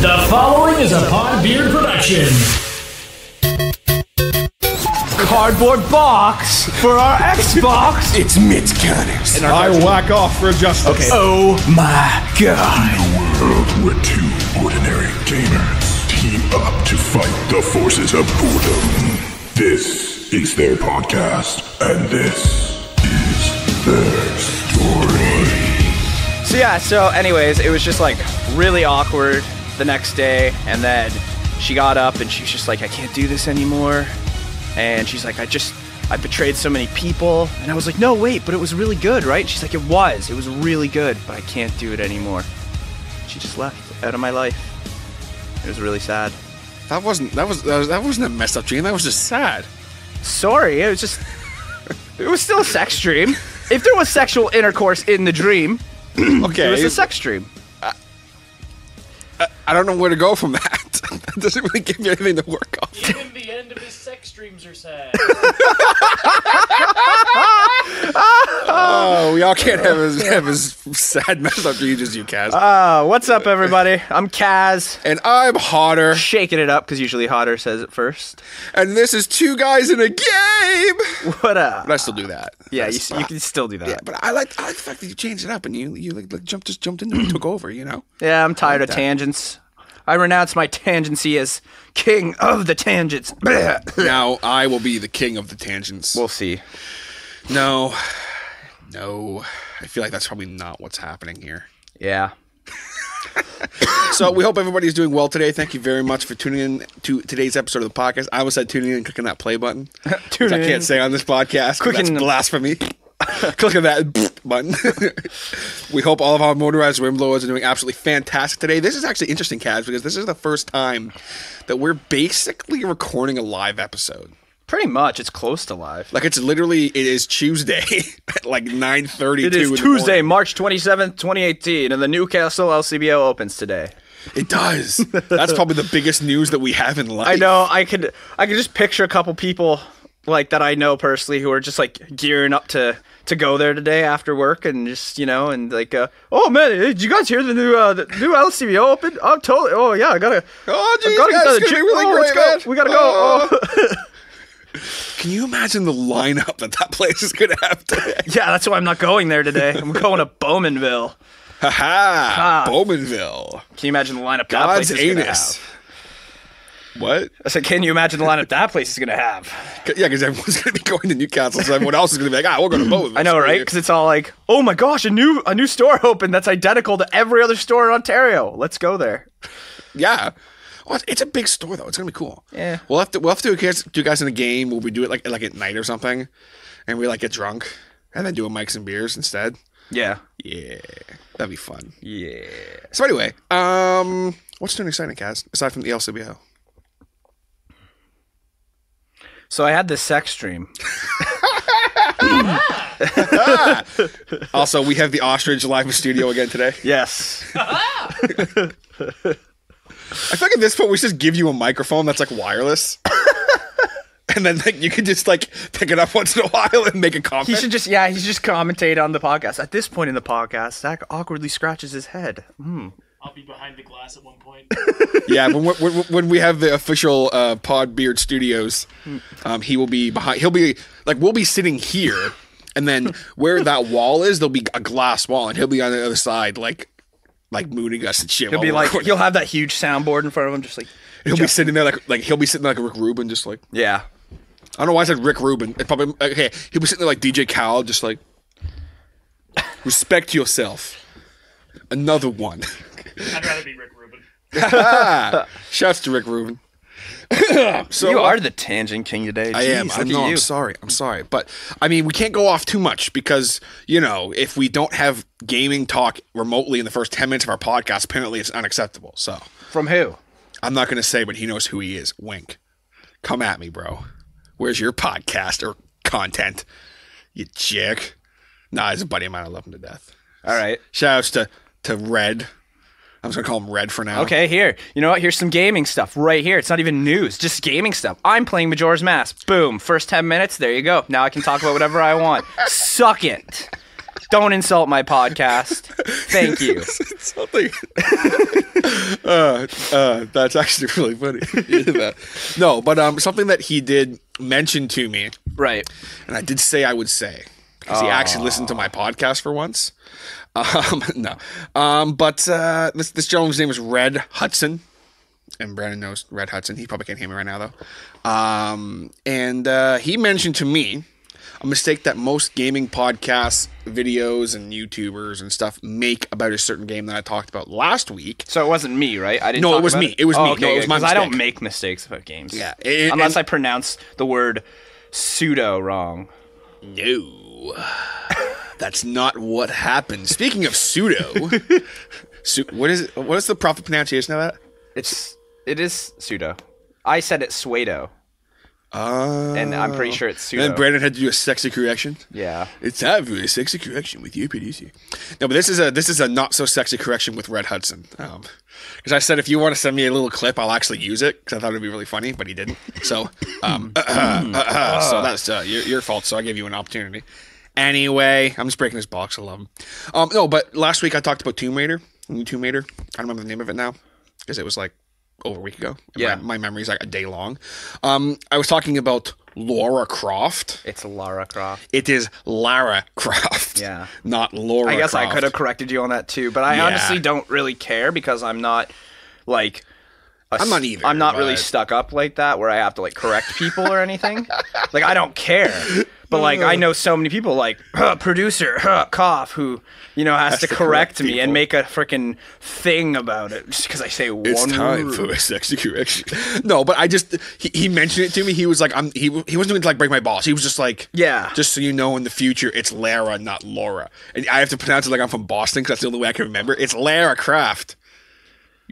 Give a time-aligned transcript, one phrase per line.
[0.00, 2.28] The following is a Podbeard production.
[5.26, 8.16] cardboard box for our Xbox.
[8.16, 9.42] It's Mitch Connors.
[9.42, 11.10] I whack off for justice.
[11.12, 12.94] Oh my god.
[12.94, 19.18] In A world where two ordinary gamers team up to fight the forces of boredom.
[19.56, 25.44] This is their podcast, and this is their story.
[26.46, 28.18] So yeah, so anyways, it was just like
[28.54, 29.42] really awkward
[29.78, 31.10] the next day and then
[31.60, 34.06] she got up and she's just like I can't do this anymore.
[34.76, 35.74] And she's like I just
[36.10, 38.96] I betrayed so many people and I was like no wait, but it was really
[38.96, 39.48] good, right?
[39.48, 40.30] She's like it was.
[40.30, 42.42] It was really good, but I can't do it anymore.
[43.26, 44.56] She just left out of my life.
[45.64, 46.32] It was really sad.
[46.88, 48.84] That wasn't that was, that was that wasn't a messed up dream.
[48.84, 49.64] That was just sad.
[50.22, 51.20] Sorry, it was just
[52.18, 53.30] it was still a sex dream.
[53.70, 55.78] If there was sexual intercourse in the dream,
[56.18, 57.46] Okay, it was a sex dream.
[59.68, 60.62] I don't know where to go from that.
[61.10, 63.10] that doesn't really give you anything to work off.
[63.10, 65.12] Even the end of his sex dreams are sad.
[68.70, 72.52] Oh, we all can't have as have as sad messed up dreams as you, Kaz.
[72.52, 74.02] Uh, what's up, everybody?
[74.10, 74.98] I'm Kaz.
[75.04, 78.42] and I'm hotter, Shaking it up because usually Hotter says it first.
[78.74, 81.34] and this is two guys in a game.
[81.40, 81.86] What up?
[81.86, 82.54] But I still do that.
[82.70, 83.88] Yeah, you, s- you can still do that.
[83.88, 85.94] Yeah, but I like I like the fact that you changed it up and you
[85.94, 87.70] you like, like jumped just jumped into it, and took over.
[87.70, 88.04] You know.
[88.20, 89.58] Yeah, I'm tired of tangents.
[90.06, 91.60] I renounce my tangency as
[91.94, 93.32] king of the tangents.
[93.96, 96.14] now I will be the king of the tangents.
[96.16, 96.60] we'll see.
[97.50, 97.94] No,
[98.92, 99.44] no.
[99.80, 101.66] I feel like that's probably not what's happening here.
[102.00, 102.30] Yeah.
[104.12, 105.52] So we hope everybody's doing well today.
[105.52, 108.26] Thank you very much for tuning in to today's episode of the podcast.
[108.32, 109.88] I almost said tuning in and clicking that play button.
[110.30, 111.80] Tuning I can't say on this podcast.
[111.80, 112.76] Clicking that's blasphemy.
[113.58, 114.74] clicking that button.
[115.94, 118.80] we hope all of our motorized wind blowers are doing absolutely fantastic today.
[118.80, 121.12] This is actually interesting, Kaz, because this is the first time
[121.66, 124.32] that we're basically recording a live episode.
[124.68, 125.18] Pretty much.
[125.18, 126.12] It's close to live.
[126.12, 127.82] Like it's literally it is Tuesday
[128.28, 129.44] at like nine thirty.
[129.46, 133.90] It is Tuesday, March 27th, 2018, and the Newcastle LCBO opens today.
[134.36, 134.98] It does.
[135.28, 137.28] That's probably the biggest news that we have in life.
[137.28, 137.66] I know.
[137.70, 138.12] I could.
[138.38, 139.80] I could just picture a couple people
[140.26, 143.72] like that I know personally who are just like gearing up to to go there
[143.72, 147.26] today after work and just you know and like uh, oh man did you guys
[147.28, 150.98] hear the new uh, the new LCBO open I'm totally oh yeah I gotta Oh,
[151.02, 152.70] geez, I gotta guys, get to it's the gonna be really oh, let's great, go.
[152.70, 153.48] we gotta go Oh.
[153.62, 153.94] oh.
[155.18, 158.14] Can you imagine the lineup that that place is going to have today?
[158.26, 161.14] yeah that's why I'm not going there today I'm going to Bowmanville
[161.60, 162.64] Ha ha!
[162.66, 162.70] Ah.
[162.70, 163.62] Bowmanville.
[163.76, 165.60] can you imagine the lineup that place God's is gonna have
[167.00, 167.30] What?
[167.44, 169.52] I said can you imagine the lineup that place is gonna have
[169.96, 172.36] Yeah, because everyone's going to be going to Newcastle, so everyone else is going to
[172.36, 173.18] be like, ah, we're going to Bowmanville.
[173.18, 176.04] I know right because it's all like oh my gosh a new a new store
[176.04, 179.28] opened that's identical to every other store in Ontario let's go there
[179.94, 180.30] Yeah.
[180.88, 181.86] Well, it's- it's a big store though.
[181.86, 182.44] It's gonna be cool.
[182.52, 182.78] Yeah.
[182.88, 184.70] We'll have to we'll have to do guys do guys in a game.
[184.70, 186.28] We'll we do it like like at night or something,
[186.86, 187.76] and we like get drunk
[188.14, 189.56] and then do a mics and beers instead?
[189.90, 190.78] yeah Yeah,
[191.36, 191.92] that'd be fun.
[192.00, 192.46] yeah
[192.92, 195.46] So anyway, um, what's new and exciting, Kaz?
[195.52, 196.36] Aside from the LCBO.
[199.50, 200.68] So I had this sex dream.
[204.52, 206.72] Also, we have the ostrich live in studio again today.
[206.82, 207.44] Yes.
[210.10, 212.30] I feel like at this point we should just give you a microphone that's like
[212.30, 212.98] wireless.
[214.36, 217.00] and then like you could just like pick it up once in a while and
[217.00, 217.48] make a comment.
[217.48, 219.62] He should just yeah, he should just commentate on the podcast.
[219.62, 222.44] At this point in the podcast, Zach awkwardly scratches his head.
[222.56, 222.88] Hmm.
[223.20, 224.72] I'll be behind the glass at one point.
[225.28, 228.86] yeah, when, when, when we have the official uh, Pod Beard Studios,
[229.44, 230.40] um, he will be behind.
[230.40, 232.32] He'll be like we'll be sitting here,
[232.76, 235.90] and then where that wall is, there'll be a glass wall, and he'll be on
[235.90, 236.88] the other side, like
[237.50, 238.50] like mooning us and shit.
[238.50, 240.88] He'll be like he'll have that huge soundboard in front of him, just like
[241.24, 243.60] he'll be sitting there like like he'll be sitting there like Rick Rubin, just like
[243.72, 244.02] yeah.
[244.76, 245.74] I don't know why I said Rick Rubin.
[245.78, 246.50] It probably okay.
[246.70, 248.18] He'll be sitting there like DJ Khaled, just like
[249.84, 251.04] respect yourself.
[251.90, 252.62] Another one.
[253.18, 254.20] I'd rather be Rick Rubin.
[255.70, 256.60] Shouts to Rick Rubin.
[257.90, 259.52] so you uh, are the tangent king today.
[259.52, 259.88] I am.
[259.88, 260.24] Jeez, I'm, look no.
[260.24, 260.74] I'm sorry.
[260.82, 261.22] I'm sorry.
[261.22, 261.48] But
[261.80, 265.26] I mean, we can't go off too much because, you know, if we don't have
[265.46, 269.12] gaming talk remotely in the first 10 minutes of our podcast, apparently it's unacceptable.
[269.16, 269.38] So
[269.70, 270.16] From who?
[270.62, 272.14] I'm not going to say, but he knows who he is.
[272.18, 272.58] Wink.
[273.22, 274.04] Come at me, bro.
[274.56, 276.64] Where's your podcast or content?
[277.32, 278.16] You chick.
[278.72, 279.44] Nah, he's a buddy of mine.
[279.44, 280.14] I love him to death.
[280.44, 280.80] All right.
[280.90, 281.48] Shout outs to,
[281.84, 282.48] to Red.
[283.22, 284.22] I'm just going to call him Red for now.
[284.22, 284.76] Okay, here.
[284.94, 285.20] You know what?
[285.20, 286.58] Here's some gaming stuff right here.
[286.58, 288.18] It's not even news, just gaming stuff.
[288.24, 289.44] I'm playing Majora's Mask.
[289.46, 289.78] Boom.
[289.80, 290.56] First 10 minutes.
[290.58, 291.04] There you go.
[291.08, 292.44] Now I can talk about whatever I want.
[292.66, 293.68] Suck it.
[294.30, 295.86] Don't insult my podcast.
[296.30, 296.82] Thank you.
[297.18, 297.70] Something.
[299.24, 301.40] uh, uh, that's actually really funny.
[301.98, 302.12] Yeah.
[302.58, 305.88] no, but um, something that he did mention to me, Right.
[306.26, 307.44] and I did say I would say
[307.80, 309.92] because he actually listened to my podcast for once.
[310.64, 311.36] Um, no,
[311.74, 314.80] um, but uh, this this gentleman's name is Red Hudson,
[315.60, 316.76] and Brandon knows Red Hudson.
[316.76, 318.30] He probably can't hear me right now though.
[318.30, 321.04] Um, and uh, he mentioned to me
[321.60, 326.86] a mistake that most gaming podcasts, videos, and YouTubers and stuff make about a certain
[326.86, 328.44] game that I talked about last week.
[328.46, 329.42] So it wasn't me, right?
[329.42, 329.62] I didn't.
[329.62, 330.14] No, it was me.
[330.18, 330.50] It was Oh, me.
[330.52, 332.52] Okay, No, it was my 'cause I don't make mistakes about games.
[332.54, 334.62] Yeah, it- unless I pronounce the word
[335.10, 336.28] pseudo wrong.
[336.80, 337.74] No,
[338.78, 340.28] that's not what happened.
[340.28, 341.50] Speaking of pseudo,
[342.42, 343.16] su- what is it?
[343.16, 344.56] What is the proper pronunciation of that?
[344.94, 345.36] It's
[345.66, 346.56] it is pseudo.
[347.04, 347.54] I said it's
[348.90, 350.62] Uh, and I'm pretty sure it's and pseudo.
[350.68, 352.16] then Brandon had to do a sexy correction.
[352.32, 352.66] yeah.
[352.80, 354.86] It's time a sexy correction with you, producer.
[355.40, 358.06] No, but this is a this is a not so sexy correction with Red Hudson.
[358.18, 358.42] Um,
[358.96, 361.20] because I said if you want to send me a little clip, I'll actually use
[361.20, 362.78] it because I thought it'd be really funny, but he didn't.
[363.02, 363.28] So,
[363.62, 364.02] um, so
[365.22, 366.24] that's uh, your your fault.
[366.24, 367.24] So I gave you an opportunity.
[367.78, 369.38] Anyway, I'm just breaking his box.
[369.38, 369.68] I love him.
[370.12, 372.00] Um, no, but last week I talked about Tomb Raider.
[372.28, 372.84] New Tomb Raider.
[372.98, 373.94] I don't remember the name of it now
[374.40, 374.92] because it was like
[375.44, 375.96] over a week ago.
[376.16, 376.34] Yeah.
[376.34, 377.56] my, my memory's like a day long.
[378.02, 380.82] Um, I was talking about Laura Croft.
[380.84, 381.88] It's Lara Croft.
[381.92, 383.80] It is Lara Croft.
[383.80, 384.08] Yeah.
[384.24, 386.86] Not Laura I guess I could have corrected you on that too, but I Yeah.
[386.86, 388.90] honestly don't really care because I'm not
[389.46, 389.84] like.
[390.50, 393.02] i I'm not either, I'm not really stuck up like that where I have to
[393.02, 394.48] like correct people or anything.
[394.92, 395.72] like I don't care.
[396.30, 399.80] But like I know so many people like huh, producer huh, cough who
[400.14, 403.66] you know has, to, to correct, correct me and make a freaking thing about it
[403.66, 405.14] just because I say It's one time word.
[405.14, 406.26] for a sexy correction.
[406.64, 408.52] No, but I just he, he mentioned it to me.
[408.52, 410.44] He was like, I'm he he wasn't going to like break my balls.
[410.44, 411.50] He was just like, Yeah.
[411.54, 414.10] just so you know, in the future, it's Lara, not Laura.
[414.34, 416.28] And I have to pronounce it like I'm from Boston because that's the only way
[416.28, 416.74] I can remember.
[416.74, 417.96] It's Lara Croft.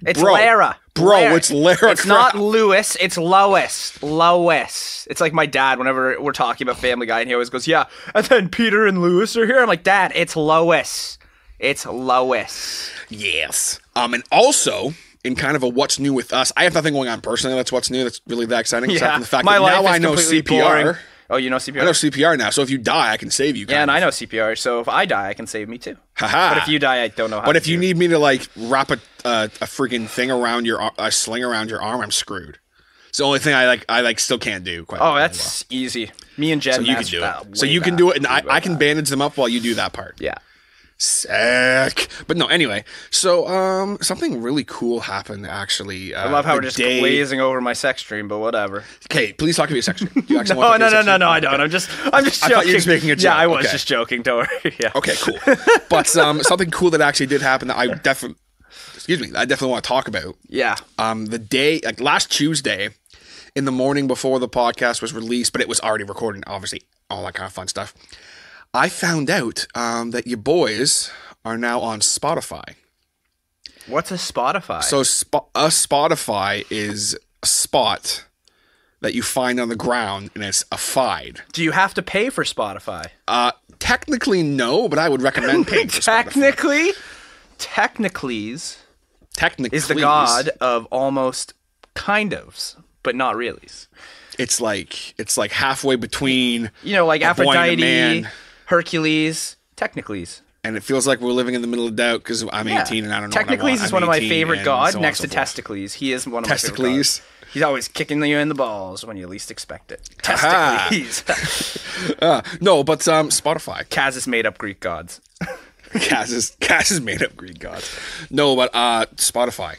[0.05, 0.33] It's Bro.
[0.35, 0.77] Lara.
[0.95, 2.97] Bro, it's Lara It's not Lewis.
[3.01, 4.03] It's Lois.
[4.03, 5.07] Lois.
[5.11, 5.79] It's like my dad.
[5.79, 7.85] Whenever we're talking about Family Guy, and he always goes, "Yeah."
[8.15, 9.61] And then Peter and Lewis are here.
[9.61, 11.19] I'm like, Dad, it's Lois.
[11.59, 12.91] It's Lois.
[13.09, 13.79] Yes.
[13.95, 14.95] Um, and also.
[15.25, 17.57] In kind of a what's new with us, I have nothing going on personally.
[17.57, 18.05] That's what's new.
[18.05, 18.91] That's really that exciting.
[18.93, 19.15] Except Yeah.
[19.17, 20.61] for the fact my that now is I know CPR.
[20.85, 20.97] boring.
[21.28, 21.82] Oh, you know CPR.
[21.82, 22.50] I know CPR now.
[22.50, 23.67] So if you die, I can save you.
[23.69, 24.56] yeah, and kind I know CPR.
[24.56, 25.96] So if I die, I can save me too.
[26.14, 26.55] Haha.
[26.55, 27.46] But if you die, I don't know how.
[27.46, 27.81] But if you it.
[27.81, 31.70] need me to like wrap a uh, a freaking thing around your a sling around
[31.70, 32.58] your arm, I'm screwed.
[33.08, 33.84] It's the only thing I like.
[33.88, 34.84] I like still can't do.
[34.84, 35.14] Quite oh, well.
[35.14, 36.11] that's easy.
[36.37, 36.75] Me and Jen.
[36.75, 37.56] so you can do it.
[37.56, 39.75] So you can do it, and I, I can bandage them up while you do
[39.76, 40.20] that part.
[40.20, 40.34] Yeah.
[40.99, 42.09] Sick.
[42.27, 42.85] But no, anyway.
[43.11, 46.15] So um, something really cool happened actually.
[46.15, 48.85] Uh, I love how we're just day- glazing over my sex stream, but whatever.
[49.11, 50.09] Okay, please talk to me a section.
[50.09, 51.61] Do you actually No, want to no, no, no, no, I don't.
[51.61, 52.55] I'm just, I'm just I joking.
[52.57, 53.25] thought you were just making a joke.
[53.25, 53.73] Yeah, I was Okay.
[53.73, 54.23] just joking.
[54.23, 54.77] Don't worry.
[54.81, 54.91] Yeah.
[54.95, 55.39] Okay, cool.
[55.89, 58.39] but um, something cool that actually did happen that I definitely,
[58.95, 60.37] excuse me, I definitely want to talk about.
[60.49, 60.77] Yeah.
[60.99, 62.91] um, the day like last Tuesday
[63.55, 67.25] in the morning before the podcast was released, but it was already recorded, obviously, all
[67.25, 67.95] that kind of fun stuff.
[68.76, 71.11] I found out um, that your boys
[71.46, 72.75] are now on Spotify.
[73.87, 74.82] What's a Spotify?
[74.82, 78.26] So Spo- a Spotify is a spot
[79.00, 81.40] that you find on the ground, and it's a fide.
[81.55, 83.06] do you have to pay for Spotify?
[83.26, 86.25] Uh, technically, no, but I would recommend paying for Spotify.
[86.25, 86.93] Technically,
[87.58, 88.76] Technicallys
[89.32, 91.55] Technically, is the god of almost
[91.94, 93.88] kind ofs, but not really's.
[94.38, 98.30] It's like it's like halfway between, You know, like A boy and a Aphrodite, man.
[98.66, 100.42] Hercules, Technicles.
[100.64, 103.12] and it feels like we're living in the middle of doubt because I'm 18 and
[103.12, 103.40] I don't know.
[103.40, 103.80] what I want.
[103.82, 105.46] is one of my favorite and god so next and to forth.
[105.46, 105.94] Testicles.
[105.94, 107.18] He is one of my favorite Testicles?
[107.20, 107.23] gods.
[107.52, 110.08] He's always kicking you in the balls when you least expect it.
[110.23, 111.82] Testicles.
[112.20, 113.82] Uh, no, but um, Spotify.
[113.88, 115.20] Kaz is made up Greek gods.
[115.92, 117.99] Kaz is Kaz is made up Greek gods.
[118.30, 119.76] No, but uh, Spotify.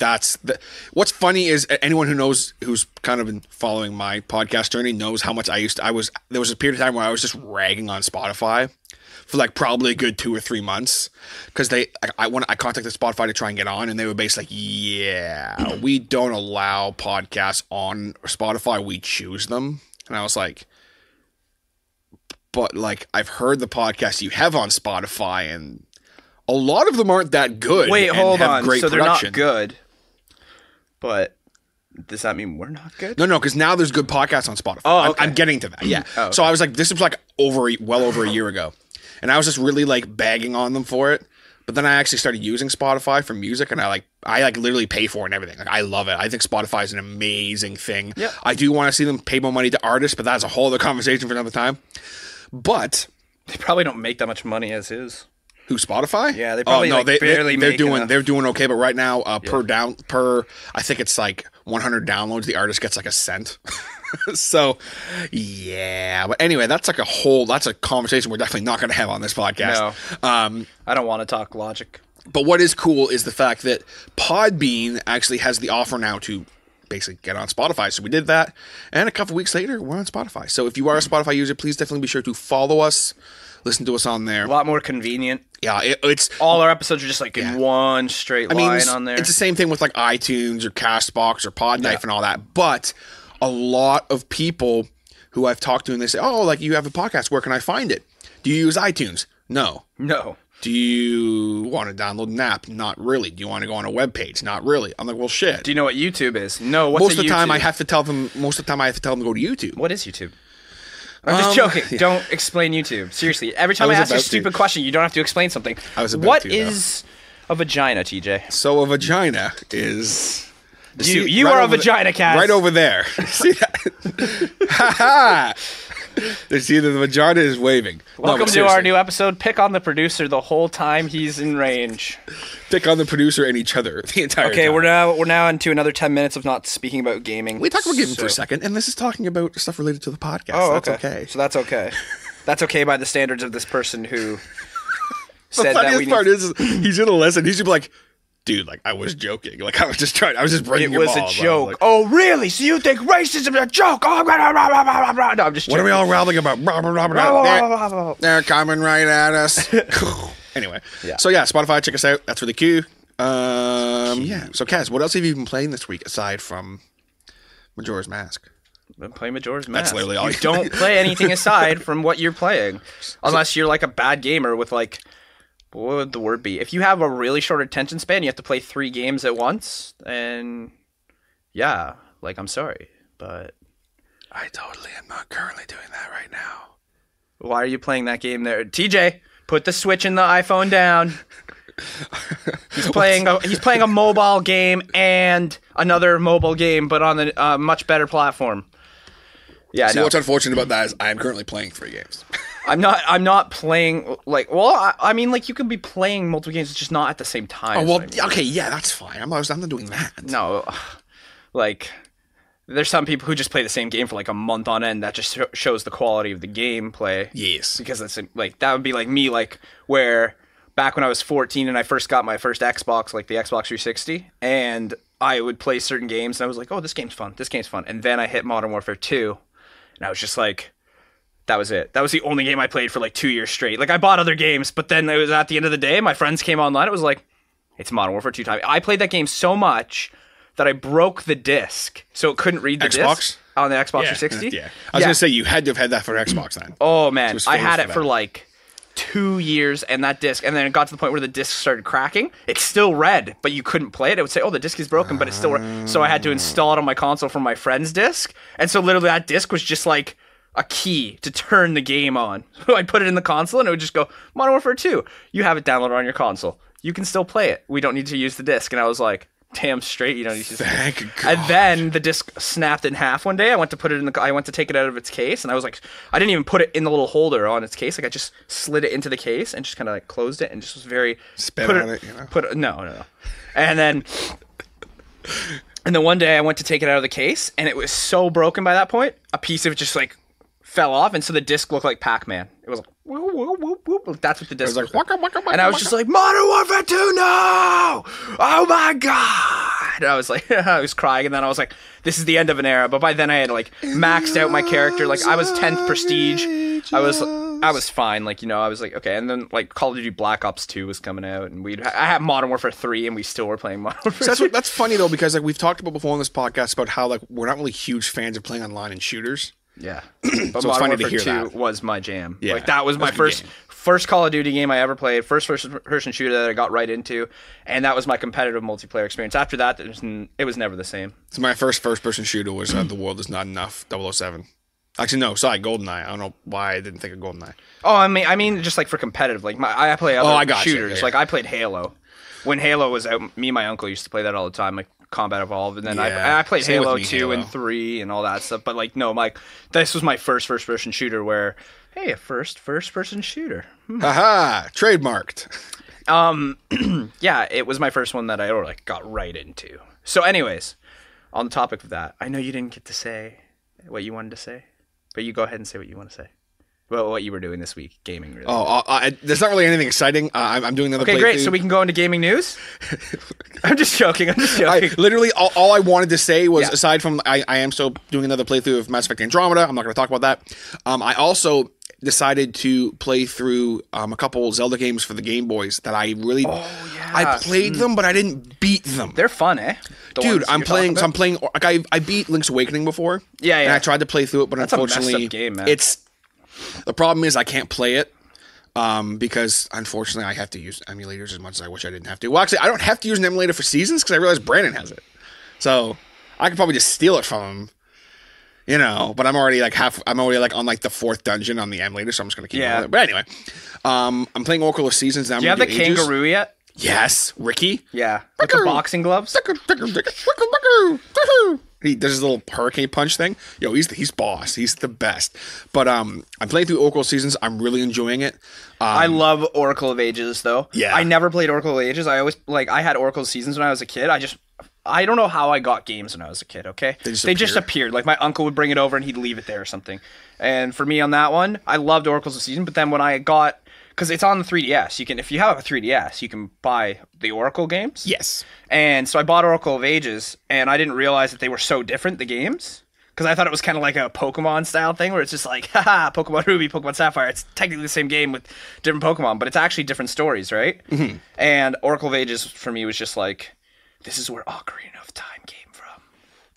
[0.00, 0.58] That's the.
[0.92, 5.22] What's funny is anyone who knows who's kind of been following my podcast journey knows
[5.22, 5.76] how much I used.
[5.76, 8.00] To, I was there was a period of time where I was just ragging on
[8.00, 8.70] Spotify
[9.26, 11.10] for like probably a good two or three months
[11.46, 14.06] because they I, I want I contacted Spotify to try and get on and they
[14.06, 20.22] were basically like yeah we don't allow podcasts on Spotify we choose them and I
[20.22, 20.66] was like
[22.52, 25.84] but like I've heard the podcasts you have on Spotify and
[26.48, 27.88] a lot of them aren't that good.
[27.90, 28.64] Wait, hold on.
[28.64, 29.28] Great So they're production.
[29.28, 29.76] not good.
[31.00, 31.36] But
[32.06, 33.18] does that mean we're not good?
[33.18, 34.82] No, no, because now there's good podcasts on Spotify.
[34.84, 35.14] Oh, I'm.
[35.18, 35.82] I'm getting to that.
[35.84, 36.04] Yeah.
[36.16, 38.72] Oh, So I was like, this was like over, well over a year ago,
[39.22, 41.26] and I was just really like bagging on them for it.
[41.66, 44.86] But then I actually started using Spotify for music, and I like, I like literally
[44.86, 45.56] pay for it and everything.
[45.58, 46.16] Like I love it.
[46.18, 48.12] I think Spotify is an amazing thing.
[48.16, 48.32] Yeah.
[48.42, 50.66] I do want to see them pay more money to artists, but that's a whole
[50.66, 51.78] other conversation for another time.
[52.52, 53.06] But
[53.46, 55.26] They probably don't make that much money as is.
[55.70, 56.34] Who Spotify?
[56.34, 58.08] Yeah, they probably, oh, no, like, they, barely they, are doing enough.
[58.08, 62.08] they're doing okay, but right now uh, per down per I think it's like 100
[62.08, 63.58] downloads, the artist gets like a cent.
[64.34, 64.78] so
[65.30, 68.96] yeah, but anyway, that's like a whole that's a conversation we're definitely not going to
[68.96, 69.94] have on this podcast.
[70.24, 72.00] Um, I don't want to talk logic.
[72.32, 73.84] but what is cool is the fact that
[74.16, 76.44] Podbean actually has the offer now to
[76.88, 77.92] basically get on Spotify.
[77.92, 78.54] So we did that,
[78.92, 80.50] and a couple weeks later, we're on Spotify.
[80.50, 83.14] So if you are a Spotify user, please definitely be sure to follow us,
[83.64, 84.44] listen to us on there.
[84.44, 85.42] A lot more convenient.
[85.62, 87.52] Yeah, it, it's All our episodes are just like Yeah.
[87.54, 89.16] in one straight I mean, line on there.
[89.16, 92.54] it's the same thing with like iTunes or Castbox or Podknife and all that.
[92.54, 92.92] But
[93.42, 94.88] a lot of people
[95.30, 97.30] who I've talked to and they say, "Oh, like you have a podcast.
[97.30, 98.04] Where can I find it?
[98.42, 99.26] Do you use iTunes?
[99.48, 99.84] No.
[99.98, 100.36] no.
[100.62, 102.68] Do you want to download an app?
[102.68, 103.30] Not really.
[103.30, 104.42] Do you want to go on a web page?
[104.42, 104.92] Not really.
[104.98, 105.64] I'm like, well, shit.
[105.64, 106.60] Do you know what YouTube is?
[106.60, 106.90] No.
[106.90, 108.30] What's most of the time, I have to tell them.
[108.34, 109.76] Most of the time, I have to tell them to go to YouTube.
[109.78, 110.32] What is YouTube?
[111.24, 111.98] I'm just Um, joking.
[111.98, 113.12] Don't explain YouTube.
[113.12, 113.54] Seriously.
[113.56, 114.28] Every time I, was ask you a about to.
[114.28, 115.76] stupid question, you don't have to explain something.
[115.96, 117.04] I was about What to, is
[117.48, 118.50] a vagina, TJ?
[118.52, 120.46] So a vagina is.
[120.98, 122.34] You- you are a over the- vagina, Kaz.
[122.36, 123.04] Right over there.
[123.26, 124.50] See that?
[124.70, 125.54] Ha ha!
[126.48, 128.00] They see that the vagina is waving.
[128.18, 129.38] Welcome but to our new episode.
[129.38, 132.18] Pick on the producer the whole time he's in range.
[132.70, 134.74] Pick on the producer and each other the entire Okay, time.
[134.74, 137.60] we're now we're now into another ten minutes of not speaking about gaming.
[137.60, 140.10] We talked about gaming for a second, and this is talking about stuff related to
[140.10, 140.50] the podcast.
[140.54, 141.08] Oh, That's okay.
[141.08, 141.26] okay.
[141.26, 141.90] So that's okay.
[142.44, 144.38] that's okay by the standards of this person who
[145.50, 146.10] The said that we funniest need.
[146.10, 146.52] part is
[146.84, 147.44] he's gonna listen.
[147.44, 147.90] He's gonna be like,
[148.56, 149.60] "Dude, like I was joking.
[149.60, 150.36] Like I was just trying.
[150.36, 151.68] I was just breaking it your was a joke.
[151.68, 152.48] like, oh, really?
[152.48, 154.02] So you think racism is a joke?
[154.04, 155.34] Oh, blah, blah, blah, blah, blah, blah.
[155.34, 155.68] no, I'm just.
[155.68, 156.62] what are we all rallying about?
[156.62, 158.14] Blah, blah, blah, blah, Blah, blah, They're-.
[158.20, 159.72] They're coming right at us.
[160.54, 161.16] anyway, Yeah.
[161.18, 162.20] so yeah, Spotify, check us out.
[162.26, 162.82] That's really cool.
[163.18, 164.48] Um, yeah.
[164.52, 166.80] So, Kaz, what else have you been playing this week aside from
[167.76, 168.48] Majora's Mask?
[168.98, 169.84] Been playing Majora's Mask.
[169.84, 172.80] That's literally all you you- don't play anything aside from what you're playing,
[173.22, 175.00] unless you're like a bad gamer with like,
[175.72, 176.60] what would the word be?
[176.60, 179.36] If you have a really short attention span, you have to play three games at
[179.36, 180.70] once, and
[181.52, 183.54] yeah, like I'm sorry, but
[184.32, 186.76] I totally am not currently doing that right now.
[187.38, 189.20] why are you playing that game there, TJ?
[189.46, 191.14] Put the Switch and the iPhone down.
[192.74, 197.32] He's playing a he's playing a mobile game and another mobile game, but on a
[197.36, 198.66] uh, much better platform.
[199.72, 200.02] Yeah, See, no.
[200.02, 202.24] what's unfortunate about that is I am currently playing three games.
[202.66, 203.02] I'm not.
[203.06, 204.50] I'm not playing like.
[204.52, 207.24] Well, I, I mean, like you can be playing multiple games, just not at the
[207.24, 207.78] same time.
[207.78, 208.20] Oh well, I mean.
[208.26, 209.20] okay, yeah, that's fine.
[209.20, 210.24] I'm, I'm not doing that.
[210.24, 210.64] no,
[211.52, 211.90] like
[212.66, 215.02] there's some people who just play the same game for like a month on end.
[215.02, 217.28] That just sho- shows the quality of the gameplay.
[217.32, 217.76] Yes.
[217.78, 220.36] because that's like that would be like me, like where
[220.76, 223.66] back when I was 14 and I first got my first Xbox, like the Xbox
[223.66, 227.34] 360, and I would play certain games and I was like, oh, this game's fun.
[227.36, 227.84] This game's fun.
[227.86, 229.36] And then I hit Modern Warfare 2,
[229.96, 230.72] and I was just like.
[231.50, 231.94] That was it.
[231.94, 233.80] That was the only game I played for like two years straight.
[233.80, 236.00] Like I bought other games, but then it was at the end of the day,
[236.00, 236.86] my friends came online.
[236.86, 237.24] It was like,
[237.76, 238.60] it's Modern Warfare 2 time.
[238.64, 240.12] I played that game so much
[240.54, 243.16] that I broke the disc, so it couldn't read the Xbox?
[243.16, 244.50] disc on the Xbox 360.
[244.50, 244.68] Yeah.
[244.94, 246.76] I was gonna say you had to have had that for Xbox then.
[246.80, 248.06] Oh man, I had it for that.
[248.06, 248.46] like
[248.94, 251.52] two years, and that disc, and then it got to the point where the disc
[251.58, 252.30] started cracking.
[252.46, 254.20] It's still red, but you couldn't play it.
[254.20, 255.88] It would say, "Oh, the disc is broken," but it still red.
[255.90, 258.78] So I had to install it on my console from my friend's disc, and so
[258.78, 260.16] literally that disc was just like
[260.54, 262.44] a key to turn the game on.
[262.66, 265.04] So I'd put it in the console, and it would just go Modern Warfare 2.
[265.32, 266.60] You have it downloaded on your console.
[266.82, 267.64] You can still play it.
[267.68, 268.72] We don't need to use the disc.
[268.72, 269.28] And I was like.
[269.52, 270.50] Damn straight, you don't need to.
[270.50, 271.38] use the disc." Thank God.
[271.38, 273.50] And then the disc snapped in half one day.
[273.50, 274.20] I went to put it in the.
[274.20, 275.80] I went to take it out of its case, and I was like,
[276.12, 277.98] I didn't even put it in the little holder on its case.
[277.98, 280.52] Like I just slid it into the case and just kind of like closed it
[280.52, 282.28] and just was very Spit put on it, you know?
[282.30, 283.04] Put it, no, no, no.
[283.56, 284.04] And then,
[285.84, 287.76] and then one day I went to take it out of the case, and it
[287.76, 289.16] was so broken by that point.
[289.32, 290.16] A piece of it just like
[290.70, 292.48] fell off, and so the disc looked like Pac Man.
[292.62, 292.88] It was like.
[293.02, 294.20] Whoop, whoop, whoop, whoop.
[294.20, 296.46] That's what the disc was like, waka, waka, waka, and I was just like, Modern
[296.46, 298.04] Warfare 2, no!
[298.38, 299.96] Oh my god!
[299.96, 301.74] And I was like, I was crying, and then I was like,
[302.04, 302.88] this is the end of an era.
[302.88, 305.08] But by then I had like maxed out my character.
[305.08, 306.46] Like I was 10th prestige.
[306.92, 308.24] I was, I was fine.
[308.24, 309.16] Like you know, I was like, okay.
[309.16, 312.06] And then like Call of Duty Black Ops 2 was coming out, and we I
[312.06, 314.24] had Modern Warfare 3, and we still were playing Modern Warfare.
[314.24, 314.44] So that's 3.
[314.44, 317.08] what, that's funny though because like we've talked about before on this podcast about how
[317.08, 319.52] like we're not really huge fans of playing online and shooters.
[319.76, 321.54] Yeah, but it's Modern funny to Warfare hear 2 that.
[321.54, 322.38] was my jam.
[322.40, 323.52] Yeah, like that was my that's a good first game.
[323.68, 326.70] first Call of Duty game I ever played, first person person shooter that I got
[326.70, 327.28] right into,
[327.66, 329.34] and that was my competitive multiplayer experience.
[329.34, 331.14] After that, it was, n- it was never the same.
[331.30, 334.44] So my first first person shooter was uh, The World Is Not Enough 007.
[334.98, 336.04] Actually, no, sorry, GoldenEye.
[336.04, 337.54] I don't know why I didn't think of GoldenEye.
[337.84, 340.32] Oh, I mean, I mean, just like for competitive, like my, I play other Oh,
[340.34, 340.72] I got you.
[340.72, 340.90] shooters.
[340.90, 341.02] Yeah, yeah.
[341.04, 341.94] Like I played Halo.
[342.44, 344.74] When Halo was out, me and my uncle used to play that all the time,
[344.76, 347.32] like Combat Evolved, and then Yeah, I, I played Halo me, two Halo.
[347.32, 348.62] and three and all that stuff.
[348.64, 349.38] But like, no, like
[349.72, 351.56] this was my first first person shooter where
[351.94, 353.64] Hey, a first first person shooter.
[353.88, 355.48] Haha, trademarked.
[356.08, 356.58] Um,
[357.20, 359.78] Yeah, it was my first one that I like got right into.
[360.04, 360.76] So, anyways,
[361.32, 363.40] on the topic of that, I know you didn't get to say
[363.88, 364.64] what you wanted to say,
[365.14, 366.28] but you go ahead and say what you want to say.
[366.90, 368.32] Well, what you were doing this week, gaming.
[368.34, 368.46] Really.
[368.46, 370.26] Oh, uh, I, there's not really anything exciting.
[370.34, 371.10] Uh, I'm, I'm doing another.
[371.10, 371.38] okay, great.
[371.40, 372.58] So we can go into gaming news.
[373.64, 374.28] I'm just joking.
[374.28, 375.00] I'm just I joking.
[375.02, 376.72] literally all, all I wanted to say was Yeah.
[376.72, 379.62] aside from I, I am still doing another playthrough of Mass Effect Andromeda.
[379.68, 380.56] I'm not going to talk about that.
[380.84, 381.70] Um, I also
[382.02, 386.14] decided to play through um, a couple Zelda games for the Game Boys that I
[386.16, 387.12] really Oh, yeah.
[387.14, 389.12] I played them, but I didn't beat them.
[389.14, 389.74] They're fun, eh?
[390.14, 390.96] The Dude, I'm playing.
[390.96, 391.38] So I'm playing.
[391.42, 393.22] Like I, I beat Link's Awakening before.
[393.40, 393.64] Yeah, yeah.
[393.64, 393.72] And.
[393.74, 395.68] I tried to play through it, but up unfortunately, game, man.
[395.68, 395.98] it's
[396.86, 398.12] the problem is I can't play it
[398.76, 402.06] um, because unfortunately I have to use emulators as much as I wish I didn't
[402.06, 402.28] have to.
[402.28, 404.74] Well, actually, I don't have to use an emulator for Seasons because I realize Brandon
[404.74, 405.02] has it,
[405.58, 405.96] so
[406.38, 407.70] I could probably just steal it from him.
[408.66, 410.00] You know, but I'm already like half.
[410.06, 412.46] I'm already like on like the fourth dungeon on the emulator, so I'm just gonna
[412.46, 412.60] keep.
[412.60, 412.84] Yeah.
[412.84, 412.90] It.
[412.90, 413.24] But anyway,
[413.84, 415.38] um, I'm playing Oracle of Seasons now.
[415.38, 416.54] Do you have the kangaroo yet?
[416.76, 417.80] Yes, Ricky.
[417.92, 418.22] Yeah.
[418.38, 419.36] With the boxing gloves?
[421.82, 423.36] He does his little hurricane punch thing.
[423.58, 424.54] Yo, he's he's boss.
[424.54, 425.36] He's the best.
[425.72, 427.36] But um, I'm playing through Oracle Seasons.
[427.40, 428.34] I'm really enjoying it.
[428.34, 430.68] Um, I love Oracle of Ages though.
[430.72, 430.94] Yeah.
[430.94, 432.06] I never played Oracle of Ages.
[432.06, 434.10] I always like I had Oracle Seasons when I was a kid.
[434.10, 434.36] I just
[434.84, 436.96] I don't know how I got games when I was a kid, okay?
[437.04, 437.24] They just
[437.56, 437.58] appear.
[437.58, 437.92] appeared.
[437.92, 440.00] Like my uncle would bring it over and he'd leave it there or something.
[440.38, 443.18] And for me on that one, I loved Oracles of Season, but then when I
[443.18, 443.59] got
[444.00, 446.98] cuz it's on the 3DS, you can if you have a 3DS, you can buy
[447.18, 448.06] the Oracle games.
[448.06, 448.44] yes.
[448.68, 451.82] And so I bought Oracle of Ages, and I didn't realize that they were so
[451.82, 452.82] different, the games.
[453.10, 455.44] Because I thought it was kind of like a Pokemon style thing where it's just
[455.44, 457.28] like, haha, Pokemon Ruby, Pokemon Sapphire.
[457.28, 458.46] It's technically the same game with
[458.82, 460.80] different Pokemon, but it's actually different stories, right?
[460.88, 461.16] Mm-hmm.
[461.36, 463.52] And Oracle of Ages for me was just like,
[464.04, 465.59] this is where Ocarina of Time came.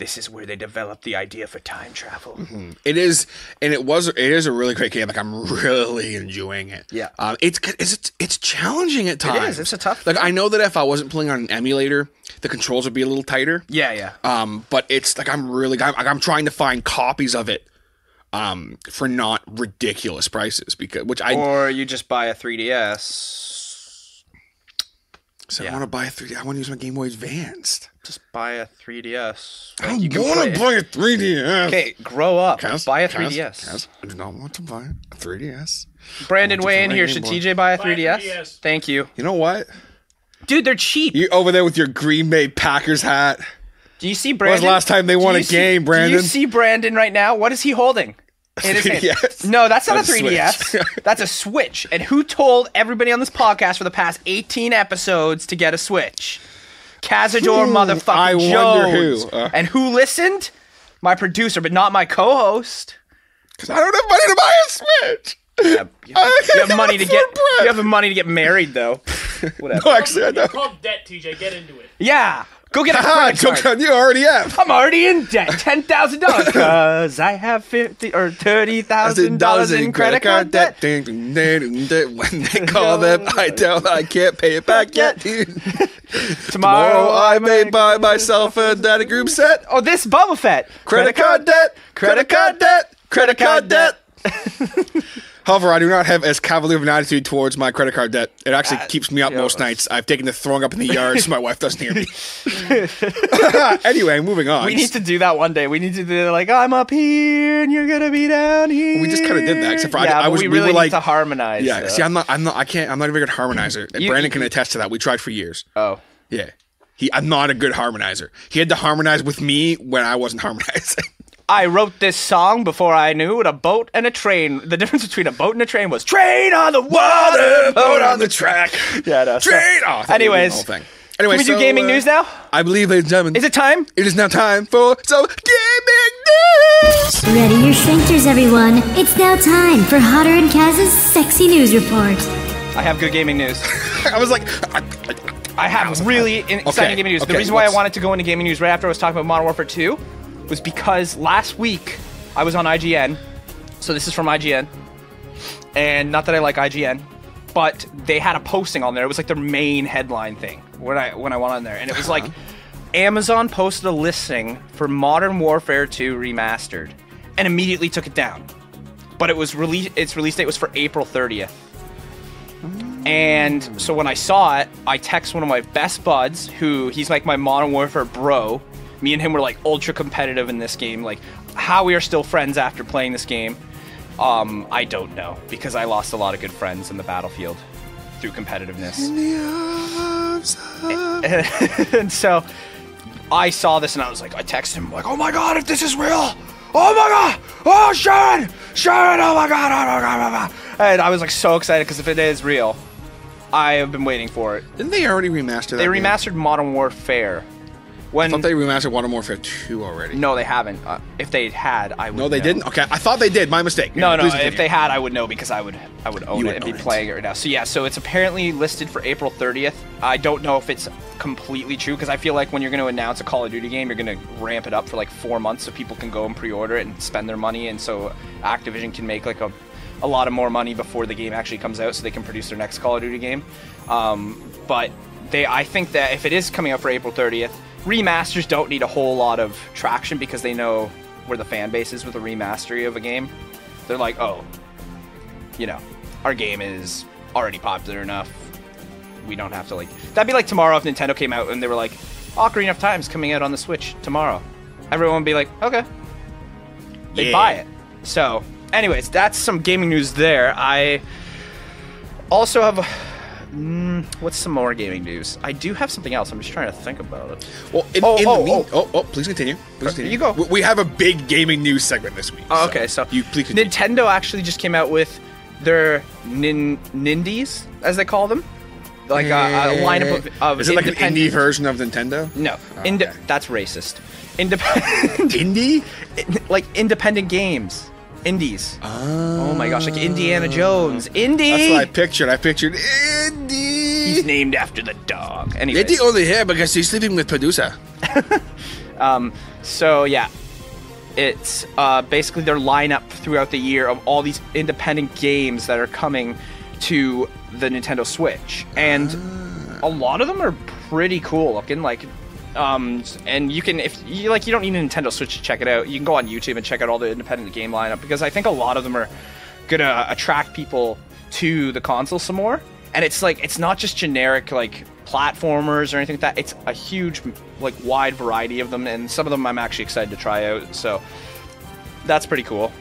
[0.04, 2.38] This is where they developed the idea for time travel.
[2.84, 3.26] It is,
[3.62, 4.10] and it was.
[4.10, 5.08] It is a really great game.
[5.08, 6.88] Like I'm really enjoying it.
[6.92, 7.08] Yeah.
[7.18, 9.60] Um, it's it's it's challenging at times.
[9.60, 10.26] It's It's a tough Like thing.
[10.26, 12.10] I know that if I wasn't playing on an emulator,
[12.42, 13.64] the controls would be a little tighter.
[13.70, 14.12] Yeah, yeah.
[14.26, 17.66] Um, but it's like I'm really I'm, I'm trying to find copies of it,
[18.34, 23.53] um, for not ridiculous prices because which I or you just buy a 3DS.
[25.50, 26.36] So I want to buy a 3D.
[26.36, 27.90] I want to use my Game Boy Advanced.
[28.04, 29.74] Just buy a 3DS.
[29.82, 31.68] I You don't want to buy a 3DS.
[31.68, 32.60] Okay, grow up.
[32.62, 33.66] Kaz, buy a 3DS.
[33.70, 35.86] Kaz, I do not want to buy a 3DS.
[36.28, 37.08] Brandon Want to Wayne here.
[37.08, 38.20] Should TJ buy a 3DS?
[38.22, 38.60] 3DS.
[38.60, 39.08] Thank you.
[39.16, 39.68] You know what?
[40.48, 41.16] Dude, they're cheap.
[41.16, 43.40] You over there with your Green Bay Packers hat.
[44.00, 44.54] Do you see When Brandon?
[44.56, 46.10] was the last time they won a see- game, Brandon?
[46.10, 46.24] Do Brandon?
[46.24, 47.36] you see Brandon right now?
[47.36, 48.16] What is he holding?
[48.64, 49.04] In his hand?
[49.04, 49.50] 3DS.
[49.50, 50.54] No, that's not That's a a 3DS.
[50.70, 50.84] Switch.
[51.04, 51.88] that's a Switch.
[51.92, 55.78] And who told everybody on this podcast for the past 18 episodes to get a
[55.78, 56.40] Switch?
[57.02, 59.24] Cazador motherfucking I wonder Jones.
[59.24, 59.30] who.
[59.32, 59.50] Uh.
[59.54, 60.52] and who listened?
[61.02, 62.96] My producer, but not my co-host.
[63.52, 65.40] Because I don't have money to buy a Switch.
[65.62, 65.68] Yeah,
[66.08, 67.34] you, have, you have money to get.
[67.34, 67.68] bread.
[67.68, 69.02] You have money to get married though.
[69.60, 69.82] Whatever.
[69.86, 70.52] No, actually, I It's don't.
[70.52, 71.38] called debt, TJ.
[71.40, 71.90] Get into it.
[72.00, 73.58] Yeah, go get a credit card.
[73.58, 74.58] joke you already have.
[74.60, 75.50] I'm already in debt.
[75.60, 80.82] Ten thousand dollars because I have fifty or thirty thousand dollars in credit card debt.
[80.82, 82.18] Ding, ding, ding, ding.
[82.18, 85.20] When they call them, I tell I can't pay it back yet.
[85.20, 85.48] dude.
[86.52, 89.64] Tomorrow, Tomorrow I may buy myself a data group set.
[89.72, 90.70] Oh, this Boba Fett.
[90.86, 91.78] Credit card debt.
[91.96, 92.94] Credit card debt.
[93.10, 94.00] Credit card debt.
[95.46, 98.32] However, I do not have as cavalier of an attitude towards my credit card debt.
[98.46, 99.42] It actually keeps me up Uh, yeah.
[99.42, 99.88] most nights.
[99.92, 102.06] I've taken to throwing up in the yard so my wife doesn't hear me.
[103.84, 104.66] anyway, moving on.
[104.66, 105.68] We need to do that one day.
[105.68, 109.02] We need to do like I'm up here and you're gonna be down here.
[109.02, 110.68] We just kinda did that, except for I- yeah, I but was- we we really
[110.68, 111.64] were need like- to harmonize.
[111.64, 111.88] Yeah, though.
[111.88, 113.88] see, I'm not, I'm not, I can't, I'm not a very good harmonizer.
[114.00, 114.92] You- Brandon can attest to that.
[114.92, 115.66] We tried for years.
[115.76, 116.50] oh, Yeah,
[116.96, 118.30] he, I'm not a good harmonizer.
[118.50, 121.04] He had to harmonize with me when I wasn't harmonizing.
[121.50, 124.62] I wrote this song before I knew what a boat and a train.
[124.68, 128.20] The difference between a boat and a train was train on the water, Boat on
[128.20, 128.72] the track.
[129.06, 129.82] Yeah, no, so- Train.
[129.86, 130.84] Oh, I thought we were doing Anyways, whole thing.
[131.20, 132.26] Anyway, Can we do gaming uh, news now?
[132.52, 133.86] I believe, ladies and gentlemen, Is it time?
[133.96, 137.24] it is now time for some gaming news.
[137.26, 138.78] Ready your sphincters, everyone.
[138.98, 142.18] It's now time for Hotter and Kaz's sexy news report.
[142.76, 143.62] I have good gaming news.
[144.06, 144.42] I was like,
[144.74, 144.82] I,
[145.58, 147.26] I have really in- exciting Okay, gaming news.
[147.26, 149.16] the reason why I wanted to go into gaming news right after I was talking
[149.18, 150.00] about Modern Warfare 2
[150.50, 151.98] was because last week
[152.36, 153.18] I was on IGN.
[153.80, 154.68] So this is from IGN.
[155.76, 157.02] And not that I like IGN,
[157.54, 159.04] but they had a posting on there.
[159.04, 161.78] It was like their main headline thing when I when I went on there.
[161.78, 162.34] And it was like uh-huh.
[162.94, 166.92] Amazon posted a listing for Modern Warfare 2 remastered
[167.38, 168.46] and immediately took it down.
[169.18, 171.52] But it was release its release date was for April 30th.
[173.06, 177.10] And so when I saw it, I text one of my best buds, who he's
[177.10, 178.62] like my Modern Warfare bro.
[179.04, 181.20] Me and him were like ultra competitive in this game, like
[181.56, 183.58] how we are still friends after playing this game.
[184.18, 187.58] Um, I don't know because I lost a lot of good friends in the battlefield
[188.22, 189.00] through competitiveness.
[191.94, 192.46] and so
[193.30, 195.66] I saw this and I was like, I texted him like, "Oh my god, if
[195.66, 196.34] this is real!
[196.74, 197.42] Oh my god!
[197.66, 198.50] Oh Sharon!
[198.74, 199.20] Sharon!
[199.20, 199.70] Oh my god!
[199.70, 200.28] Oh my god!
[200.28, 202.78] Oh my god!" And I was like so excited because if it is real,
[203.52, 204.64] I have been waiting for it.
[204.78, 205.78] Didn't they already remaster that?
[205.78, 206.04] They game?
[206.04, 207.44] remastered Modern Warfare.
[208.14, 210.14] I When thought they remastered Modern Warfare 2 already.
[210.16, 210.80] no, they haven't.
[210.86, 212.18] Uh, if they had, I would.
[212.20, 212.44] No, they know.
[212.44, 212.68] didn't.
[212.68, 213.50] Okay, I thought they did.
[213.50, 213.96] My mistake.
[213.96, 214.22] No, no.
[214.30, 216.48] Please If they had, I would know because I would, I would own You it
[216.54, 216.78] would and be it.
[216.78, 217.34] playing it right now.
[217.34, 219.74] So yeah, so it's apparently listed for April 30th.
[220.04, 222.88] I don't know if it's completely true because I feel like when you're going to
[222.88, 225.40] announce a Call of Duty game, you're going to ramp it up for like four
[225.40, 228.94] months so people can go and pre-order it and spend their money, and so Activision
[228.94, 229.52] can make like a,
[230.04, 232.50] a lot of more money before the game actually comes out, so they can produce
[232.50, 233.44] their next Call of Duty game.
[233.90, 234.92] Um, but
[235.32, 237.52] they, I think that if it is coming out for April 30th,
[237.84, 240.88] remasters don't need a whole lot of traction because they know
[241.26, 243.30] where the fan base is with a remastery of a game.
[243.88, 244.44] They're like, oh,
[245.58, 245.80] you know,
[246.26, 248.32] our game is already popular enough.
[249.28, 249.90] We don't have to like.
[250.14, 251.92] That'd be like tomorrow if Nintendo came out and they were like,
[252.36, 254.42] Ocarina of Time's coming out on the Switch tomorrow.
[254.92, 255.84] Everyone would be like, okay.
[257.16, 257.32] They Yeah.
[257.32, 257.68] buy it.
[258.04, 258.44] So,
[258.74, 260.54] anyways, that's some gaming news there.
[260.58, 261.02] I
[262.30, 262.86] also have.
[263.54, 265.38] Mm, what's some more gaming news?
[265.44, 266.32] I do have something else.
[266.32, 267.48] I'm just trying to think about it.
[267.72, 268.90] Well, in, Oh, in oh, the mean, oh.
[268.94, 269.00] oh.
[269.00, 269.56] oh, please continue.
[269.78, 270.12] Please continue.
[270.12, 270.32] you go.
[270.50, 272.44] We, have a big gaming news segment this week.
[272.50, 273.70] Oh, okay, so you please continue.
[273.70, 275.20] Nintendo actually just came out with
[275.62, 278.44] their nin- Nindies, as they call them,
[279.08, 282.34] like a, a lineup of, of Is it like an indie version of Nintendo?
[282.36, 283.14] No, Oh, inde- okay.
[283.28, 284.00] that's racist.
[284.40, 285.84] Independent, Indie?
[286.50, 287.92] like independent games,
[288.26, 288.80] indies.
[288.82, 289.50] Ah.
[289.50, 289.56] Oh.
[289.56, 291.52] my gosh, like Indiana Jones, indie.
[291.52, 292.30] That's what I pictured.
[292.30, 294.06] I pictured Indie.
[294.08, 295.56] He's named after the dog.
[295.56, 297.78] Anyway, Indie only here because he's sleeping with Medusa.
[299.00, 299.34] Um,
[299.64, 300.30] so yeah,
[301.18, 305.88] it's uh, basically their lineup throughout the year of all these independent games that are
[305.88, 306.38] coming
[306.82, 309.80] to the Nintendo Switch, and ah.
[309.84, 310.54] a lot of them are
[310.90, 311.82] pretty cool looking.
[311.82, 312.06] Like,
[312.56, 315.62] um, and you can if you like, you don't need a Nintendo Switch to check
[315.62, 315.88] it out.
[315.88, 318.30] You can go on YouTube and check out all the independent game lineup because I
[318.30, 319.10] think a lot of them are
[319.68, 320.98] gonna attract people
[321.32, 322.62] to the console some more.
[322.94, 326.38] And it's like it's not just generic like platformers or anything like that.
[326.38, 327.22] It's a huge
[327.60, 330.76] like wide variety of them, and some of them I'm actually excited to try out.
[330.76, 331.02] So
[332.06, 332.72] that's pretty cool.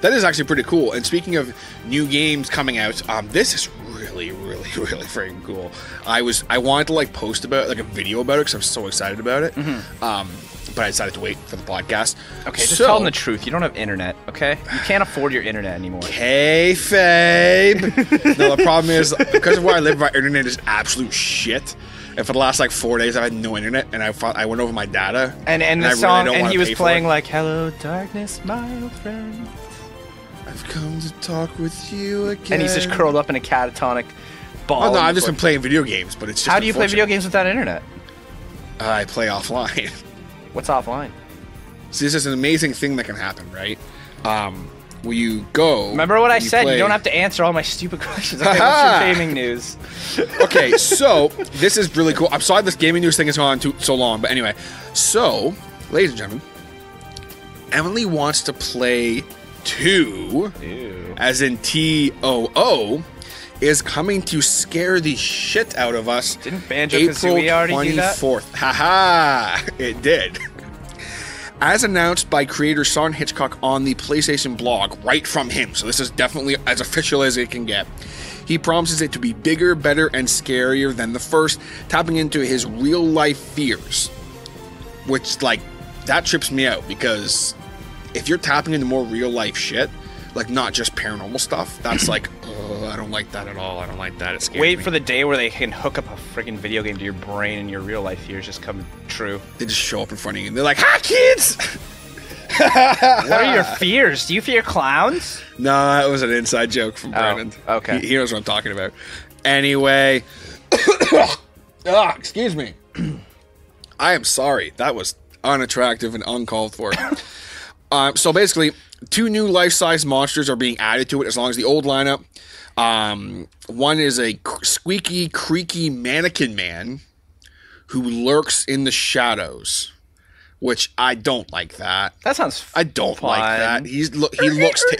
[0.00, 0.92] That is actually pretty cool.
[0.92, 1.54] And speaking of
[1.86, 3.68] new games coming out, um, this is
[4.12, 5.70] really, really, really freaking cool.
[6.06, 8.62] I was I wanted to like post about like a video about it because I'm
[8.62, 9.56] so excited about it.
[10.02, 10.30] Um,
[10.74, 12.14] but I decided to wait for the podcast.
[12.16, 12.48] Mm-hmm.
[12.48, 13.44] Okay, just so, tell them the truth.
[13.44, 14.56] You don't have internet, okay?
[14.72, 16.00] You can't afford your internet anymore.
[16.04, 17.82] Kayfabe.
[18.38, 21.76] no, the problem is because of where I live, my internet is absolute shit.
[22.16, 24.44] And for the last like four days, I've had no internet, and I thought I
[24.46, 25.34] went over my data.
[25.46, 28.82] And and the I really song, don't and he was playing like "Hello, darkness, my
[28.82, 29.48] old friend,"
[30.52, 32.52] I've come to talk with you again.
[32.54, 34.04] and he's just curled up in a catatonic
[34.66, 34.82] ball.
[34.84, 36.86] Oh no, I've just been playing video games, but it's just How do you play
[36.88, 37.82] video games without internet?
[38.78, 39.88] I play offline.
[40.52, 41.10] What's offline?
[41.90, 43.78] See, this is an amazing thing that can happen, right?
[44.24, 44.68] Um,
[45.02, 45.88] where you go.
[45.90, 46.64] Remember what I you said?
[46.64, 48.42] play- You don't have to answer all my stupid questions.
[48.42, 49.76] Okay, what's your gaming news?
[50.42, 52.28] okay, so this is really cool.
[52.30, 54.52] I'm sorry this gaming news thing has gone on too, so long, but anyway.
[54.92, 55.54] So,
[55.90, 56.42] ladies and gentlemen,
[57.72, 59.24] Emily wants to play
[59.64, 60.52] two,
[61.16, 63.04] as in T O O,
[63.60, 66.36] is coming to scare the shit out of us.
[66.36, 68.16] Didn't Banjo-Tooie already do that?
[68.16, 68.54] 24th.
[68.54, 70.38] Haha, it did.
[71.60, 76.00] As announced by creator Shawn Hitchcock on the PlayStation blog, right from him, so this
[76.00, 77.86] is definitely as official as it can get.
[78.48, 82.66] He promises it to be bigger, better, and scarier than the first, tapping into his
[82.66, 84.08] real life fears.
[85.06, 85.60] Which, like,
[86.06, 87.54] that trips me out because
[88.14, 89.90] if you're tapping into more real life shit,
[90.34, 93.78] like not just paranormal stuff, that's like, oh, I don't like that at all.
[93.78, 94.34] I don't like that.
[94.34, 94.84] It's Wait me.
[94.84, 97.58] for the day where they can hook up a freaking video game to your brain
[97.58, 99.40] and your real life fears just come true.
[99.58, 101.56] They just show up in front of you and they're like, "Hi, kids!"
[102.58, 104.26] What are your fears?
[104.26, 105.40] Do you fear clowns?
[105.58, 107.14] No, that was an inside joke from.
[107.14, 108.00] Oh, okay.
[108.00, 108.92] He, he knows what I'm talking about.
[109.44, 110.22] Anyway,
[111.86, 112.74] ah, excuse me.
[113.98, 114.72] I am sorry.
[114.76, 116.92] That was unattractive and uncalled for.
[117.92, 118.72] um, so basically,
[119.10, 122.24] two new life-size monsters are being added to it, as long as the old lineup.
[122.76, 127.00] Um, one is a squeaky, creaky mannequin man
[127.88, 129.92] who lurks in the shadows,
[130.58, 132.14] which I don't like that.
[132.24, 132.64] That sounds.
[132.74, 133.28] I don't fun.
[133.30, 133.84] like that.
[133.86, 134.82] He's lo- he looks.
[134.90, 134.96] Te-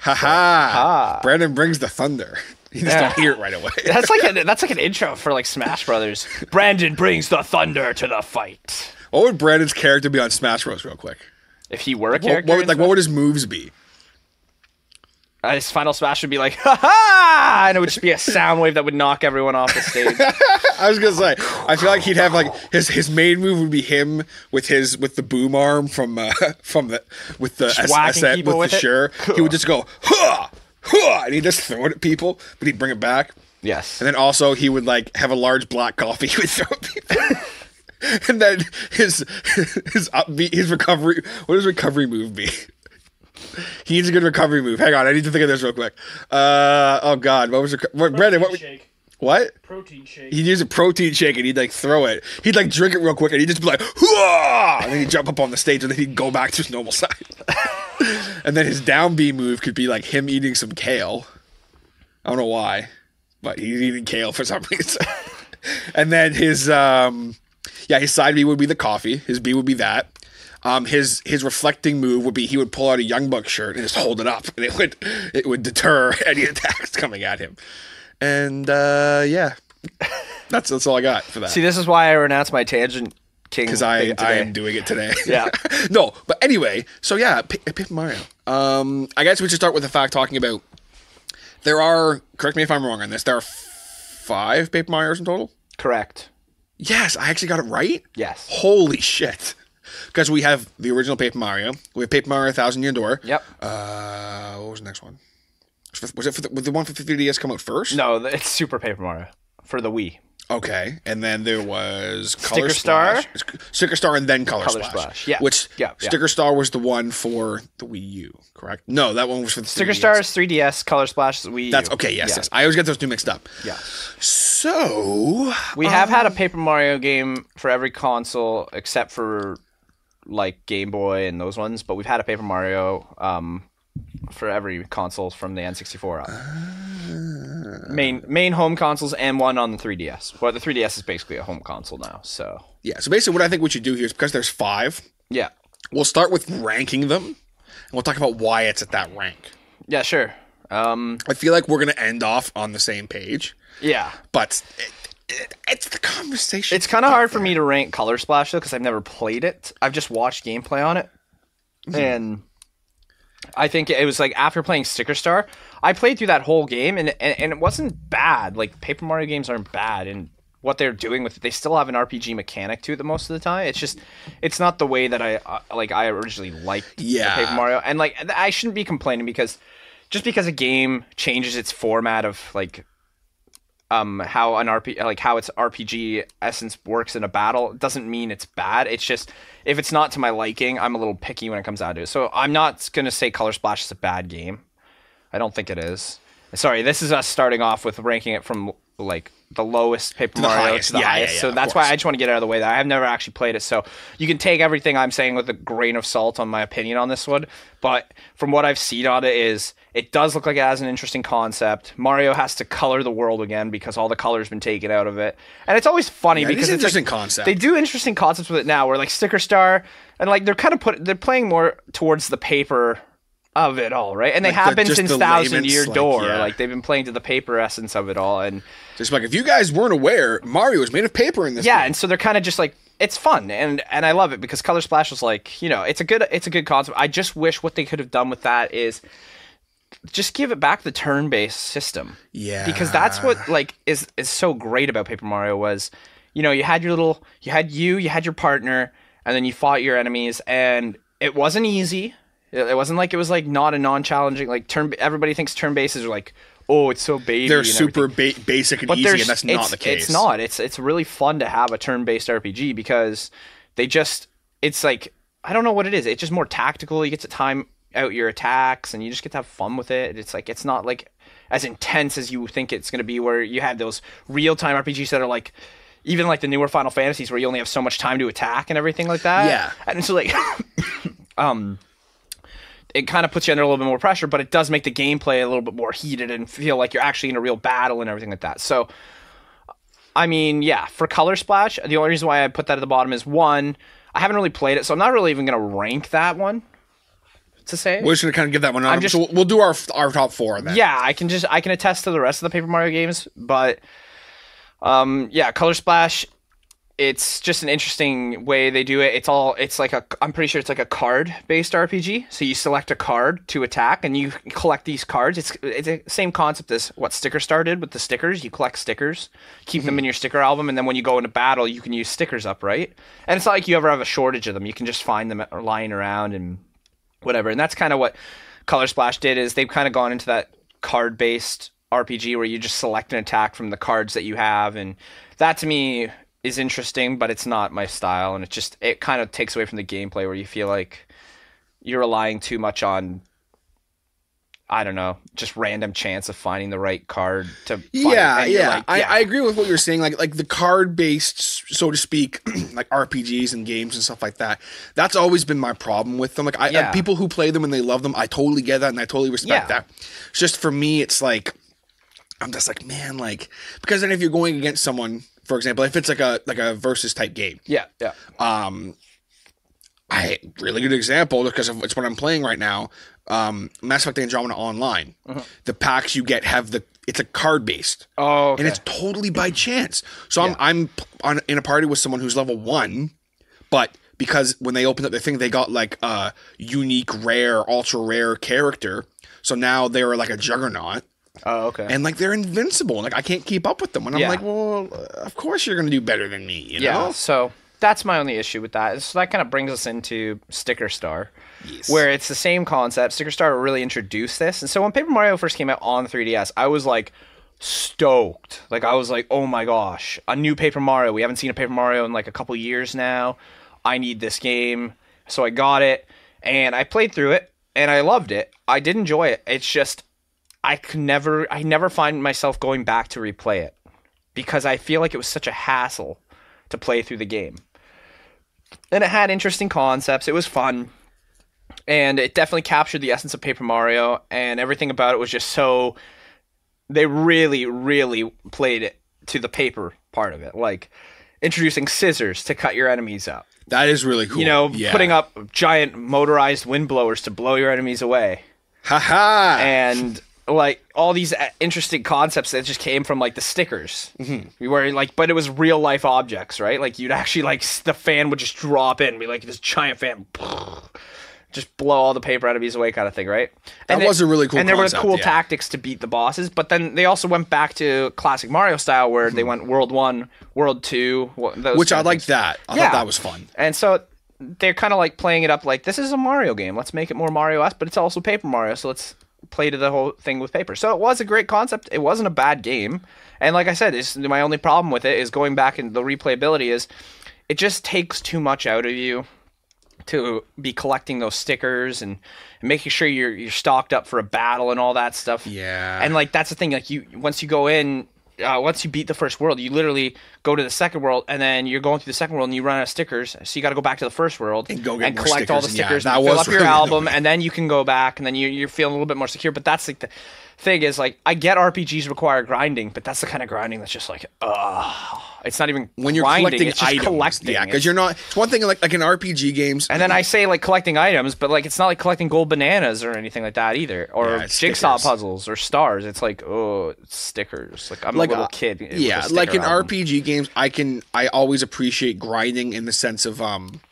[0.00, 1.20] Haha!
[1.22, 2.38] Brandon brings the thunder.
[2.74, 3.00] You just Yeah.
[3.08, 3.70] don't hear it right away.
[3.86, 6.26] That's like a, that's like an intro for like Smash Brothers.
[6.50, 8.92] Brandon brings the thunder to the fight.
[9.10, 10.84] What would Brandon's character be on Smash Bros.
[10.84, 11.18] Real quick?
[11.70, 13.70] If he were a character, what would, in like, what would his moves be?
[15.42, 18.18] uh, his final smash would be like ha ha, and it would just be a
[18.18, 20.16] sound wave that would knock everyone off the stage.
[20.80, 21.34] I was gonna say,
[21.68, 24.96] I feel like he'd have like his his main move would be him with his
[24.96, 26.32] with the boom arm from uh,
[26.62, 27.02] from the
[27.38, 28.80] with the S- S- people with the with it?
[28.80, 29.10] sure.
[29.34, 30.50] He would just go ha
[30.84, 33.32] ha, and he'd just throw it at people, but he'd bring it back.
[33.62, 34.00] yes.
[34.00, 36.82] And then also he would like have a large black coffee he would throw at
[36.82, 37.26] people.
[38.28, 39.24] and then his
[39.92, 42.48] his upbeat his recovery what does recovery move be?
[43.84, 44.78] He needs a good recovery move.
[44.80, 45.94] Hang on, I need to think of this real quick.
[46.30, 48.90] Uh oh god, what was reco- what Brandon, what Protein shake.
[49.18, 49.60] What?
[49.62, 50.32] Protein shake.
[50.32, 52.22] He'd use a protein shake and he'd like throw it.
[52.42, 54.82] He'd like drink it real quick and he'd just be like, Hooah!
[54.82, 56.70] and then he'd jump up on the stage and then he'd go back to his
[56.70, 57.10] normal size.
[58.44, 61.26] and then his down B move could be like him eating some kale.
[62.24, 62.88] I don't know why,
[63.42, 65.06] but he's eating kale for some reason.
[65.94, 67.36] and then his um
[67.88, 69.18] yeah, his side B would be the coffee.
[69.18, 70.08] His B would be that.
[70.62, 73.76] Um, his his reflecting move would be he would pull out a Young Buck shirt
[73.76, 74.96] and just hold it up, and it would
[75.34, 77.56] it would deter any attacks coming at him.
[78.20, 79.54] And uh, yeah,
[80.48, 81.50] that's that's all I got for that.
[81.50, 83.14] See, this is why I renounced my tangent
[83.50, 85.12] king because I I am doing it today.
[85.26, 85.50] Yeah.
[85.90, 88.18] no, but anyway, so yeah, P- Paper Mario.
[88.46, 90.62] Um, I guess we should start with the fact talking about
[91.62, 92.20] there are.
[92.36, 93.22] Correct me if I'm wrong on this.
[93.22, 95.50] There are five Paper Mario's in total.
[95.78, 96.28] Correct.
[96.78, 98.02] Yes, I actually got it right.
[98.16, 98.48] Yes.
[98.50, 99.54] Holy shit!
[100.06, 101.72] Because we have the original Paper Mario.
[101.94, 103.20] We have Paper Mario Thousand Year Door.
[103.24, 103.42] Yep.
[103.60, 105.18] Uh, what was the next one?
[106.02, 107.96] Was it for the, the one for the 3DS come out first?
[107.96, 109.26] No, it's Super Paper Mario
[109.64, 110.18] for the Wii.
[110.50, 113.22] Okay, and then there was Color Sticker Star?
[113.22, 113.44] Splash.
[113.72, 114.90] Sticker Star, and then Color, Color Splash.
[114.90, 115.38] Splash, yeah.
[115.40, 116.08] Which Yeah, yeah.
[116.08, 118.82] Sticker Star was the one for the Wii U, correct?
[118.86, 119.96] No, that one was for the Sticker 3DS.
[119.96, 121.70] Star is 3DS, Color Splash is Wii.
[121.70, 122.14] That's okay.
[122.14, 122.36] Yes, Yeah.
[122.36, 122.48] yes.
[122.52, 123.48] I always get those two mixed up.
[123.64, 123.78] Yeah.
[124.20, 129.56] So We have had a Paper Mario game for every console except for
[130.26, 133.62] like Game Boy and those ones, but we've had a Paper Mario um,
[134.30, 137.88] for every console from the N64 up.
[137.88, 140.38] Main main home consoles and one on the 3DS.
[140.40, 142.98] But the 3DS is basically a home console now, so yeah.
[143.00, 145.50] So basically, what I think we should do here is because there's five, yeah,
[145.92, 149.50] we'll start with ranking them, and we'll talk about why it's at that rank.
[149.86, 150.34] yeah, sure,
[150.70, 154.12] um, I feel like we're gonna end off on the same page, yeah.
[154.32, 154.92] but it,
[155.28, 156.74] it, it's the conversation.
[156.76, 159.44] It's kind of hard for me to rank Color Splash though because I've never played
[159.44, 159.72] it.
[159.80, 161.08] I've just watched gameplay on it,
[161.92, 162.42] and
[163.56, 165.46] I think it was like after playing Sticker Star,
[165.82, 168.56] I played through that whole game and, and and it wasn't bad.
[168.56, 170.30] Like Paper Mario games aren't bad and
[170.64, 173.28] what they're doing with it, they still have an RPG mechanic to it the most
[173.28, 173.66] of the time.
[173.66, 174.00] It's just
[174.40, 177.36] it's not the way that I uh, like I originally liked Yeah.
[177.36, 177.78] Paper Mario.
[177.84, 179.58] And like I shouldn't be complaining because
[180.08, 182.86] just because a game changes its format of like
[183.90, 188.30] um how an RP like how its RPG essence works in a battle doesn't mean
[188.30, 188.86] it's bad.
[188.86, 189.32] It's just
[189.64, 192.02] if it's not to my liking, I'm a little picky when it comes down to
[192.02, 192.06] it.
[192.06, 194.60] So I'm not gonna say Color Splash is a bad game.
[195.32, 196.18] I don't think it is.
[196.54, 200.56] Sorry, this is us starting off with ranking it from like the lowest Paper Mario
[200.56, 200.88] highest.
[200.88, 201.34] to the Yeah, yeah, highest.
[201.34, 201.84] yeah, so that's course.
[201.86, 202.58] why I just want to get out of the way.
[202.60, 203.84] That I've never actually played it, so
[204.18, 207.08] you can take everything I'm saying with a grain of salt on my opinion on
[207.08, 207.46] this one.
[207.80, 210.88] But from what I've seen on it, is it does look like it has an
[210.88, 211.92] interesting concept.
[211.96, 215.18] Mario has to color the world again because all the color's been taken out of
[215.18, 215.36] it,
[215.66, 217.46] and it's always funny Yeah, because it's like- interesting concept.
[217.46, 219.84] They do interesting concepts with it now, where like Sticker Star
[220.18, 222.98] and like they're kind of put they're playing more towards the paper
[223.56, 224.34] of it all, right?
[224.34, 226.24] And they Like have been since Thousand Year like, Door.
[226.26, 226.38] yeah.
[226.38, 228.62] Like they've been playing to the paper essence of it all, and
[228.96, 231.64] Just like if you guys weren't aware, Mario is made of paper in this.
[231.64, 231.86] yeah, game.
[231.86, 234.62] and so they're kind of just like it's fun, and and I love it because
[234.62, 236.96] Color Splash was like you know it's a good it's a good concept.
[236.98, 239.00] I just wish what they could have done with that is
[240.10, 242.16] just give it back the turn-based system.
[242.32, 242.66] Yeah.
[242.66, 245.90] because that's what like is is so great about Paper Mario was,
[246.34, 248.92] you know, you had your little, you had you, you had your partner,
[249.24, 252.14] and then you fought your enemies, and it wasn't easy.
[252.54, 254.94] It wasn't like it was like not a non-challenging like turn.
[254.98, 256.32] Everybody thinks turn bases are like,
[256.68, 257.48] oh, it's so baby.
[257.48, 260.04] they're super ba- basic and But easy, and that's not the case.
[260.04, 260.38] It's not.
[260.40, 263.30] It's it's really fun to have a turn-based RPG because
[263.74, 264.28] they just
[264.62, 265.12] it's like
[265.42, 266.06] I don't know what it is.
[266.06, 267.04] It's just more tactical.
[267.04, 269.90] You get to time out your attacks and you just get to have fun with
[269.90, 270.16] it.
[270.16, 271.10] It's like it's not like
[271.50, 275.10] as intense as you think it's going to be where you have those real-time RPGs
[275.10, 275.52] that are like
[276.04, 278.70] even like the newer Final Fantasies where you only have so much time to attack
[278.70, 279.46] and everything like that.
[279.46, 279.72] Yeah.
[279.86, 280.32] And so like
[281.38, 281.78] um
[282.94, 284.84] it kind of puts you under a little bit more pressure, but it does make
[284.84, 287.56] the gameplay a little bit more heated and feel like you're actually in a real
[287.56, 288.60] battle and everything like that.
[288.60, 288.88] So,
[290.16, 292.86] I mean, yeah, for Color Splash, the only reason why I put that at the
[292.86, 293.76] bottom is one,
[294.14, 296.62] I haven't really played it, so I'm not really even going to rank that one
[297.66, 298.00] to say.
[298.02, 298.84] We're just gonna kind of give that one.
[298.84, 300.76] I'm just- so we'll- we'll do our our top four then.
[300.76, 303.26] yeah, I can just I can attest to the rest of the Paper Mario games,
[303.36, 303.78] but
[304.82, 306.26] um yeah, Color Splash
[306.96, 309.14] it's just an interesting way they do it.
[309.14, 312.26] It's all it's like a I'm pretty sure it's like a card based RPG.
[312.30, 315.36] So you select a card to attack and you collect these cards.
[315.36, 318.44] It's it's the same concept as what Sticker Star did with the stickers.
[318.44, 319.28] You collect stickers,
[319.66, 320.00] keep them mm-hmm.
[320.00, 322.46] in your sticker album and then when you go into battle, you can use stickers
[322.46, 322.92] up, right?
[323.26, 324.66] And it's not like you ever have a shortage of them.
[324.66, 326.58] You can just find them lying around and
[327.22, 327.50] whatever.
[327.50, 328.14] And that's kind of what
[328.66, 332.58] Color Splash did is they've kind of gone into that card based RPG where you
[332.58, 334.96] just select an attack from the cards that you have and
[335.38, 336.08] that to me
[336.44, 339.64] is interesting, but it's not my style and it just it kind of takes away
[339.64, 341.08] from the gameplay where you feel like
[341.80, 343.20] you're relying too much on
[344.68, 347.82] I don't know, just random chance of finding the right card to.
[347.92, 348.82] Yeah, And you're yeah.
[348.88, 350.00] I, I agree with what you're saying.
[350.00, 352.40] Like like the card based, so to speak,
[352.72, 354.60] like RPGs and games and stuff like that.
[354.94, 356.46] That's always been my problem with them.
[356.46, 356.88] Like I, Yeah.
[356.88, 359.04] I people who play them and they love them, I totally get that and I
[359.04, 359.80] totally respect Yeah.
[359.80, 359.90] that.
[360.30, 361.52] It's just for me, it's like
[362.40, 363.50] I'm just like man, like
[363.82, 366.74] because then if you're going against someone, for example, if it's like a like a
[366.74, 368.12] versus type game, yeah, yeah.
[368.38, 368.94] um
[370.10, 372.90] I really good example because of it's what I'm playing right now.
[373.26, 375.14] Um Mass Effect Andromeda Online.
[375.64, 378.06] The packs you get have the it's a card based.
[378.16, 378.62] Oh, okay.
[378.62, 380.02] And it's totally by chance.
[380.28, 380.90] So I'm I'm
[381.22, 383.10] on in a party with someone who's level 1,
[383.70, 388.00] but because when they opened up the thing they got like a unique rare ultra
[388.00, 389.06] rare character.
[389.42, 391.02] So now they're like a juggernaut
[391.44, 391.86] oh, okay.
[391.90, 393.02] and like they're invincible.
[393.02, 394.06] Like I can't keep up with them.
[394.06, 396.92] And I'm like, "Well, of course you're going to do better than me, you Yeah,
[396.94, 399.02] know?" so that's my only issue with that.
[399.02, 401.30] So that kind of brings us into Sticker Star,
[401.88, 403.12] where it's the same concept.
[403.14, 406.52] Sticker Star really introduced this, and so when Paper Mario first came out on 3DS,
[406.56, 407.12] I was like
[407.58, 408.62] stoked.
[408.70, 411.12] Like I was like, oh my gosh, a new Paper Mario.
[411.12, 413.36] We haven't seen a Paper Mario in like a couple years now.
[413.84, 414.94] I need this game,
[415.26, 416.08] so I got it,
[416.42, 418.52] and I played through it, and I loved it.
[418.66, 419.42] I did enjoy it.
[419.46, 420.04] It's just
[420.64, 423.74] I could never, I never find myself going back to replay it
[424.34, 426.18] because I feel like it was such a hassle
[426.70, 427.56] to play through the game.
[428.90, 430.26] And it had interesting concepts.
[430.26, 430.88] It was fun.
[431.86, 435.50] And it definitely captured the essence of Paper Mario and everything about it was just
[435.50, 435.94] so
[436.88, 440.54] they really really played it to the paper part of it.
[440.54, 440.90] Like
[441.42, 443.46] introducing scissors to cut your enemies up.
[443.68, 444.38] That is really cool.
[444.38, 444.92] You know, Yeah.
[444.92, 448.42] putting up giant motorized wind blowers to blow your enemies away
[448.84, 449.58] Ha ha!
[449.60, 454.66] and like all these uh, interesting concepts that just came from like the stickers Mm-hmm.
[454.68, 458.28] where like but it was real life objects right like you'd actually like the fan
[458.30, 460.26] would just drop in and be like this giant fan
[461.52, 463.48] just blow all the paper out of his way kind of thing, right?
[463.86, 465.22] That was a really cool And there were cool yeah.
[465.24, 469.08] tactics to beat the bosses, but then they also went back to classic Mario style
[469.12, 471.78] where they went World One, World Two, those.
[471.78, 472.58] Which I liked that.
[472.68, 472.82] I Yeah.
[472.90, 473.46] thought that was fun.
[473.54, 474.02] And so
[474.40, 476.76] they're kind of like playing it up like this is a Mario game.
[476.76, 478.74] Let's make it more Mario esque, but it's also Paper Mario.
[478.74, 479.14] So let's
[479.50, 480.74] play to the whole thing with paper.
[480.74, 481.88] So it was a great concept.
[481.92, 483.00] It wasn't a bad game.
[483.40, 486.66] And like I said, my only problem with it is going back and the replayability
[486.66, 486.88] is
[487.48, 489.26] it just takes too much out of you
[490.06, 492.18] to be collecting those stickers and,
[492.60, 495.46] and making sure you're you're stocked up for a battle and all that stuff.
[495.46, 496.00] Yeah.
[496.02, 496.72] And like that's the thing.
[496.72, 498.06] Like you once you go in,
[498.42, 501.40] uh, once you beat the first world, you literally go to the second world, and
[501.40, 503.36] then you're going through the second world, and you run out of stickers.
[503.42, 505.50] So you got to go back to the first world And go get more collect
[505.50, 507.84] all the stickers, and yeah, and fill up your album, and then you can go
[507.84, 509.52] back, and then you, you're feeling a little bit more secure.
[509.52, 510.08] But that's like the
[510.58, 513.92] thing is like I get RPGs require grinding, but that's the kind of grinding that's
[513.92, 515.20] just like, ugh.
[515.44, 517.48] It's not even When you're grinding, collecting it's just items, collecting.
[517.52, 518.12] yeah, because you're not.
[518.12, 519.86] It's one thing like like in RPG games.
[519.90, 523.04] and then I say like collecting items, but like it's not like collecting gold bananas
[523.04, 525.10] or anything like that either, or Yeah, jigsaw stickers.
[525.10, 526.06] puzzles or stars.
[526.06, 527.90] It's like oh, stickers.
[527.90, 528.80] Like I'm like a little uh, kid.
[528.92, 529.88] Yeah, like in album.
[529.88, 533.82] RPG games, I can I always appreciate grinding in the sense of um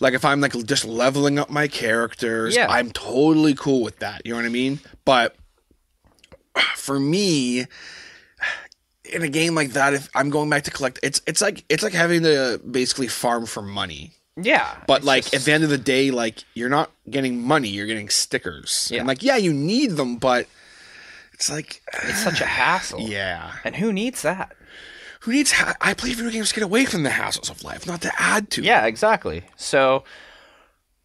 [0.00, 2.66] like if I'm like just leveling up my characters, Yeah.
[2.70, 4.22] I'm totally cool with that.
[4.24, 4.80] You know what I mean?
[5.04, 5.36] But
[6.76, 7.66] for me
[9.04, 11.82] in a game like that if I'm going back to collect it's it's like it's
[11.82, 14.12] like having to basically farm for money.
[14.40, 17.68] Yeah, But like just- at the end of the day, like you're not getting money,
[17.70, 18.88] you're getting stickers.
[18.92, 19.00] Yeah.
[19.00, 20.46] And like, yeah, you need them, but
[21.32, 23.00] it's like it's such a hassle.
[23.00, 23.54] yeah.
[23.64, 24.54] and who needs that?
[25.22, 25.50] Who needs?
[25.50, 28.12] Ha- I play video games to get away from the hassles of life, not to
[28.16, 28.62] add to.
[28.62, 29.42] Yeah, exactly.
[29.56, 30.04] So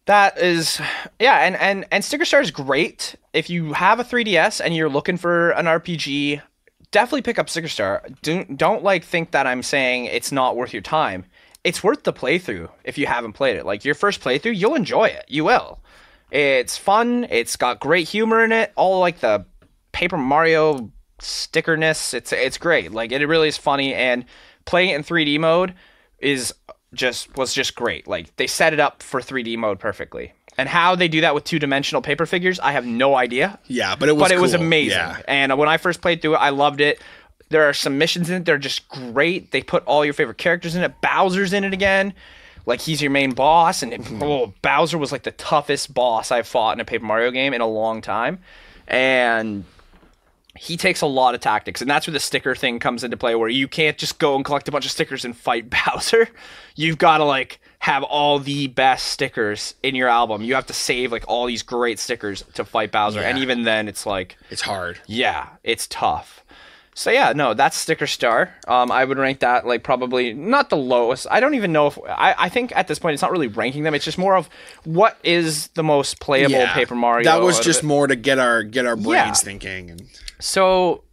[0.06, 0.80] that is
[1.18, 4.88] yeah, and and and Sticker Star is great if you have a 3DS and you're
[4.88, 6.42] looking for an RPG.
[6.90, 8.06] Definitely pick up Sticker Star.
[8.22, 11.24] Don't don't like think that I'm saying it's not worth your time.
[11.64, 13.64] It's worth the playthrough if you haven't played it.
[13.64, 15.24] Like your first playthrough, you'll enjoy it.
[15.28, 15.80] You will.
[16.30, 17.26] It's fun.
[17.30, 18.72] It's got great humor in it.
[18.76, 19.46] All like the
[19.92, 20.90] Paper Mario
[21.20, 22.12] stickerness.
[22.12, 22.92] It's it's great.
[22.92, 24.26] Like it really is funny and
[24.66, 25.74] playing it in 3D mode
[26.18, 26.54] is
[26.94, 28.06] just was just great.
[28.06, 30.32] Like they set it up for 3D mode perfectly.
[30.56, 33.58] And how they do that with two-dimensional paper figures, I have no idea.
[33.66, 34.22] Yeah, but it was.
[34.22, 34.98] but it was amazing.
[34.98, 35.20] Yeah.
[35.26, 37.00] And when I first played through it, I loved it.
[37.48, 39.50] There are some missions in it they're just great.
[39.50, 41.00] They put all your favorite characters in it.
[41.00, 42.14] Bowser's in it again.
[42.66, 44.22] Like he's your main boss, and it, Mm-hmm.
[44.22, 47.60] oh, Bowser was like the toughest boss I've fought in a Paper Mario game in
[47.60, 48.38] a long time,
[48.88, 49.64] and
[50.56, 53.34] he takes a lot of tactics, and that's where the sticker thing comes into play,
[53.34, 56.28] where you can't just go and collect a bunch of stickers and fight Bowser.
[56.76, 60.42] You've got to like have all the best stickers in your album.
[60.42, 63.88] You have to save like all these great stickers to fight Bowser, and even then,
[63.88, 65.00] it's like It's hard.
[65.06, 66.40] yeah, it's tough.
[66.96, 68.54] So yeah, no, that's Sticker Star.
[68.68, 71.26] Um, I would rank that like probably not the lowest.
[71.28, 73.82] I don't even know if I, I think at this point it's not really ranking
[73.82, 73.94] them.
[73.94, 74.48] It's just more of
[74.84, 76.72] what is the most playable Yeah.
[76.72, 77.24] Paper Mario.
[77.24, 79.32] That was just more to get our get our brains Yeah.
[79.34, 79.90] thinking.
[79.90, 80.08] And
[80.40, 81.04] So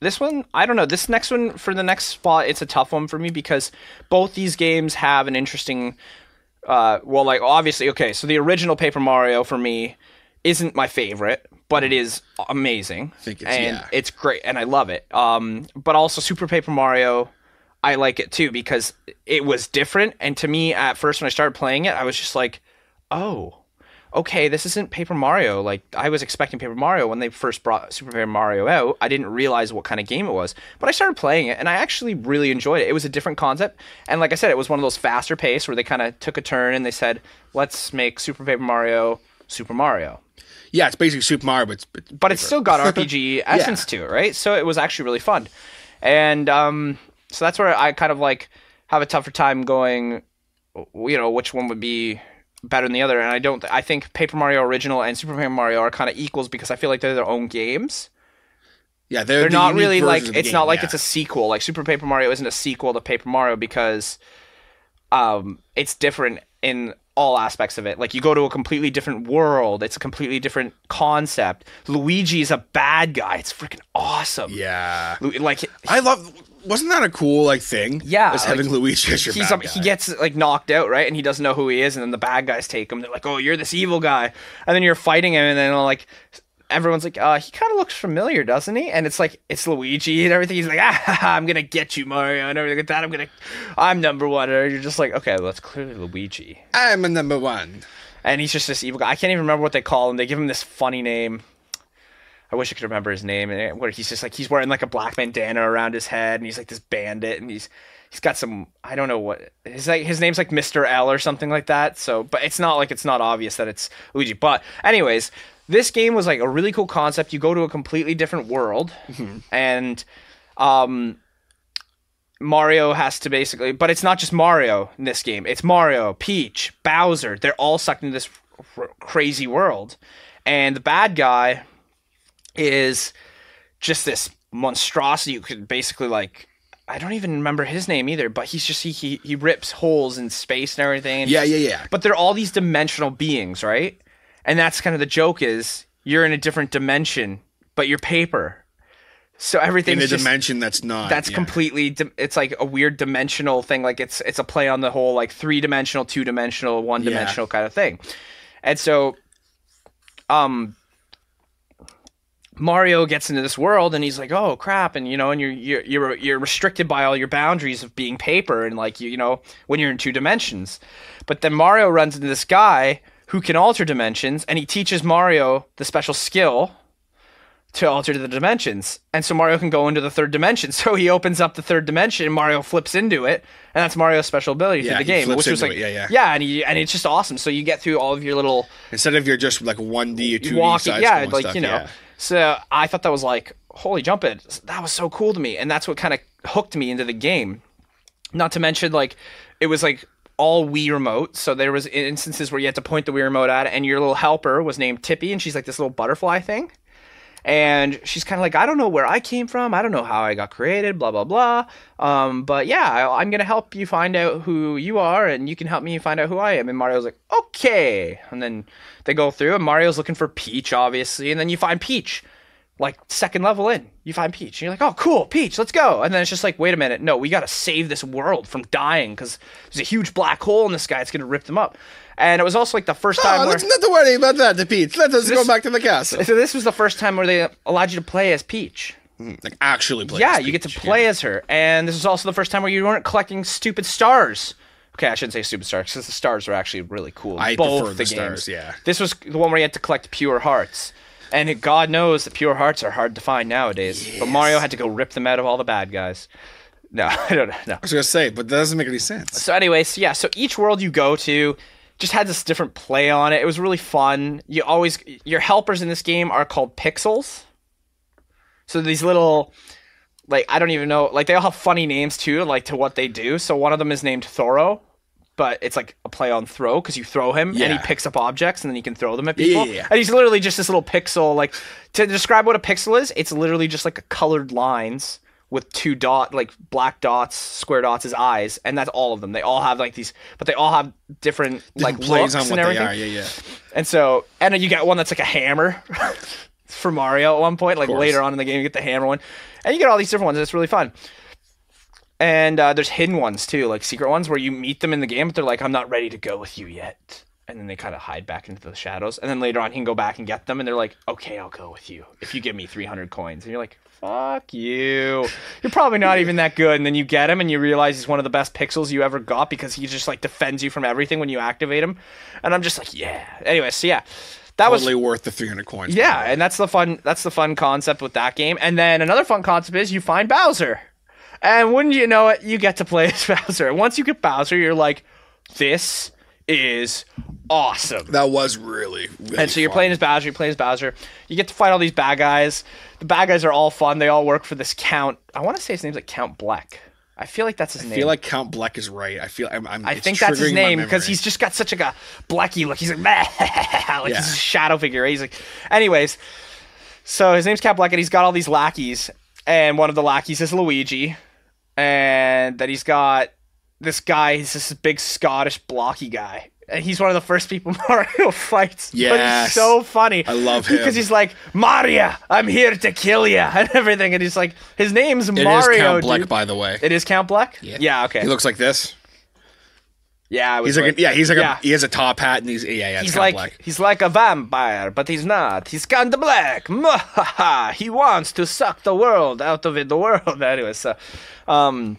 [0.00, 0.86] this one, I don't know.
[0.86, 3.70] This next one for the next spot, it's a tough one for me because
[4.08, 5.96] both these games have an interesting.
[6.66, 8.12] Uh, well, like obviously, okay.
[8.12, 9.96] So the original Paper Mario for me
[10.42, 13.12] isn't my favorite, but it is amazing.
[13.20, 13.88] think it's- and yeah.
[13.92, 15.06] it's great, and I love it.
[15.14, 17.28] Um, but also Super Paper Mario.
[17.82, 18.92] I like it too because
[19.24, 22.14] it was different, and to me, at first when I started playing it, I was
[22.14, 22.60] just like,
[23.10, 23.59] "Oh,
[24.14, 25.62] okay, this isn't Paper Mario.
[25.62, 28.96] Like I was expecting Paper Mario when they first brought Super Paper Mario out.
[29.00, 30.54] I didn't realize what kind of game it was.
[30.78, 32.88] But I started playing it and I actually really enjoyed it.
[32.88, 33.80] It was a different concept.
[34.08, 36.18] And like I said, it was one of those faster pace where they kind of
[36.20, 37.20] took a turn and they said,
[37.54, 40.20] "Let's make Super Paper Mario Super Mario."
[40.72, 44.10] yeah, it's basically Super Mario, but it's, But it's still got RPG essence to it,
[44.10, 44.34] right?
[44.36, 45.48] So it was actually really fun.
[46.02, 46.98] And um
[47.30, 48.48] so that's where I kind of like
[48.86, 50.22] have a tougher time going
[50.94, 52.20] you know, which one would be
[52.62, 53.20] better than the other.
[53.20, 53.64] And I don't.
[53.72, 56.76] I think Paper Mario Original and Super Paper Mario are kind of equals because I
[56.76, 58.10] feel like they're their own games.
[59.08, 60.22] yeah, they're, They're the not really like.
[60.22, 60.84] versions of the It's game, not like yeah.
[60.86, 61.48] it's a sequel.
[61.48, 64.18] Like Super Paper Mario isn't a sequel to Paper Mario because,
[65.12, 67.98] um, it's different in all aspects of it.
[67.98, 69.82] Like you go to a completely different world.
[69.82, 71.66] It's a completely different concept.
[71.88, 73.36] Luigi's a bad guy.
[73.36, 74.52] It's freaking awesome.
[74.52, 75.16] yeah.
[75.20, 76.32] Like I love.
[76.64, 78.02] Wasn't that a cool like thing?
[78.04, 80.88] Yeah, just having like, Luigi as your he's bad a, he gets like knocked out
[80.88, 81.06] right?
[81.06, 83.00] And he doesn't know who he is and then the bad guys take him.
[83.00, 84.32] They're like oh you're this evil guy.
[84.66, 86.06] And then you're fighting him and then like
[86.68, 88.90] everyone's like uh he kind of looks familiar doesn't he?
[88.90, 90.56] And it's like it's luigi and everything.
[90.56, 93.04] He's like ah i'm gonna get you mario and everything like that.
[93.04, 93.28] I'm gonna
[93.78, 94.50] i'm number one.
[94.50, 96.60] And you're just like okay well, that's clearly luigi.
[96.74, 97.82] I'm a number one.
[98.22, 99.10] and he's just this evil guy.
[99.10, 100.16] I can't even remember what they call him.
[100.16, 101.42] They give him this funny name
[102.52, 103.50] I wish I could remember his name.
[103.50, 106.46] And where he's just like he's wearing like a black bandana around his head, and
[106.46, 107.68] he's like this bandit, and he's
[108.10, 110.86] he's got some I don't know what his like his name's like Mr.
[110.86, 111.98] L or something like that.
[111.98, 114.32] So, but it's not like it's not obvious that it's Luigi.
[114.32, 115.30] But anyways,
[115.68, 117.32] this game was like a really cool concept.
[117.32, 118.92] You go to a completely different world,
[119.52, 120.04] and
[120.56, 121.20] um,
[122.40, 125.46] Mario has to basically, but it's not just Mario in this game.
[125.46, 127.38] It's Mario, Peach, Bowser.
[127.38, 128.28] They're all sucked into this
[128.76, 129.96] r- crazy world,
[130.44, 131.62] and the bad guy
[132.60, 133.12] is
[133.80, 135.32] just this monstrosity.
[135.32, 136.46] You could basically like.
[136.88, 140.18] I don't even remember his name either, but he's just he he, he rips holes
[140.18, 141.22] in space and everything.
[141.22, 141.86] and Yeah, just- yeah, yeah.
[141.90, 144.00] But they're all these dimensional beings, right?
[144.44, 147.40] And that's kind of the joke is you're in a different dimension,
[147.76, 148.64] but you're paper.
[149.42, 151.08] So everything in a just, dimension that's not.
[151.08, 151.34] that's yeah.
[151.34, 155.14] completely it's like a weird dimensional thing like it's it's a play on the whole
[155.14, 157.98] like three dimensional two dimensional one dimensional kind of thing
[158.62, 159.16] and so
[160.28, 160.76] um
[162.60, 165.50] Mario gets into this world and he's like, "Oh crap!" and you know, and you're
[165.50, 169.16] you're you're you're restricted by all your boundaries of being paper and like you you
[169.16, 170.78] know when you're in two dimensions.
[171.26, 175.66] But then Mario runs into this guy who can alter dimensions, and he teaches Mario
[175.76, 176.72] the special skill
[177.72, 178.98] to alter the dimensions.
[179.12, 180.72] And so Mario can go into the third dimension.
[180.80, 183.44] So he opens up the third dimension and Mario flips into it.
[183.74, 185.28] And that's Mario's special ability Yeah, through the game.
[185.36, 186.06] Which was like it, yeah, yeah.
[186.10, 187.38] Yeah, and he and it's just awesome.
[187.38, 190.34] So you get through all of your little Instead of you're just like one D
[190.34, 191.68] or two D yeah, like stuff, you know.
[191.68, 191.88] yeah.
[192.20, 194.60] So I thought that was like, holy jump it.
[194.64, 195.56] That was so cool to me.
[195.56, 197.62] And that's what kind of hooked me into the game.
[198.34, 199.16] Not to mention like
[199.58, 200.04] it was like
[200.36, 201.34] all Wii remote.
[201.36, 203.86] So there was instances where you had to point the Wii remote at it, and
[203.86, 206.70] your little helper was named Tippy, and she's like this little butterfly thing
[207.44, 209.72] and she's kind of like, I don't know where I came from.
[209.74, 211.66] I don't know how I got created, blah, blah, blah.
[211.98, 215.48] Um, but yeah, I, I'm going to help you find out who you are, and
[215.48, 216.68] you can help me find out who I am.
[216.68, 218.20] And Mario's like, okay.
[218.30, 218.66] And then
[219.04, 221.30] they go through, and Mario's looking for Peach, obviously.
[221.30, 222.22] And then you find Peach,
[222.78, 223.90] like second level in.
[224.04, 226.02] You find Peach, and you're like, oh, cool, Peach, let's go.
[226.02, 227.00] And then it's just like, wait a minute.
[227.00, 229.38] No, we got to save this world from dying because
[229.70, 231.00] there's a huge black hole in the sky.
[231.00, 231.76] It's going to rip them up.
[232.20, 233.50] And it was also like the first oh, time Oh, where.
[233.52, 234.96] let's not to worry about that, the Pete.
[234.96, 236.22] Let us go back to the castle.
[236.22, 238.94] So this was the first time where they allowed you to play as Peach.
[239.16, 240.20] Hmm, like actually play.
[240.20, 242.62] Yeah, you get to Peach, play as her, and this is also the first time
[242.62, 244.54] where you weren't collecting stupid stars.
[244.96, 247.38] Okay, I shouldn't say stupid stars because the stars are actually really cool.
[247.38, 248.10] I Both prefer the games.
[248.10, 248.74] stars, yeah.
[248.84, 250.92] This was the one where you had to collect pure hearts,
[251.32, 254.18] and God knows that pure hearts are hard to find nowadays.
[254.18, 256.28] But Mario had to go rip them out of all the bad guys.
[256.92, 257.56] No, I don't know.
[257.66, 257.74] No.
[257.74, 259.40] I was gonna say, but that doesn't make any sense.
[259.40, 260.12] So, anyways, yeah.
[260.12, 261.56] So each world you go to
[262.00, 263.40] just had this different play on it.
[263.40, 264.42] It was really fun.
[264.48, 267.44] You always your helpers in this game are called pixels.
[268.66, 269.52] So these little,
[270.26, 272.94] like I don't even know, like they all have funny names too, like to what
[272.94, 273.38] they do.
[273.38, 274.80] So one of them is named Thoreau,
[275.36, 278.16] but it's like a play on throw because you throw him and he picks up
[278.16, 279.66] objects and then he can throw them at people.
[279.66, 279.86] yeah, yeah.
[279.90, 281.34] And he's literally just this little pixel.
[281.34, 281.54] Like
[281.92, 285.20] to describe what a pixel is, it's literally just like a colored lines
[285.50, 289.32] with two dot like black dots, square dots as eyes, and that's all of them.
[289.32, 292.60] They all have like these, but they all have different, like plays looks on and
[292.60, 292.86] everything.
[292.86, 292.94] are.
[292.94, 293.28] Yeah, yeah.
[293.74, 295.82] And so, and then you get one that's like a hammer
[296.66, 297.78] for Mario at one point.
[297.78, 299.20] Like later on in the game, you get the hammer one,
[299.64, 300.38] and you get all these different ones.
[300.38, 300.92] and It's really fun.
[302.20, 305.06] And uh, there's hidden ones too, like secret ones where you meet them in the
[305.06, 307.76] game, but they're like, "I'm not ready to go with you yet," and then they
[307.76, 309.16] kind of hide back into the shadows.
[309.18, 311.38] And then later on, he can go back and get them, and they're like, "Okay,
[311.38, 315.26] I'll go with you if you give me 300 coins." And you're like, "Fuck you!
[315.62, 318.08] You're probably not even that good." And then you get him, and you realize he's
[318.08, 320.84] one of the best pixels you ever got because he just like defends you from
[320.84, 321.96] everything when you activate him.
[322.42, 324.02] And I'm just like, "Yeah." Anyway, so yeah,
[324.56, 325.94] that was Totally worth the 300 coins.
[325.94, 327.00] yeah, and that's the fun.
[327.04, 328.58] That's the fun concept with that game.
[328.60, 330.80] And then another fun concept is you find Bowser,
[331.42, 333.68] and wouldn't you know it, you get to play as Bowser.
[333.68, 335.04] And once you get Bowser, you're like,
[335.56, 336.10] this
[336.50, 337.04] is
[337.48, 338.06] awesome.
[338.12, 339.74] That was really, really And so you're fun.
[339.76, 340.94] playing as Bowser, you're playing as Bowser.
[341.28, 342.64] You get to fight all these bad guys.
[342.98, 343.98] The bad guys are all fun.
[343.98, 345.18] They all work for this Count.
[345.34, 346.80] I want to say his name's like Count Black.
[347.16, 347.92] I feel like that's his I name.
[347.92, 349.20] I feel like Count Black is right.
[349.20, 349.66] I feel I'm.
[349.66, 351.94] I'm I think that's his name because he's just got such like a
[352.30, 352.78] blacky look.
[352.78, 354.06] He's like, like Yeah.
[354.06, 355.04] he's a shadow figure.
[355.04, 355.34] He's like,
[355.70, 356.16] anyways.
[357.04, 359.10] So his name's Count Black, and he's got all these lackeys,
[359.46, 361.16] and one of the lackeys is Luigi,
[361.76, 363.30] and then he's got
[363.80, 364.36] this guy.
[364.36, 366.50] He's this big Scottish blocky guy.
[366.68, 368.94] And he's one of the first people Mario fights.
[368.94, 370.24] Yeah, he's so funny.
[370.24, 370.76] I love him.
[370.76, 374.14] Because he's like, Mario, I'm here to kill you, and everything.
[374.14, 375.78] And he's like, his name's It is Mario.
[375.78, 376.28] Count Black, dude.
[376.28, 376.78] by the way.
[376.80, 377.58] It is Count Black?
[377.60, 378.20] Yeah, yeah okay.
[378.20, 378.94] He looks like this.
[380.28, 380.98] yeah, He's like, right.
[380.98, 381.58] a, yeah, he's like Yeah.
[381.58, 382.90] a, he has a top hat and he's yeah, yeah.
[383.00, 383.56] It's He's like Black.
[383.60, 385.66] he's like a vampire, but he's not.
[385.66, 386.68] He's kind of black.
[387.76, 389.88] He wants to suck the world out of it.
[389.88, 390.72] The world, anyway.
[390.74, 390.94] So,
[391.48, 391.96] um,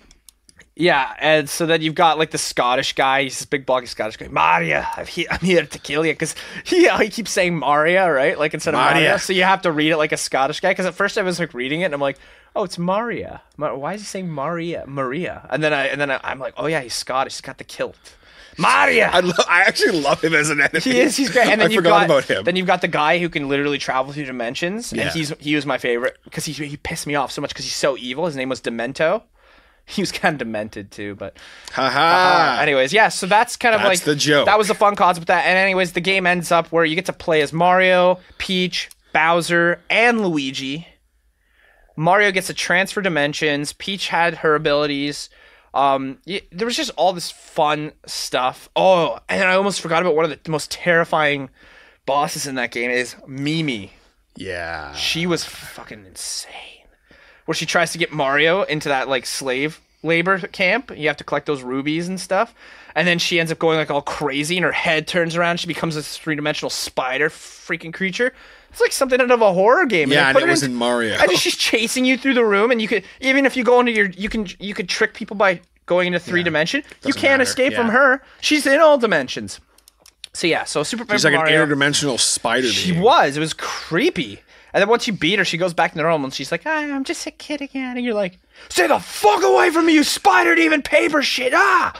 [0.75, 3.23] yeah, and so then you've got like the Scottish guy.
[3.23, 4.27] He's this big blocky Scottish guy.
[4.29, 8.37] Maria, I'm here, I'm here to kill you because he he keeps saying Maria, right?
[8.39, 8.93] Like instead of Maria.
[8.95, 9.19] Maria.
[9.19, 10.71] So you have to read it like a Scottish guy.
[10.71, 12.17] Because at first I was like reading it and I'm like,
[12.55, 13.41] oh, it's Maria.
[13.57, 14.85] Ma- Why is he saying Maria?
[14.87, 15.45] Maria.
[15.51, 17.33] And then I and then I, I'm like, oh yeah, he's Scottish.
[17.33, 18.15] He's got the kilt.
[18.57, 19.09] Maria.
[19.11, 19.19] I,
[19.49, 20.79] I actually love him as an enemy.
[20.81, 21.15] He is.
[21.15, 21.47] He's great.
[21.47, 22.43] And then I you've forgot got about him.
[22.43, 25.03] then you've got the guy who can literally travel through dimensions, Yeah.
[25.03, 27.65] and he's he was my favorite because he he pissed me off so much because
[27.65, 28.25] he's so evil.
[28.25, 29.23] His name was Dimentio.
[29.91, 31.35] He was kind of demented too, but
[31.73, 32.59] Haha.
[32.59, 33.09] uh, anyways, yeah.
[33.09, 34.45] So that's kind of That's like the joke.
[34.45, 35.21] That was the fun concept.
[35.23, 38.19] With that and anyways, the game ends up where you get to play as Mario,
[38.37, 40.87] Peach, Bowser, and Luigi.
[41.97, 43.73] Mario gets to transfer dimensions.
[43.73, 45.29] Peach had her abilities.
[45.73, 48.69] Um, y- there was just all this fun stuff.
[48.75, 51.49] Oh, and I almost forgot about one of the most terrifying
[52.05, 53.91] bosses in that game is Mimi.
[54.37, 54.93] yeah.
[54.93, 56.80] She was fucking insane.
[57.51, 60.89] Where she tries to get Mario into that like slave labor camp.
[60.97, 62.55] You have to collect those rubies and stuff.
[62.95, 65.59] And then she ends up going like all crazy and her head turns around.
[65.59, 68.33] She becomes this three dimensional spider freaking creature.
[68.69, 70.13] It's like something out of a horror game.
[70.13, 71.17] Yeah, and put it was into- in Mario.
[71.19, 73.91] and she's chasing you through the room, and you could even if you go into
[73.91, 76.83] your you can you could trick people by going into three dimension.
[77.05, 78.23] You can't matter, escape from her.
[78.39, 79.59] She's in all dimensions.
[80.31, 81.63] So yeah, so Super She's Paper like Mario.
[81.63, 82.69] an interdimensional spider.
[82.69, 83.03] She being.
[83.03, 83.35] was.
[83.35, 84.39] It was creepy.
[84.73, 86.79] And then once you beat her, she goes back to normal and she's like, "Ah,
[86.79, 87.97] I'm just a kid again.
[87.97, 91.53] And you're like, stay the fuck away from me, you spider demon paper shit.
[91.55, 91.93] Ah.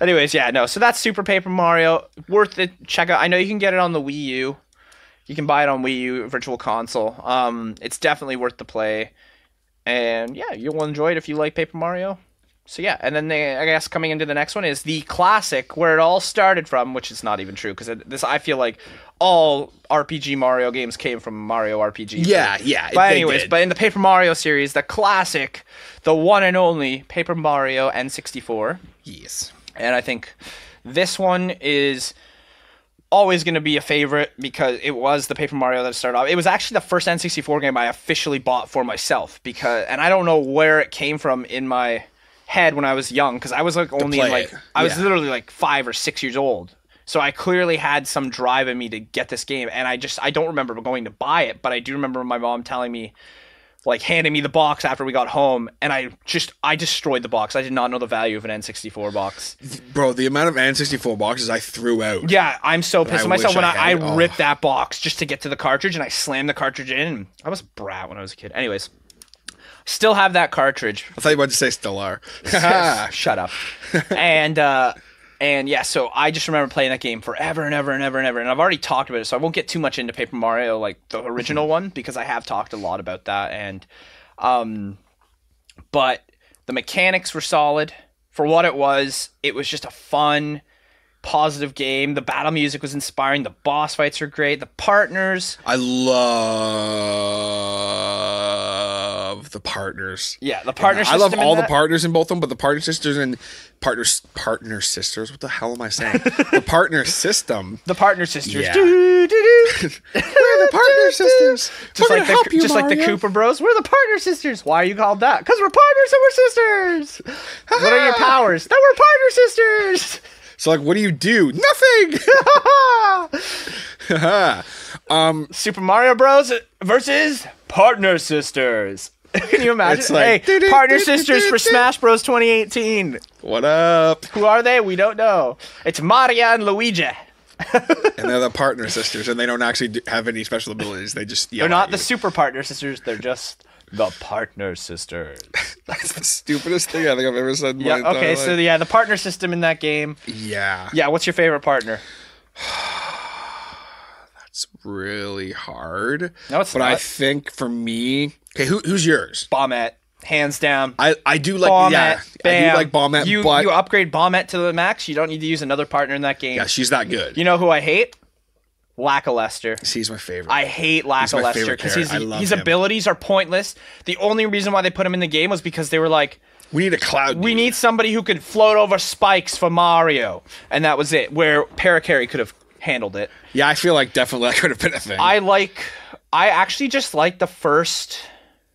[0.00, 0.66] Anyways, yeah, no.
[0.66, 2.06] So that's Super Paper Mario.
[2.28, 2.72] Worth it.
[2.86, 3.20] Check out.
[3.20, 4.56] I know you can get it on the Wii U.
[5.26, 7.16] You can buy it on Wii U Virtual Console.
[7.24, 9.12] Um, it's definitely worth the play.
[9.86, 12.18] And yeah, you'll enjoy it if you like Paper Mario.
[12.66, 15.76] So yeah, and then they, I guess coming into the next one is the classic
[15.76, 18.78] where it all started from, which is not even true because this I feel like
[19.18, 22.24] all RPG Mario games came from Mario RPG.
[22.26, 23.50] Yeah, yeah, But anyways, did.
[23.50, 25.64] but in the Paper Mario series, the classic,
[26.04, 29.52] the one and only Paper Mario N64, Yes.
[29.76, 30.34] and I think
[30.84, 32.14] this one is
[33.10, 36.28] always going to be a favorite because it was the Paper Mario that started off.
[36.28, 40.08] It was actually the first N64 game I officially bought for myself because, and I
[40.08, 42.04] don't know where it came from in my
[42.54, 44.58] head when I was young because I was like only in like it.
[44.74, 45.02] I was Yeah.
[45.04, 46.74] literally like five or six years old.
[47.06, 50.18] So I clearly had some drive in me to get this game, and I just
[50.22, 53.12] I don't remember going to buy it, but I do remember my mom telling me
[53.86, 57.28] like handing me the box after we got home and I just I destroyed the
[57.28, 57.54] box.
[57.54, 59.56] I did not know the value of an N64 box.
[59.92, 62.30] Bro, the amount of N64 boxes I threw out.
[62.30, 64.16] Yeah, I'm so pissed at myself when I I, I, had- oh.
[64.16, 67.26] ripped that box just to get to the cartridge and I slammed the cartridge in.
[67.44, 68.52] I was a brat when I was a kid.
[68.54, 68.88] Anyways,
[69.84, 71.06] still have that cartridge.
[71.16, 72.20] I thought you were about to say still are.
[73.10, 73.50] Shut up.
[74.10, 74.94] and uh
[75.40, 78.26] and yeah, so I just remember playing that game forever and ever and ever and
[78.26, 78.40] ever.
[78.40, 80.78] And I've already talked about it, so I won't get too much into Paper Mario
[80.78, 83.50] like the original one because I have talked a lot about that.
[83.52, 83.86] And
[84.38, 84.96] um,
[85.90, 86.22] but
[86.66, 87.92] the mechanics were solid
[88.30, 89.30] for what it was.
[89.42, 90.62] It was just a fun,
[91.22, 92.14] positive game.
[92.14, 93.42] The battle music was inspiring.
[93.42, 94.60] The boss fights were great.
[94.60, 96.24] The partners, I love
[99.54, 100.36] the partners.
[100.42, 101.02] yeah, the partner.
[101.06, 103.38] I love all the that- partners in both of them, but the partner sisters and
[103.80, 105.30] partners partner sisters.
[105.30, 106.18] What the hell am I saying?
[106.52, 107.80] the partner system.
[107.86, 108.54] The partner sisters.
[108.66, 108.72] Yeah.
[108.74, 109.88] Do, do, do.
[110.14, 111.70] We're the partner sisters.
[111.94, 113.60] Just We're like the help you, just like the Koopa Bros.
[113.60, 114.64] We're the partner sisters.
[114.64, 115.38] Why are you called that?
[115.38, 116.30] Because we're partners and we're
[117.16, 117.22] sisters.
[117.68, 118.66] what are your powers?
[118.66, 120.20] That we're partner sisters.
[120.56, 121.52] So like, what do you do?
[121.52, 122.20] Nothing.
[125.10, 126.52] Um, Super Mario Bros.
[126.82, 129.10] versus partner sisters.
[129.50, 129.98] Can you imagine?
[129.98, 132.22] It's like, hey, partner sisters for Smash Bros.
[132.22, 133.18] 2018.
[133.40, 134.24] what up?
[134.26, 134.80] Who are they?
[134.80, 135.58] We don't know.
[135.84, 137.08] It's Maria and Luigi.
[138.16, 141.12] And they're the partner sisters, and they don't actually do, have any special abilities.
[141.14, 143.00] They just they're not the super partner sisters.
[143.02, 145.40] They're just the partner sisters.
[145.86, 147.76] That's the stupidest thing I think I've ever said.
[147.76, 147.96] In Yeah.
[147.96, 148.34] Okay.
[148.34, 148.60] So life.
[148.60, 150.16] yeah, the partner system in that game.
[150.26, 151.08] yeah, Yeah.
[151.08, 152.00] What's your favorite partner?
[154.38, 156.32] That's really hard.
[156.50, 159.48] No, it's but I think for me, okay, who, who's yours?
[159.50, 159.92] Bombette,
[160.22, 160.94] hands down.
[160.98, 162.76] I, I do like Bombette, yeah, bam.
[162.76, 165.08] I do like You but you upgrade Bombette to the max.
[165.08, 166.56] You don't need to use another partner in that game.
[166.56, 167.36] yeah, she's that good.
[167.36, 168.16] You know who I hate?
[168.98, 169.84] Lakilester.
[169.84, 170.52] She's my favorite.
[170.52, 171.04] I hate
[171.54, 172.26] favorite because his, character.
[172.26, 172.60] I love his him.
[172.60, 173.74] abilities are pointless.
[174.04, 176.40] The only reason why they put him in the game was because they were like,
[176.72, 177.36] we need a cloud.
[177.36, 177.56] we dude.
[177.56, 181.32] need somebody who could float over spikes for Mario, and that was it.
[181.32, 183.30] Where Parakarry could have handled it.
[183.52, 185.18] Yeah, I feel like definitely that could have been a thing.
[185.20, 185.84] I like.
[186.32, 188.20] I actually just like the first.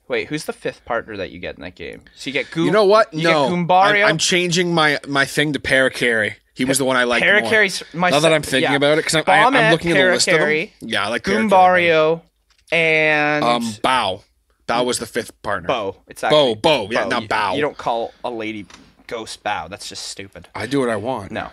[0.10, 2.02] Wait, who's the fifth partner that you get in that game?
[2.16, 2.66] So you get Goom.
[2.66, 3.14] you know what?
[3.14, 3.46] You no.
[3.46, 6.34] I'm, I'm changing my my thing to Parakarry.
[6.56, 7.68] He was the one I liked more.
[7.94, 8.76] My Now that I'm thinking yeah.
[8.76, 10.68] about it, because I'm, I, I'm looking at the list of them.
[10.82, 11.24] Yeah, I like.
[11.24, 12.22] Goombario,
[12.72, 14.24] and Um, Bow.
[14.68, 15.68] That was the fifth partner.
[15.68, 15.96] Bow.
[16.08, 17.56] It's Bo, actually Bo, yeah, not You- Bow.
[17.56, 18.66] You don't call a lady
[19.08, 19.68] ghost Bow.
[19.68, 20.48] That's just stupid.
[20.54, 21.32] I do what I want.
[21.32, 21.50] No.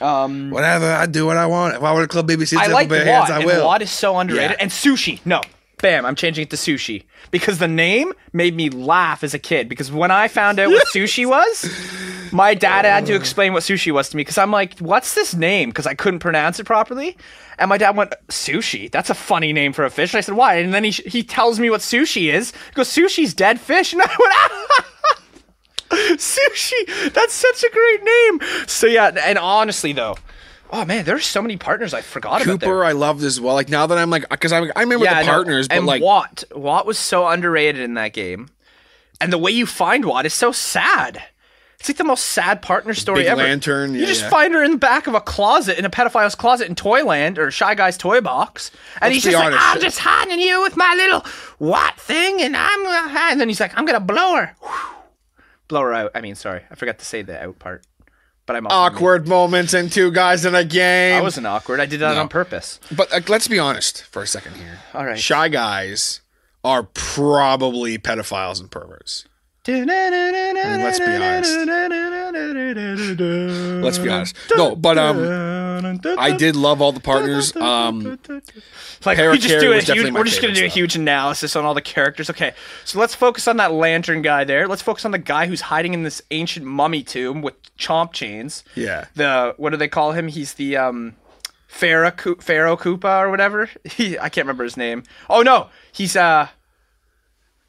[0.00, 1.74] Um, Whatever, I do what I want.
[1.74, 3.66] If I were a club BBC, I like Watt, hands, I and will.
[3.66, 4.52] Watt is so underrated.
[4.52, 4.56] Yeah.
[4.60, 5.40] And Sushi, no.
[5.78, 9.68] Bam, I'm changing it to sushi because the name made me laugh as a kid.
[9.68, 13.92] Because when I found out what sushi was, my dad had to explain what sushi
[13.92, 15.70] was to me because I'm like, what's this name?
[15.70, 17.16] Because I couldn't pronounce it properly.
[17.58, 18.90] And my dad went, sushi?
[18.90, 20.12] That's a funny name for a fish.
[20.12, 20.56] And I said, why?
[20.56, 22.52] And then he, he tells me what sushi is.
[22.52, 23.92] He goes, sushi's dead fish.
[23.98, 24.84] And I went, ah!
[26.16, 27.12] sushi.
[27.12, 28.66] That's such a great name.
[28.66, 30.16] So yeah, and honestly though,
[30.70, 32.60] oh man, there's so many partners I forgot about.
[32.60, 33.54] Kooper, I loved as well.
[33.54, 36.02] Like now that I'm like, because I, I remember the no, partners, but and like,
[36.02, 38.48] Watt, Watt was so underrated in that game,
[39.20, 41.22] and the way you find Watt is so sad.
[41.78, 43.42] It's like the most sad partner story Big ever.
[43.42, 44.30] Lantern, you just yeah.
[44.30, 47.52] find her in the back of a closet in a pedophile's closet in Toyland or
[47.52, 49.52] Shy Guy's toy box, and Let's he's just honest.
[49.52, 51.24] like, "I'm just hiding you with my little
[51.60, 52.86] Watt thing, and I'm.
[53.30, 54.56] And then he's like, "I'm gonna blow her,
[55.68, 57.84] blow her out." I mean, sorry, I forgot to say the out part,
[58.48, 61.18] but I'm awkward moments and two guys in a game.
[61.18, 61.78] I wasn't awkward.
[61.80, 62.22] I did that No.
[62.22, 62.80] on purpose.
[62.90, 64.80] But uh, let's be honest for a second here.
[64.94, 65.18] All right.
[65.18, 66.22] Shy guys
[66.64, 69.26] are probably pedophiles and perverts.
[69.68, 72.17] let's be honest.
[73.82, 74.36] Let's be honest.
[74.56, 77.54] No, but um, I did love all the partners.
[77.56, 78.18] Um,
[79.04, 81.74] Like we just do a huge, we're just gonna do a huge analysis on all
[81.74, 82.28] the characters.
[82.30, 82.52] Okay,
[82.84, 84.66] so let's focus on that lantern guy there.
[84.66, 88.64] Let's focus on the guy who's hiding in this ancient mummy tomb with chomp chains.
[88.74, 89.06] Yeah.
[89.14, 90.28] The what do they call him?
[90.28, 91.14] He's the um,
[91.68, 92.10] Pharaoh
[92.40, 93.70] Pharaoh Koopa or whatever.
[93.84, 95.04] He I can't remember his name.
[95.30, 96.48] Oh no, he's uh,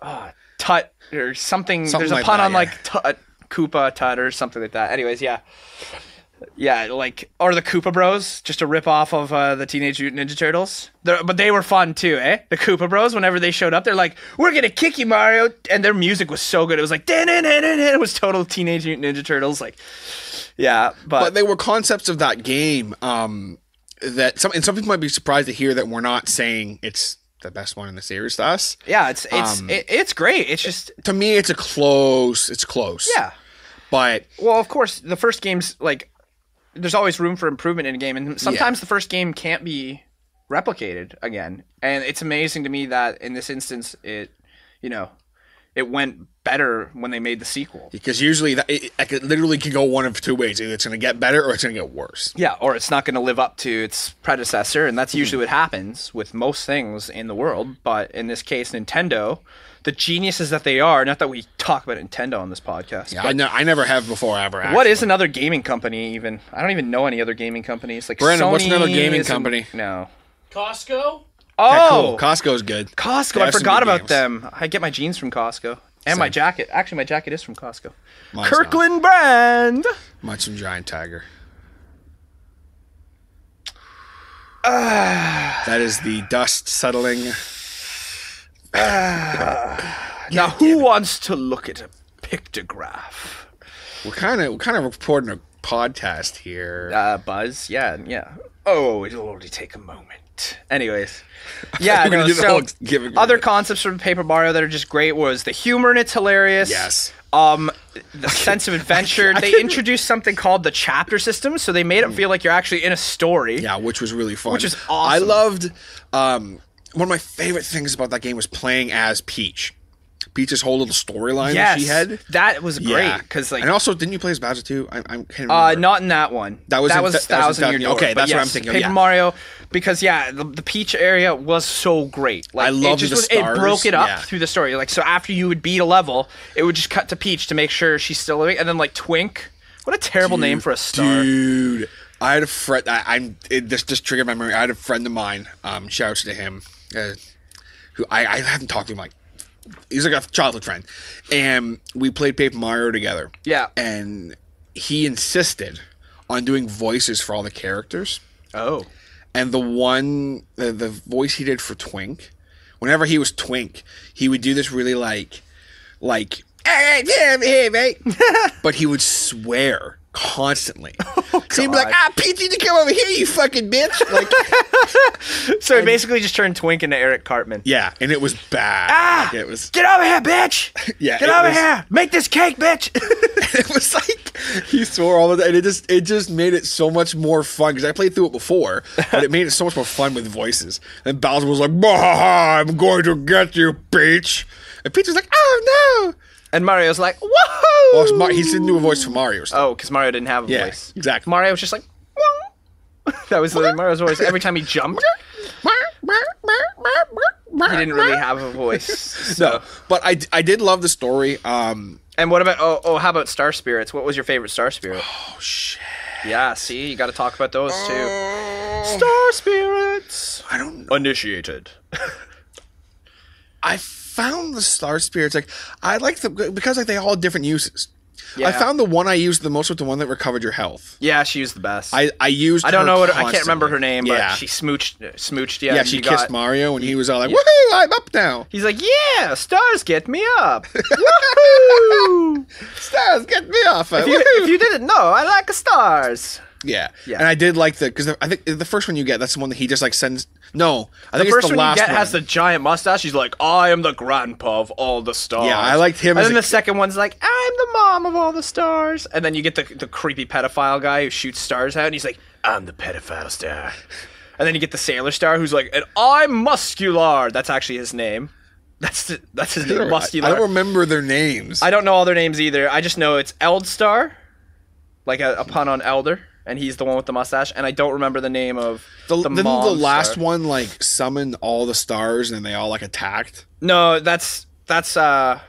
[0.01, 1.87] uh Tut or something.
[1.87, 2.57] Something There's a like pun that, on yeah.
[2.57, 3.19] like Tut
[3.49, 4.91] Koopa Tut or something like that.
[4.91, 5.39] Anyways, yeah.
[6.55, 10.21] Yeah, like or the Koopa Bros, just a rip off of uh, the Teenage Mutant
[10.21, 10.89] Ninja Turtles.
[11.03, 12.39] They're, but they were fun too, eh?
[12.49, 15.83] The Koopa Bros, whenever they showed up, they're like, "We're gonna kick you, Mario," and
[15.83, 16.79] their music was so good.
[16.79, 19.59] It was like, it was total Teenage Mutant Ninja Turtles.
[19.59, 19.75] Like,
[20.55, 22.95] yeah, but, but they were concepts of that game.
[23.01, 23.57] Um,
[24.01, 27.17] that some and some people might be surprised to hear that we're not saying it's
[27.41, 28.77] the best one in the series to us.
[28.85, 30.49] yeah, it's it's um, it, it's great.
[30.49, 32.49] It's just To me, it's a close.
[32.49, 33.09] It's close.
[33.15, 33.31] yeah.
[33.91, 36.11] But Well, of course, the first game's like
[36.75, 40.03] there's always room for improvement in a game, and sometimes the first game can't be
[40.49, 41.63] replicated again.
[41.81, 44.31] And it's amazing to me that in this instance, it
[44.81, 45.09] you know
[45.75, 47.89] it went better when they made the sequel.
[47.91, 50.59] because usually that it, it could- literally can go one of two ways.
[50.59, 52.33] Either it's going to get better or it's going to get worse.
[52.35, 55.19] Yeah, or it's not going to live up to its predecessor, and that's mm-hmm.
[55.19, 57.77] usually what happens with most things in the world.
[57.83, 59.39] But in this case, Nintendo,
[59.83, 63.13] the geniuses that they are, not that we talk about Nintendo on this podcast.
[63.13, 64.57] Yeah, but I, ne- I never have before ever.
[64.59, 64.91] What actually.
[64.91, 66.39] is another gaming company even?
[66.51, 68.09] I don't even know any other gaming companies.
[68.09, 69.67] Like Brandon, what's another gaming company?
[69.73, 70.09] No.
[70.51, 71.23] Costco.
[71.61, 72.87] Oh, Costco's good.
[72.91, 73.33] Costco.
[73.33, 74.09] They I forgot about games.
[74.09, 74.49] them.
[74.53, 75.77] I get my jeans from Costco.
[76.05, 76.69] And my jacket.
[76.71, 77.91] Actually, my jacket is from Costco.
[78.33, 79.85] Mine's Kirkland brand.
[80.21, 81.25] Much some giant tiger.
[84.63, 85.63] Ah.
[85.65, 87.31] that is the dust settling.
[88.73, 91.89] Now, who wants to look at a
[92.21, 93.45] pictograph?
[94.05, 96.91] We're kind of we're kind of recording a podcast here.
[96.93, 97.69] Uh, Buzz.
[97.69, 98.31] Yeah, yeah.
[98.65, 100.57] Oh, it'll only take a moment.
[100.69, 101.23] Anyways,
[101.79, 102.03] yeah.
[102.05, 105.43] you were gonna no, so other concepts from Paper Mario that are just great was
[105.43, 106.69] the humor and it's hilarious.
[106.69, 107.13] Yes.
[107.31, 107.69] Um,
[108.13, 109.33] the sense of adventure.
[109.33, 112.83] they introduced something called the chapter system, so they made it feel like you're actually
[112.83, 113.59] in a story.
[113.59, 114.53] Yeah, which was really fun.
[114.53, 115.23] Which is awesome.
[115.23, 115.71] I loved.
[116.13, 116.59] Um,
[116.93, 119.75] one of my favorite things about that game was playing as Peach.
[120.33, 122.19] Peach's whole little storyline that she had.
[122.29, 123.17] that was great Yeah.
[123.19, 124.87] because like and also, didn't you play as Bowser too?
[124.91, 125.49] I, I can't.
[125.49, 126.59] Uh, not in that one.
[126.67, 128.09] That was that in was Th- that was Thousand Year Thousand- Door.
[128.09, 128.93] okay, that's what I'm thinking of, Paper yeah.
[128.93, 129.33] Mario,
[129.71, 132.53] because yeah, the, the Peach area was so great.
[132.53, 134.19] Like I it loved just the was, It broke it up yeah.
[134.19, 134.75] through the story.
[134.75, 137.55] Like so, after you would beat a level, it would just cut to Peach to
[137.55, 139.49] make sure she's still living, and then like Twink.
[139.85, 141.23] What a terrible name for a star.
[141.23, 141.89] Dude,
[142.21, 142.87] I had a friend.
[142.89, 144.53] I, I'm it, this just triggered my memory.
[144.53, 145.47] I had a friend of mine.
[145.63, 146.61] Um, shouts to him.
[146.95, 147.11] Uh,
[147.93, 149.11] who I, I haven't talked to him like
[149.89, 150.83] he's like a childhood friend,
[151.31, 153.31] and we played Paper Mario together.
[153.43, 153.67] Yeah.
[153.77, 154.35] and
[154.75, 155.79] he insisted
[156.29, 158.19] on doing voices for all the characters.
[158.53, 158.85] Oh,
[159.33, 162.31] And the one, the, the voice he did for Twink,
[162.79, 165.41] whenever he was Twink, he would do this really like,
[165.99, 168.01] like, hey, yeah, hey, mate.
[168.63, 170.95] but he would swear constantly.
[171.31, 174.11] so he'd be like, ah, Pete, you need to come over here, you fucking bitch.
[174.11, 177.61] Like, so he basically just turned Twink into Eric Cartman.
[177.65, 178.89] yeah, and it was bad.
[178.91, 179.29] Ah!
[179.31, 180.71] Like, it was, Get over here, bitch!
[180.99, 181.85] Yeah, get over was- here!
[181.89, 182.89] Make this cake, bitch!
[182.95, 186.65] it was like he swore all of that, and it just, it just made it
[186.65, 189.65] so much more fun because I played through it before, but it made it so
[189.65, 190.79] much more fun with voices.
[191.05, 194.47] And Bowser was like, "Bah, I'm going to get you, Peach.
[194.83, 196.13] And Peach was like, oh no.
[196.53, 197.93] And Mario's like, woohoo!
[197.93, 199.45] Well, Mar- he didn't do a voice for Mario.
[199.45, 199.57] So.
[199.57, 200.93] Oh, because Mario didn't have a Yeah, voice.
[200.95, 201.29] exactly.
[201.31, 201.83] Mario was just like,
[203.29, 205.03] that was Mario's voice every time he jumped.
[205.63, 205.69] he
[207.77, 209.17] didn't really have a voice.
[209.39, 211.37] No, but I, I did love the story.
[211.45, 213.93] Um, And what about oh oh how about Star Spirits?
[213.93, 215.01] What was your favorite Star Spirit?
[215.03, 215.81] Oh shit.
[216.25, 218.07] Yeah, see, you got to talk about those too.
[218.97, 220.43] Star Spirits.
[220.51, 220.95] I don't know.
[220.95, 221.69] Initiated.
[223.63, 223.77] I
[224.21, 225.47] found the star spirits like
[225.81, 227.87] I like the because like they all had different uses.
[228.37, 230.97] I found the one I used the most with the one that recovered your health.
[230.99, 231.93] Yeah, she was the best.
[231.95, 232.63] I I used.
[232.63, 234.35] I don't know what I can't remember her name, but yeah.
[234.35, 235.63] she smooched uh, smooched.
[235.63, 237.69] yeah, Yeah, she kissed got- Mario and he was all like, "Woohoo!
[237.73, 238.79] I'm up now." He's like,
[239.17, 240.67] yeah, stars get me up.
[240.67, 242.45] Woohoo!
[242.77, 243.91] Stars, get me off.
[243.93, 246.39] if, you, if you didn't know, I like the stars.
[246.63, 246.89] yeah.
[247.07, 247.17] Yeah.
[247.19, 249.39] and I did like the because I think the first one you get that's the
[249.39, 250.27] one that he just like sends.
[250.53, 251.97] No, I The think first it's the one last you get one.
[251.97, 253.01] has the giant mustache.
[253.03, 255.45] He's like, I am the grandpa of all the stars.
[255.45, 258.31] Yeah, I liked him And then the second one's like, I'm the mom of all
[258.31, 259.05] the stars.
[259.07, 262.05] And then you get the the creepy pedophile guy who shoots stars out, and he's
[262.05, 263.73] like, I'm the pedophile star.
[264.39, 267.31] And then you get the sailor star who's like, and I'm Muskular.
[267.31, 268.29] That's actually his name.
[268.79, 270.23] That's the, that's his I name, Muskular.
[270.23, 271.61] I don't remember their names.
[271.61, 272.71] I don't know all their names either.
[272.71, 274.13] I just know it's Eldstar,
[275.05, 277.53] like a, a pun on Elder, and he's the one with the mustache.
[277.55, 280.23] And I don't remember the name of the, the, didn't the last star.
[280.23, 283.45] one like summoned all the stars and then they all like attacked.
[283.61, 285.39] No, that's that's uh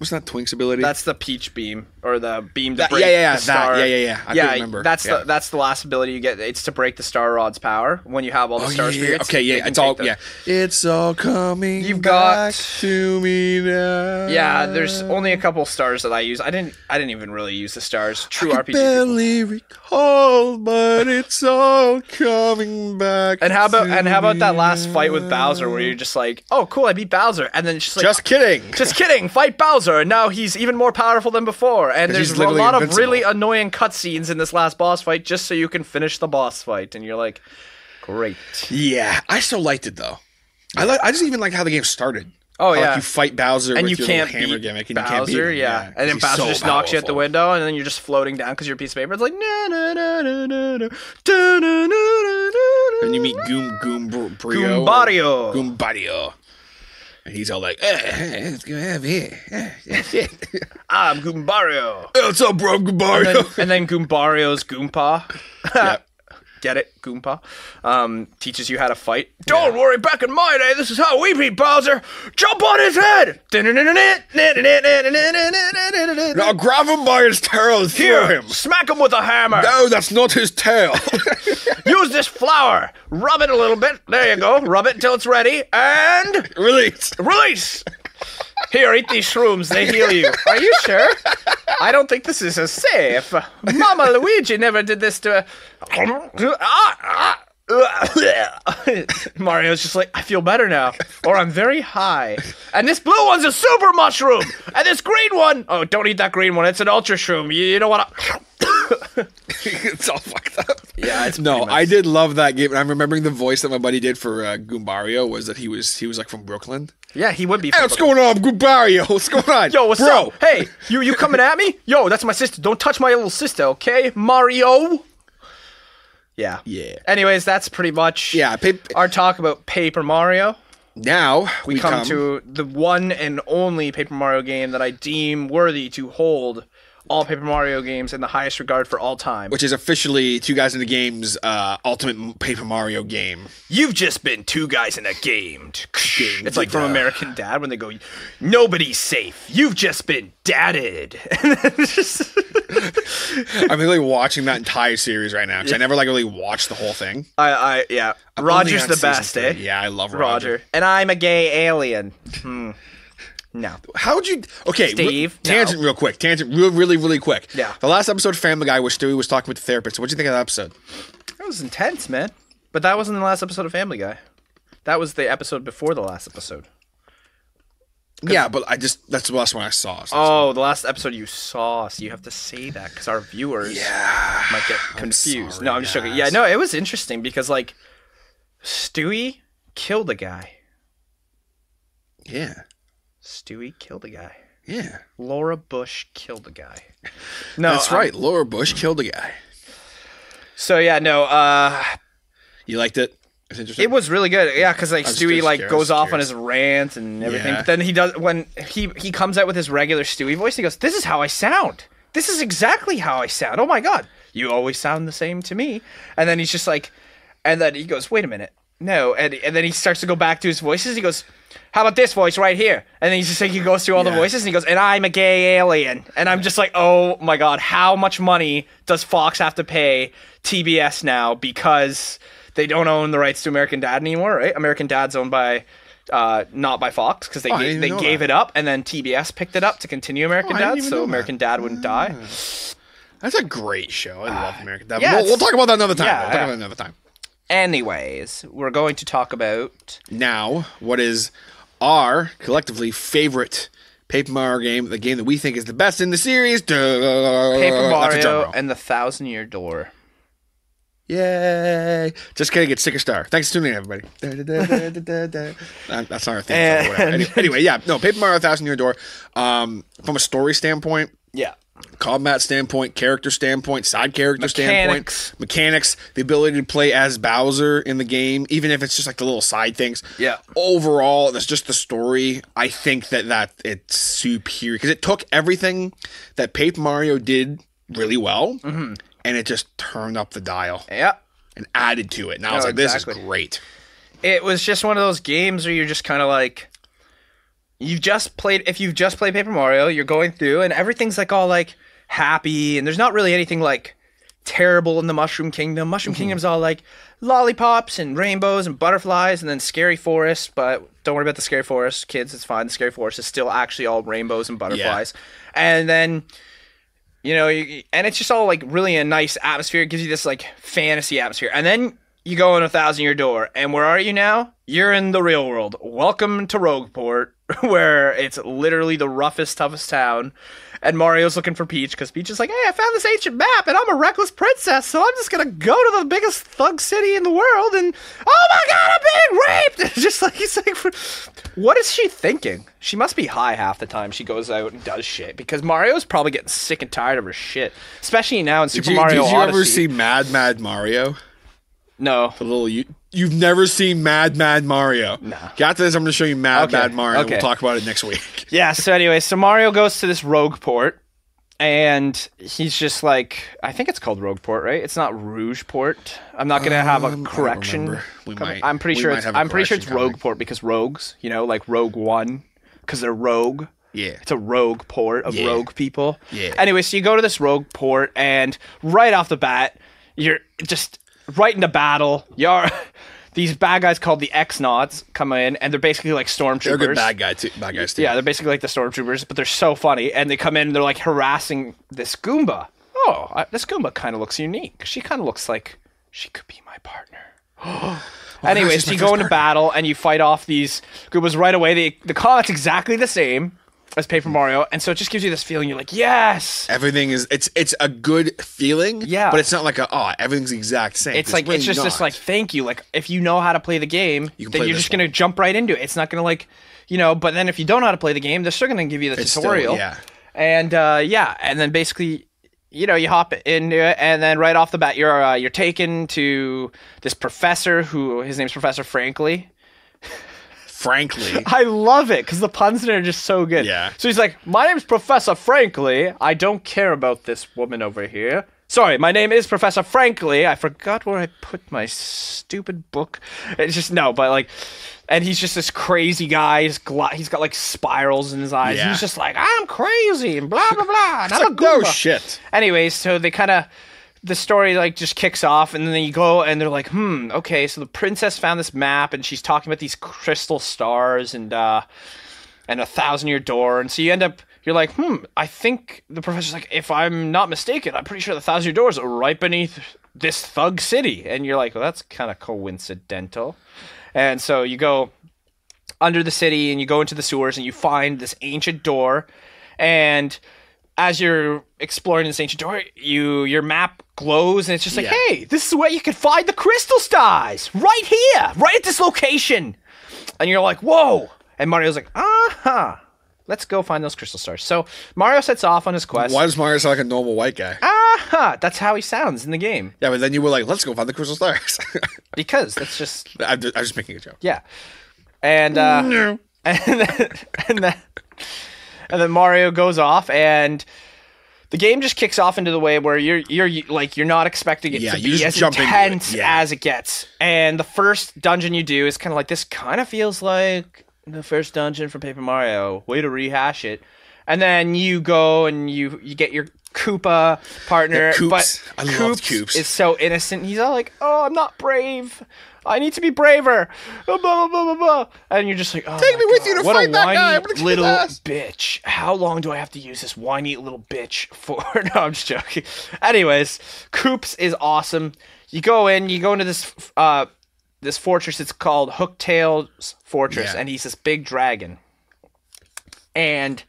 [0.00, 0.82] Wasn't that Twink's ability?
[0.82, 3.42] that's the peach beam or the beam to That- break yeah, yeah, yeah, the that-
[3.42, 3.78] star.
[3.78, 4.20] yeah, yeah, yeah.
[4.26, 4.82] I yeah, remember.
[4.82, 5.18] that's Yeah.
[5.18, 6.38] the that's the last ability you get.
[6.40, 9.02] It's to break the star rod's power when you have all the Oh, star yeah,
[9.02, 9.28] spirits.
[9.30, 10.14] Okay, yeah, it's all take yeah.
[10.46, 11.82] It's all coming.
[11.82, 14.26] You've got- back to me now.
[14.28, 16.40] Yeah, there's only a couple stars that I use.
[16.40, 18.26] I didn't I didn't even really use the stars.
[18.30, 18.66] True I RPG.
[18.66, 18.80] people.
[18.82, 23.38] barely recall, but it's all coming back.
[23.40, 25.30] And how about and how about that last fight with.
[25.30, 28.02] Bowser where you're just like, oh cool, I beat Bowser, and then it's just like,
[28.02, 28.72] Just kidding.
[28.72, 29.28] Just kidding.
[29.28, 31.89] Fight Bowser, and now he's even more powerful than before.
[31.90, 35.54] And there's a lot of really annoying cutscenes in this last boss fight, just so
[35.54, 36.94] you can finish the boss fight.
[36.94, 37.40] And you're like,
[38.02, 38.36] great.
[38.70, 40.18] yeah, I still liked it though.
[40.76, 41.00] I like.
[41.02, 42.30] I just even like how the game started.
[42.60, 42.88] Oh yeah.
[42.88, 45.38] like you fight Bowser and with you can't hammer gimmick, and Bowser, you can't beat
[45.38, 45.56] him.
[45.56, 45.92] yeah.
[45.96, 48.36] And then Bowser so just knocks you out the window, and then you're just floating
[48.36, 49.14] down because you're a piece of paper.
[49.14, 52.60] It's like na na na na na na na, na, na, na,
[53.02, 54.84] And you meet Goom Goom Br- Brio.
[54.84, 55.54] Goombario.
[55.54, 56.34] Goombario.
[57.24, 59.38] And he's all like, eh, eh, let's go have here.
[59.50, 60.30] Eh, eh, shit.
[60.88, 62.08] I'm Goombario.
[62.14, 65.24] What's up, bro, And then, and then Goombario's Goompa.
[65.74, 66.06] Yep.
[66.60, 67.40] Get it, Goompa?
[67.84, 69.30] Um, teaches you how to fight.
[69.46, 72.02] Don't worry, back in my day, this is how we beat Bowser.
[72.36, 73.40] Jump on his head.
[76.36, 78.48] Now grab him by his tail and throw Here, him.
[78.48, 79.62] smack him with a hammer.
[79.62, 80.92] No, that's not his tail.
[81.86, 82.90] Use this flour.
[83.10, 84.00] Rub it a little bit.
[84.08, 84.60] There you go.
[84.60, 87.12] Rub it until it's ready, and Release.
[87.18, 87.84] release.
[88.70, 89.68] Here, eat these shrooms.
[89.68, 90.30] They heal you.
[90.46, 91.10] Are you sure?
[91.80, 93.32] I don't think this is as safe.
[93.62, 95.44] Mama Luigi never did this to.
[95.92, 97.36] A.
[99.38, 100.92] Mario's just like, I feel better now,
[101.26, 102.36] or I'm very high.
[102.74, 104.42] And this blue one's a super mushroom,
[104.74, 106.66] and this green one, oh, don't eat that green one.
[106.66, 107.54] It's an ultra shroom.
[107.54, 108.40] You, you don't want to.
[109.64, 110.80] it's all fucked up.
[110.96, 111.60] Yeah, it's no.
[111.60, 114.18] much- I did love that game, and I'm remembering the voice that my buddy did
[114.18, 116.90] for uh, Goombario was that he was he was like from Brooklyn.
[117.14, 117.70] Yeah, he would be.
[117.74, 119.08] Hey, what's going on, Goombario?
[119.10, 119.70] What's going on?
[119.72, 120.28] Yo, what's bro?
[120.28, 120.32] up?
[120.40, 121.78] Hey, you you coming at me?
[121.84, 122.60] Yo, that's my sister.
[122.62, 124.12] Don't touch my little sister, okay?
[124.14, 125.02] Mario.
[126.36, 126.60] Yeah.
[126.64, 126.96] Yeah.
[127.06, 130.56] Anyways, that's pretty much Yeah, pap- our talk about Paper Mario.
[130.96, 135.88] Now We, come, to the one and only Paper Mario game that I deem worthy
[135.90, 136.64] to hold
[137.10, 139.50] all Paper Mario games in the highest regard for all time.
[139.50, 143.46] which is officially two guys in the game's uh, ultimate Paper Mario game.
[143.68, 145.72] You've just been two guys in a game.
[146.18, 147.90] It's like from American Dad when they go,
[148.40, 149.46] "Nobody's safe.
[149.48, 152.38] You've just been dadded." And then it's just-
[153.70, 156.74] I'm really watching that entire series right now because I never like really watched the
[156.74, 157.26] whole thing.
[157.36, 158.12] I, I, yeah.
[158.36, 159.42] I'm only Roger's on the season best, three.
[159.42, 159.50] eh?
[159.58, 160.52] Yeah, I love Roger.
[160.52, 160.62] Roger.
[160.72, 162.12] And I'm a gay alien.
[162.36, 162.70] Hmm.
[163.52, 163.76] No.
[163.96, 164.42] How would you?
[164.68, 165.50] Okay, re- Steve, no.
[165.50, 166.18] tangent real quick.
[166.18, 167.48] Tangent real, really, really quick.
[167.54, 167.74] Yeah.
[167.80, 169.98] The last episode of Family Guy where Stewie was talking with the therapist.
[169.98, 170.72] What'd you think of that episode?
[171.38, 172.30] That was intense, man.
[172.72, 174.18] But that wasn't the last episode of Family Guy.
[174.84, 176.68] That was the episode before the last episode.
[178.22, 180.04] Yeah, but I just that's the last one I saw.
[180.04, 181.88] so- Oh, the last episode you saw.
[181.88, 185.54] So you have to say that because our viewers yeah, might get confused.
[185.56, 186.14] sorry, no, I'm just joking.
[186.14, 187.74] Yeah, no, it was interesting because like
[188.62, 189.38] Stewie
[189.74, 190.52] killed a guy.
[192.26, 192.54] yeah,
[193.22, 194.36] Stewie killed a guy.
[194.66, 194.98] yeah.
[195.18, 196.76] Laura Bush killed a guy.
[197.56, 198.14] No, That's um, right.
[198.14, 199.32] Laura Bush killed a guy.
[200.56, 201.24] So yeah, no.
[201.24, 201.82] uh
[202.66, 203.14] You liked it?
[203.50, 203.82] It's interesting.
[203.82, 206.96] It was really good, yeah, because like Stewie just like goes off on his rant
[206.96, 207.48] and everything.
[207.54, 207.60] Yeah.
[207.60, 210.56] But then he does when he he comes out with his regular Stewie voice.
[210.56, 211.86] He goes, "This is how I sound.
[212.12, 213.60] This is exactly how I sound.
[213.60, 215.80] Oh my god, you always sound the same to me."
[216.16, 216.92] And then he's just like,
[217.44, 220.14] and then he goes, "Wait a minute, no." And and then he starts to go
[220.14, 220.94] back to his voices.
[220.94, 221.24] He goes,
[221.72, 222.84] how about this voice right here?
[223.00, 224.16] And then he's just like, he goes through all the Yeah.
[224.16, 226.04] voices and he goes, and I'm a gay alien.
[226.16, 230.12] And I'm just like, oh my God, how much money does Fox have to pay
[230.42, 232.18] TBS now because
[232.56, 234.52] they don't own the rights to American Dad anymore, right?
[234.56, 235.64] American Dad's owned by,
[236.12, 238.24] uh, not by Fox because they, Oh, gave, they know gave that.
[238.26, 240.78] it up and then TBS picked it up to continue American Oh, I didn't Dad
[240.78, 241.02] even so that.
[241.04, 242.14] American Dad wouldn't die.
[243.20, 244.22] That's a great show.
[244.22, 245.02] I love American Dad.
[245.02, 246.06] Yeah, we'll, we'll it's- talk about that another time.
[246.06, 246.44] yeah, we'll talk yeah.
[246.44, 246.94] about that another time.
[247.50, 251.30] Anyways, we're going to talk about Now, what is
[251.80, 253.68] our collectively favorite
[254.08, 254.88] Paper Mario game?
[254.88, 256.62] The game that we think is the best in the series.
[256.62, 259.92] Paper That's a drum Mario and the Thousand Year Door.
[261.08, 262.12] Yay!
[262.36, 262.70] Just kidding.
[262.70, 263.24] It's Sticker Star.
[263.24, 264.06] Thanks for tuning in, everybody.
[265.88, 266.56] That's not our thing.
[266.56, 267.36] And-.
[267.36, 267.80] Anyway, yeah.
[267.86, 268.94] No, Paper Mario Thousand Year Door.
[269.34, 271.54] Um, from a story standpoint, Yeah.
[271.98, 275.14] Combat standpoint, character standpoint, side character Mechanics.
[275.14, 279.06] standpoint, mechanics, the ability to play as Bowser in the game, even if it's just
[279.06, 280.02] like the little side things.
[280.18, 280.38] Yeah.
[280.56, 282.42] Overall, that's just the story.
[282.56, 285.92] I think that that it's superior because it took everything
[286.36, 287.60] that Paper Mario did
[287.90, 288.94] really well, Mm-hmm.
[289.24, 291.14] and it just turned up the dial Yeah.
[291.56, 292.36] and added to it.
[292.36, 293.60] And I was like, this is great.
[294.22, 296.69] It was just one of those games where you're just kind of like,
[297.80, 298.62] you've just played.
[298.66, 301.74] If you've just played Paper Mario, you're going through, and everything's like all like
[302.06, 303.96] happy, and there's not really anything like
[304.44, 305.88] terrible in the Mushroom Kingdom.
[305.88, 306.20] Mushroom mm-hmm.
[306.20, 306.82] Kingdom's all like
[307.20, 310.54] lollipops and rainbows and butterflies, and then scary forest.
[310.54, 312.34] But don't worry about the scary forest, kids.
[312.34, 312.66] It's fine.
[312.66, 315.12] The scary forest is still actually all rainbows and butterflies,
[315.54, 316.22] and then
[317.22, 319.82] you know, you, and it's just all like really a nice atmosphere.
[319.82, 321.50] It gives you this like fantasy atmosphere.
[321.52, 324.54] And then you go in a thousand year door, and where are you now?
[324.66, 325.76] You're in the real world.
[325.80, 330.32] Welcome to Rogueport, where it's literally the roughest, toughest town.
[330.82, 333.66] And Mario's looking for Peach because Peach is like, hey, I found this ancient map
[333.66, 337.14] and I'm a reckless princess, so I'm just gonna go to the biggest thug city
[337.16, 337.94] in the world and
[338.26, 339.80] oh my god, I'm being raped!
[339.96, 340.94] It's just like he's like,
[341.54, 342.64] what is she thinking?
[342.78, 346.06] She must be high half the time she goes out and does shit because Mario's
[346.06, 349.22] probably getting sick and tired of her shit, especially now in Did Super you, Mario
[349.24, 351.16] did you ever see Mad Mad Mario?
[351.98, 352.86] no, The little you.
[353.12, 355.18] You've never seen Mad Mad Mario.
[355.20, 355.36] No.
[355.56, 355.94] Got this?
[355.94, 357.20] I'm going to show you Mad Okay, Mad Mario.
[357.22, 357.30] okay.
[357.34, 358.20] We'll talk about it next week.
[358.50, 361.00] Yeah, so anyway, so Mario goes to this rogue port
[361.60, 364.82] and he's just like I think it's called Rogue Port, right?
[364.82, 366.18] It's not Rouge Port.
[366.36, 367.98] I'm not gonna have Um, I a don't correction.
[368.26, 370.12] Might- I'm pretty sure it's have I'm pretty sure it's correction coming.
[370.14, 372.42] Rogue Port because rogues, you know, like Rogue One,
[372.80, 373.66] because they're rogue.
[373.92, 374.16] Yeah.
[374.22, 375.46] It's a rogue port of Yeah.
[375.46, 376.18] rogue people.
[376.32, 376.54] Yeah.
[376.58, 379.76] Anyway, so you go to this rogue port, and right off the bat,
[380.16, 380.98] you're just
[381.36, 382.26] right into battle.
[382.36, 382.66] You're
[383.34, 386.64] these bad guys called the X Nauts come in, and they're basically like stormtroopers.
[386.64, 387.50] They're good bad guy too.
[387.58, 388.02] Bad guys too.
[388.02, 390.76] Yeah, they're basically like the stormtroopers, but they're so funny, and they come in and
[390.76, 392.68] they're like harassing this Goomba.
[392.94, 394.84] Oh, I, this Goomba kind of looks unique.
[394.84, 395.78] She kind of looks like
[396.10, 397.18] she could be my partner.
[398.42, 401.74] Oh, Anyways, she's you go into battle and you fight off these Goombas right away.
[401.74, 403.52] The the combat's exactly the same
[403.96, 405.68] as Paper Mario, and so it just gives you this feeling.
[405.68, 406.66] You're like, yes.
[406.70, 409.02] Everything is it's it's a good feeling.
[409.02, 409.30] Yeah.
[409.30, 411.16] But it's not like a oh everything's the exact same.
[411.16, 412.64] It's like really it's just this like thank you.
[412.64, 415.38] Like if you know how to play the game, You then you're just gonna jump
[415.38, 415.82] right into it.
[415.82, 416.48] It's not gonna like
[416.88, 417.14] you know.
[417.14, 419.02] But then if you don't know how to play the game, they're still gonna give
[419.02, 419.76] you the It's still- tutorial.
[419.76, 419.96] yeah.
[420.34, 422.28] And uh, yeah, and then basically,
[422.70, 425.50] you know, you hop into it, and then right off the bat, you're uh, you're
[425.50, 426.70] taken to
[427.02, 429.50] this professor who his name's Professor Frankly.
[430.80, 431.42] Frankly.
[431.46, 433.66] I love it because the puns in it are just so good.
[433.66, 433.92] Yeah.
[433.98, 436.12] So he's like, "My name's Professor Frankly.
[436.20, 440.46] I don't care about this woman over here." Sorry, my name is Professor Frankly.
[440.46, 443.20] I forgot where I put my stupid book.
[443.58, 444.48] It's just no, but like,
[445.08, 446.62] and he's just this crazy guy.
[446.62, 448.78] He's, gla- he's got like spirals in his eyes.
[448.78, 448.90] Yeah.
[448.90, 451.24] He's just like, I'm crazy and blah blah blah.
[451.24, 452.40] And I'm a like, no shit.
[452.52, 453.64] Anyways, so they kind of
[454.22, 457.66] the story like just kicks off, and then you go and they're like, hmm, okay.
[457.66, 461.82] So the princess found this map, and she's talking about these crystal stars and uh
[462.68, 464.42] and a thousand year door, and so you end up.
[464.62, 465.24] You're like, hmm.
[465.38, 468.74] I think the professor's like, if I'm not mistaken, I'm pretty sure the thousand year
[468.74, 473.56] door is right beneath this thug city, and you're like, well, that's kind of coincidental.
[474.12, 475.12] And so you go
[476.00, 479.26] under the city and you go into the sewers and you find this ancient door
[479.78, 480.38] and
[481.00, 485.14] as you're exploring this ancient door you your map glows and it's just like Yeah.
[485.28, 489.00] hey this is where you can find the crystal stars right here right at this
[489.00, 489.76] location
[490.38, 492.96] and you're like whoa and mario's like uh-huh
[493.46, 494.84] let's go find those crystal stars so
[495.16, 497.78] mario sets off on his quest Why does Mario sound like a normal white guy?
[497.80, 500.84] uh-huh that's how he sounds in the game Yeah, but then you were like, let's
[500.84, 501.78] go find the crystal stars.
[502.36, 504.36] because that's just I'm, just, I'm just making a joke.
[504.42, 504.60] Yeah.
[505.42, 507.28] And uh and then,
[507.68, 507.96] and then
[509.12, 510.84] and then Mario goes off and
[511.70, 514.92] the game just kicks off into the way where you're you're like you're not expecting
[514.92, 516.60] it Yeah, to be as into it, intense yeah.
[516.60, 517.26] as it gets.
[517.40, 521.04] And the first dungeon you do is kind of like this kind of feels like
[521.26, 523.04] the first dungeon from Paper Mario.
[523.06, 524.02] Way to rehash it.
[524.46, 528.16] And then you go and you you get your Koopa partner.
[528.16, 528.50] Yeah, Koops.
[528.50, 529.76] But I Koops Koops.
[529.76, 530.64] is so innocent.
[530.64, 532.42] He's all like, "Oh, I'm not brave.
[532.86, 533.88] I need to be braver."
[534.26, 535.26] Blah blah blah blah blah.
[535.50, 537.12] And you're just like, "Oh, Take my me with God, you to what fight a
[537.12, 537.48] that whiny guy.
[537.56, 539.00] I'm gonna kick his little ass." bitch.
[539.04, 542.46] How long do I have to use this whiny little bitch for?" no, I'm just
[542.46, 542.82] joking.
[543.22, 543.78] Anyways,
[544.12, 545.32] Koops is awesome.
[545.68, 547.46] You go in, you go into this uh
[548.00, 548.60] this fortress.
[548.60, 550.80] It's called Hooktail's Fortress, Yeah.
[550.80, 551.98] and he's this big dragon.
[553.34, 553.82] And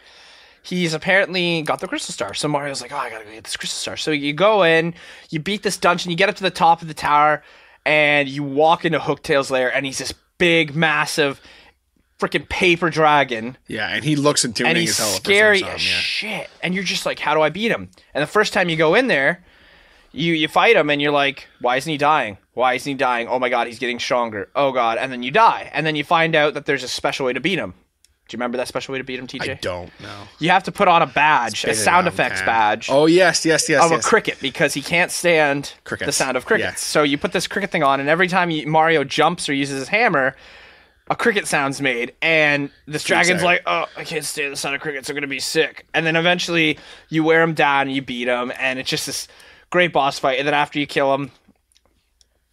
[0.63, 2.33] he's apparently got the crystal star.
[2.33, 4.93] So Mario's like, "Oh, I gotta go get this crystal star." So you go in,
[5.29, 7.43] you beat this dungeon, you get up to the top of the tower,
[7.85, 11.41] and you walk into Hooktail's lair, and he's this big, massive,
[12.19, 15.15] freaking paper dragon Yeah, and he looks intimidating and he's as hell.
[15.15, 15.97] scary as yeah.
[15.99, 16.49] shit.
[16.61, 17.89] And you're just like, how do I beat him?
[18.13, 19.43] And the first time you go in there,
[20.11, 22.37] you you fight him, and you're like, why isn't he dying?
[22.53, 23.27] Why isn't he dying?
[23.29, 24.49] Oh my god, he's getting stronger.
[24.55, 27.25] Oh god, and then you die, and then you find out that there's a special
[27.25, 27.73] way to beat him.
[28.31, 29.49] Do you remember that special way to beat him, TJ?
[29.49, 30.23] I don't know.
[30.39, 33.83] You have to put on a badge, a sound effects badge Oh yes, yes, yes,
[33.83, 34.05] of yes.
[34.05, 36.81] a cricket because he can't stand the sound of crickets.
[36.81, 39.79] So you put this cricket thing on, and every time you, Mario jumps or uses
[39.79, 40.33] his hammer,
[41.09, 44.81] a cricket sound's made, and this dragon's like, "Oh, I can't stand the sound of
[44.81, 45.09] crickets.
[45.09, 46.79] I'm gonna be sick." And then eventually
[47.09, 49.27] you wear him down, and you beat him, and it's just this
[49.71, 50.39] great boss fight.
[50.39, 51.31] And then after you kill him,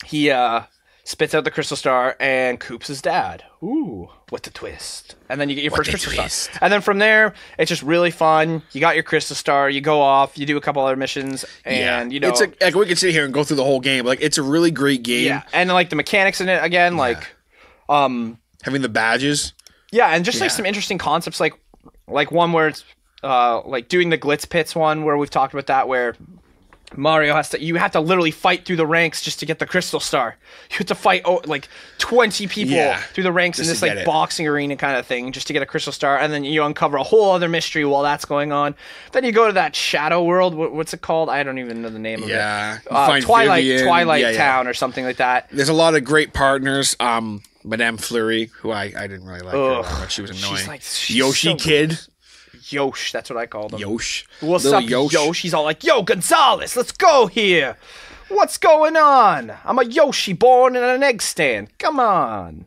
[0.04, 0.62] he uh
[1.08, 3.42] spits out the crystal star, and Koops his dad.
[3.62, 5.14] Ooh, what the twist!
[5.30, 6.42] And then you get your first crystal twist.
[6.42, 6.58] star.
[6.60, 8.62] And then from there, it's just really fun.
[8.72, 9.70] You got your crystal star.
[9.70, 10.36] You go off.
[10.36, 13.12] You do a couple other missions, and you know, it's a, like we could sit
[13.12, 14.04] here and go through the whole game.
[14.04, 15.26] Like it's a really great game.
[15.26, 17.26] yeah, and like the mechanics in it again, like
[17.88, 19.54] um, Having the badges.
[19.90, 20.56] yeah, and just like Yeah.
[20.56, 21.54] some interesting concepts, like
[22.06, 22.84] like one where it's
[23.22, 26.14] uh like doing the glitz pits one where we've talked about that where.
[26.96, 27.62] Mario has to.
[27.62, 30.36] You have to literally fight through the ranks just to get the crystal star.
[30.70, 31.68] You have to fight oh, like
[31.98, 35.46] twenty people Yeah, through the ranks in this like boxing arena kind of thing, just
[35.48, 38.24] to get a crystal star, and then you uncover a whole other mystery while that's
[38.24, 38.74] going on.
[39.12, 40.54] Then you go to that shadow world.
[40.54, 41.28] What, what's it called?
[41.28, 42.76] I don't even know the name Yeah.
[42.78, 42.92] of it.
[42.92, 43.84] Uh, Twilight Vivian.
[43.86, 44.32] Twilight Yeah.
[44.32, 45.48] Town or something like that.
[45.50, 46.96] There's a lot of great partners.
[47.00, 49.84] Um, Madame Flurrie, who I, I didn't really like her Ugh.
[49.84, 50.12] that much.
[50.12, 50.66] She was She's annoying.
[50.66, 51.98] like- Yoshi so Kid.
[52.70, 53.80] Yosh, that's what I called him.
[53.80, 54.26] Yosh.
[54.40, 55.12] What's Little up, Yosh.
[55.12, 55.42] Yosh?
[55.42, 57.76] He's all like, "Yo, Gonzalez, let's go here.
[58.28, 59.52] What's going on?
[59.64, 61.76] I'm a Yoshi born in an egg stand.
[61.78, 62.66] Come on."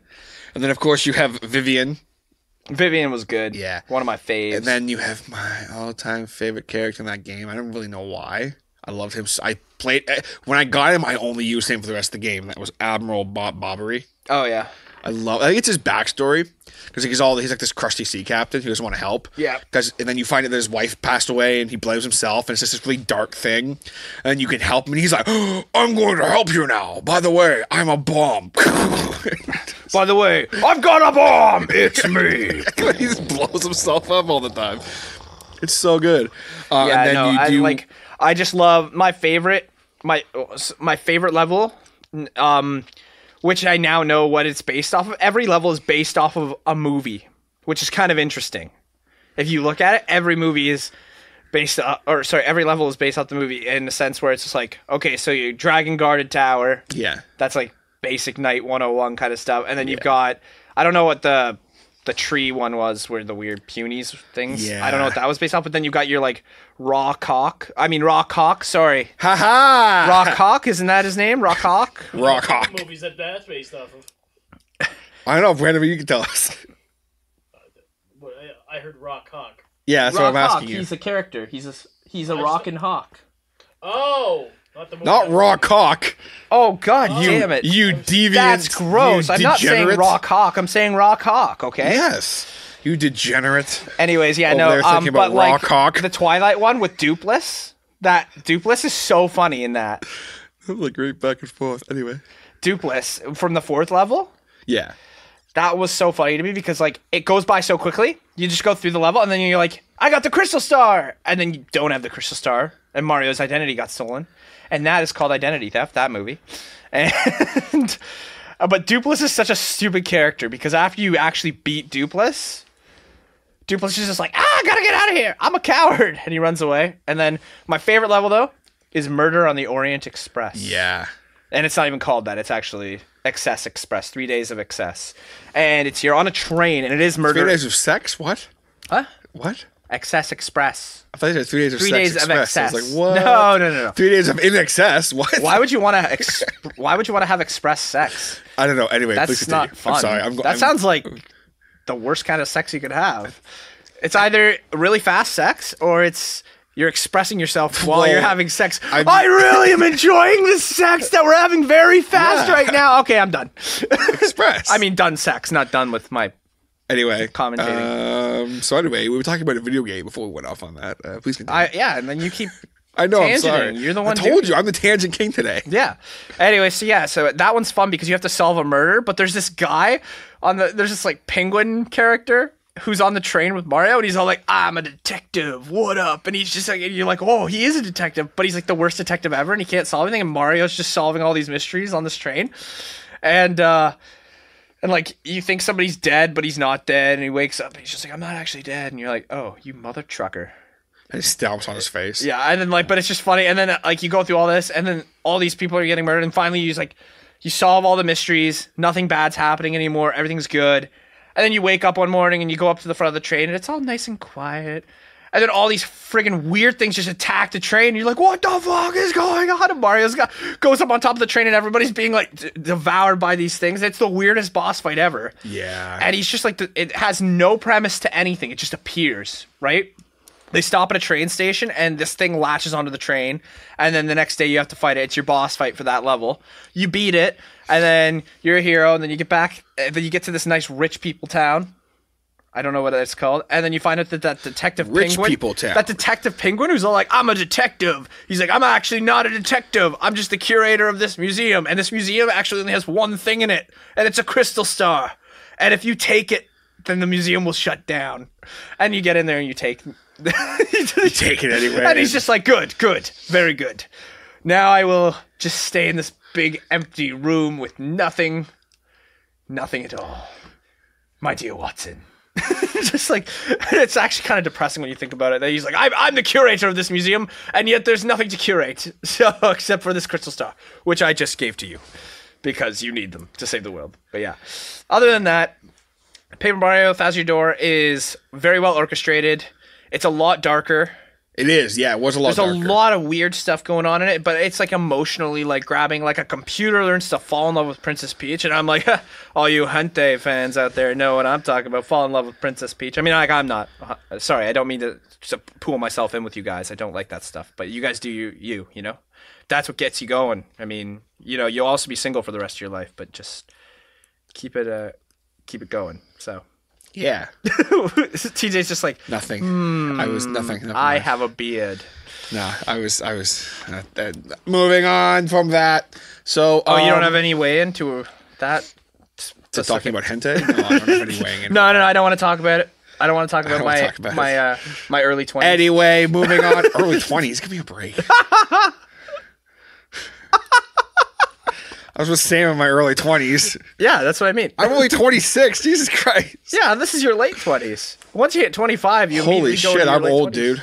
[0.54, 1.98] And then of course you have Vivian.
[2.70, 3.54] Vivian was good.
[3.56, 3.80] Yeah.
[3.88, 4.56] one of my faves.
[4.56, 7.48] And then you have my all-time favorite character in that game.
[7.48, 8.54] I don't really know why.
[8.84, 9.26] I loved him.
[9.42, 11.04] I played eh, when I got him.
[11.04, 12.46] I only used him for the rest of the game.
[12.46, 14.06] That was Admiral Bob Bobbery.
[14.30, 14.68] oh yeah,
[15.04, 15.42] I love.
[15.42, 16.48] I think it's his backstory
[16.86, 19.28] because he's all he's like this crusty sea captain who doesn't want to help.
[19.36, 19.58] Yeah.
[19.58, 22.48] Because and then you find out that his wife passed away and he blames himself
[22.48, 23.78] and it's just this really dark thing,
[24.24, 25.26] and you can help him and he's like,
[25.74, 28.50] "I'm going to help you now." By the way, I'm a bomb.
[29.92, 31.66] By the way, I've got a bomb.
[31.70, 32.62] It's me.
[32.98, 34.80] he just blows himself up all the time.
[35.60, 36.30] It's so good.
[36.70, 37.88] Uh, yeah, and then no, you I do like.
[38.18, 39.70] I just love my favorite.
[40.02, 40.24] My
[40.78, 41.74] my favorite level.
[42.36, 42.84] Um,
[43.42, 45.14] which I now know what it's based off of.
[45.20, 47.28] Every level is based off of a movie,
[47.64, 48.70] which is kind of interesting.
[49.36, 50.90] If you look at it, every movie is
[51.52, 54.32] based uh, or sorry, every level is based off the movie in the sense where
[54.32, 57.20] it's just like, okay, so you dragon guarded tower, yeah.
[57.38, 59.64] that's like basic knight 101 kind of stuff.
[59.68, 60.40] And then you've got
[60.76, 61.58] I don't know what the
[62.04, 64.68] the tree one was where the weird punies things.
[64.70, 66.42] I don't know what that was based off, but then you've got your like
[66.78, 67.70] raw cock.
[67.76, 69.10] I mean raw cock, sorry.
[69.18, 70.06] Ha ha.
[70.08, 71.40] Raw cock, isn't that his name?
[71.40, 72.04] Raw cock?
[72.12, 72.72] Rawk Hawk.
[72.78, 74.06] Movies that that's based off of.
[75.26, 75.82] I don't know, Brandon.
[75.84, 76.56] You can tell us.
[78.24, 79.62] I, I heard Rawk Hawk.
[79.86, 80.56] Yeah, that's raw what I'm cock.
[80.56, 80.78] asking you.
[80.78, 81.46] He's a character.
[81.46, 81.74] He's a
[82.08, 83.20] he's a I rockin' hawk.
[83.82, 85.04] Oh, not the movie.
[85.04, 86.16] Not raw cock.
[86.50, 87.64] Oh god you damn it.
[87.64, 88.34] You deviant.
[88.34, 89.30] That's gross.
[89.30, 89.98] I'm not saying degenerate.
[89.98, 90.56] raw cock.
[90.56, 91.94] I'm saying raw cock, okay?
[91.94, 92.46] Yes.
[92.82, 93.84] You degenerate.
[93.98, 96.00] Anyways, yeah, Over no, there um, thinking about but like raw cock.
[96.00, 100.04] the Twilight one with Doopliss, that Doopliss is so funny in that.
[100.68, 101.82] like great back and forth.
[101.90, 102.20] Anyway.
[102.60, 104.32] Doopliss from the fourth level.
[104.66, 104.92] Yeah.
[105.54, 108.18] That was so funny to me because like it goes by so quickly.
[108.36, 111.14] You just go through the level and then you're like, I got the crystal star,
[111.24, 114.26] and then you don't have the crystal star, and Mario's identity got stolen,
[114.72, 115.94] and that is called identity theft.
[115.94, 116.38] That movie,
[116.90, 117.12] and
[118.58, 122.64] but Doopliss is such a stupid character because after you actually beat Doopliss,
[123.68, 125.36] Doopliss is just like, ah, I gotta get out of here.
[125.38, 126.96] I'm a coward, and he runs away.
[127.06, 127.38] And then
[127.68, 128.50] my favorite level though
[128.90, 130.56] is Murder on the Orient Express.
[130.56, 131.06] Yeah.
[131.52, 132.38] and it's not even called that.
[132.38, 135.14] It's actually Excess Express, three days of excess,
[135.54, 137.40] and it's you're on a train, and it is murder.
[137.40, 138.18] Three days of sex?
[138.18, 138.48] What?
[138.90, 139.04] Huh?
[139.32, 139.66] What?
[139.92, 141.04] Excess Express.
[141.14, 142.56] I thought you said three days of Three sex days of express.
[142.56, 142.72] I excess.
[142.90, 143.14] like, what?
[143.16, 143.90] No, no, no, no.
[143.90, 145.12] Three days of in excess?
[145.14, 145.32] What?
[145.40, 146.10] Why would you want to?
[146.12, 146.42] Ex-
[146.76, 148.40] why would you want to have express sex?
[148.56, 148.86] I don't know.
[148.86, 149.94] Anyway, That's not fun.
[149.94, 150.22] I'm sorry.
[150.22, 151.06] I'm, that I'm, sounds like
[151.86, 153.40] the worst kind of sex you could have.
[154.02, 156.42] It's either really fast sex or it's
[156.74, 158.80] you're expressing yourself while Well, you're having sex.
[158.90, 162.54] I'm- I really am enjoying the sex that we're having very fast Yeah.
[162.54, 162.98] right now.
[163.02, 163.50] Okay, I'm done.
[163.92, 164.68] Express.
[164.72, 166.32] I mean, done sex, not done with my.
[166.92, 168.44] Anyway, commentating.
[168.44, 170.74] Um, so anyway, we were talking about a video game before we went off on
[170.74, 170.98] that.
[171.04, 171.58] Uh, please continue.
[171.58, 172.50] I yeah, and then you keep
[172.96, 173.22] I know.
[173.22, 173.74] I'm sorry.
[173.76, 175.62] You're the one I told doing you, I'm the tangent king today.
[175.66, 175.96] Yeah.
[176.38, 179.16] Anyway, so yeah, so that one's fun because you have to solve a murder, but
[179.16, 180.00] there's this guy
[180.42, 184.16] on the there's this like penguin character who's on the train with Mario and he's
[184.16, 186.26] all like, I'm a detective, what up?
[186.26, 188.66] And he's just like and you're like, Oh, he is a detective, but he's like
[188.66, 191.48] the worst detective ever and he can't solve anything and Mario's just solving all these
[191.48, 192.50] mysteries on this train.
[193.22, 193.94] And uh
[194.82, 197.80] and like you think somebody's dead, but he's not dead, and he wakes up and
[197.80, 200.52] he's just like, I'm not actually dead, and you're like, Oh, you mother trucker.
[201.10, 202.24] And he stamps on his face.
[202.24, 203.46] Yeah, and then like, but it's just funny.
[203.46, 206.04] And then like you go through all this, and then all these people are getting
[206.04, 206.96] murdered, and finally you just like
[207.42, 208.68] you solve all the mysteries.
[208.76, 210.12] Nothing bad's happening anymore.
[210.12, 210.88] Everything's good.
[211.34, 213.14] And then you wake up one morning and you go up to the front of
[213.14, 214.84] the train, and it's all nice and quiet.
[215.32, 217.88] And then all these friggin' weird things just attack the train.
[217.88, 219.70] And you're like, what the fuck is going on?
[219.70, 220.14] And Mario's
[220.60, 223.56] goes up on top of the train, and everybody's being like d- devoured by these
[223.56, 223.80] things.
[223.80, 225.32] It's the weirdest boss fight ever.
[225.42, 225.98] Yeah.
[226.02, 228.50] And he's just like, the, it has no premise to anything.
[228.50, 229.92] It just appears, right?
[230.50, 233.40] They stop at a train station and this thing latches onto the train.
[233.78, 235.04] And then the next day you have to fight it.
[235.04, 236.42] It's your boss fight for that level.
[236.74, 237.38] You beat it,
[237.70, 238.92] and then you're a hero.
[238.92, 241.74] And then you get back, and then you get to this nice rich people town.
[242.54, 243.42] I don't know what it's called.
[243.48, 245.74] And then you find out that that detective Rich penguin, people town.
[245.74, 248.08] that detective penguin who's all like, I'm a detective.
[248.28, 249.96] He's like, I'm actually not a detective.
[250.00, 251.66] I'm just the curator of this museum.
[251.66, 255.12] And this museum actually only has one thing in it, and it's a crystal star.
[255.58, 256.46] And if you take it,
[256.84, 258.28] then the museum will shut down.
[258.78, 261.84] And you get in there and you take you take it anyway.
[261.84, 263.84] And he's just like, good, good, very good.
[264.44, 268.46] Now I will just stay in this big empty room with nothing,
[269.48, 270.28] nothing at all.
[271.20, 272.02] My dear Watson.
[272.82, 273.28] just like
[273.72, 275.40] it's actually kind of depressing when you think about it.
[275.40, 278.36] That he's like, I'm, I'm the curator of this museum, and yet there's nothing to
[278.36, 280.54] curate, so except for this crystal star,
[280.84, 281.78] which I just gave to you
[282.40, 283.96] because you need them to save the world.
[284.10, 284.34] But yeah,
[284.90, 285.58] other than that,
[286.38, 289.44] Paper Mario Thousand Door is very well orchestrated.
[289.90, 290.90] It's a lot darker.
[291.34, 291.78] It is.
[291.78, 292.36] Yeah, it was a lot.
[292.36, 292.52] There's darker.
[292.66, 296.04] a lot of weird stuff going on in it, but it's like emotionally like grabbing.
[296.04, 298.86] Like a computer learns to fall in love with Princess Peach, and I'm like,
[299.34, 301.86] all you Hentai fans out there know what I'm talking about.
[301.86, 302.98] Fall in love with Princess Peach.
[302.98, 303.70] I mean, like I'm not.
[303.80, 306.70] uh, Sorry, I don't mean to, to pull myself in with you guys.
[306.70, 308.36] I don't like that stuff, but you guys do you.
[308.38, 308.98] You, you know,
[309.48, 310.44] that's what gets you going.
[310.58, 313.10] I mean, you know, you'll also be single for the rest of your life, but
[313.12, 313.50] just
[314.34, 314.92] keep it uh
[315.46, 316.02] keep it going.
[316.18, 316.42] So
[316.94, 317.28] Yeah.
[317.44, 319.98] TJ's just like Nothing.
[319.98, 320.60] I was nothing.
[320.60, 321.02] Hmm, I mind.
[321.04, 321.82] have a beard.
[322.32, 323.02] No, I was.
[323.02, 323.48] I was.
[323.68, 324.12] Uh, uh,
[324.46, 325.94] moving on from that.
[326.24, 326.62] So.
[326.66, 328.04] Oh, you don't um, have any way into
[328.38, 328.72] that?
[329.52, 330.40] to talking about hentai?
[330.40, 331.52] No, I don't have any in.
[331.52, 332.70] No, no, no, I don't want to talk about it.
[333.00, 334.56] I don't want to talk about my talk about my uh,
[334.88, 335.48] my early twenties.
[335.48, 336.64] Anyway, moving on.
[336.74, 337.40] Early twenties.
[337.40, 337.96] Give me a break.
[341.94, 343.56] I was just saying in my early twenties.
[343.78, 344.50] Yeah, that's what I mean.
[344.58, 345.60] I'm only 26.
[345.62, 346.36] Jesus Christ.
[346.52, 347.98] yeah, this is your late twenties.
[348.14, 350.30] Once you hit twenty five, you Holy immediately go shit, into your I'm late old,
[350.30, 350.34] 20s.
[350.34, 350.62] dude.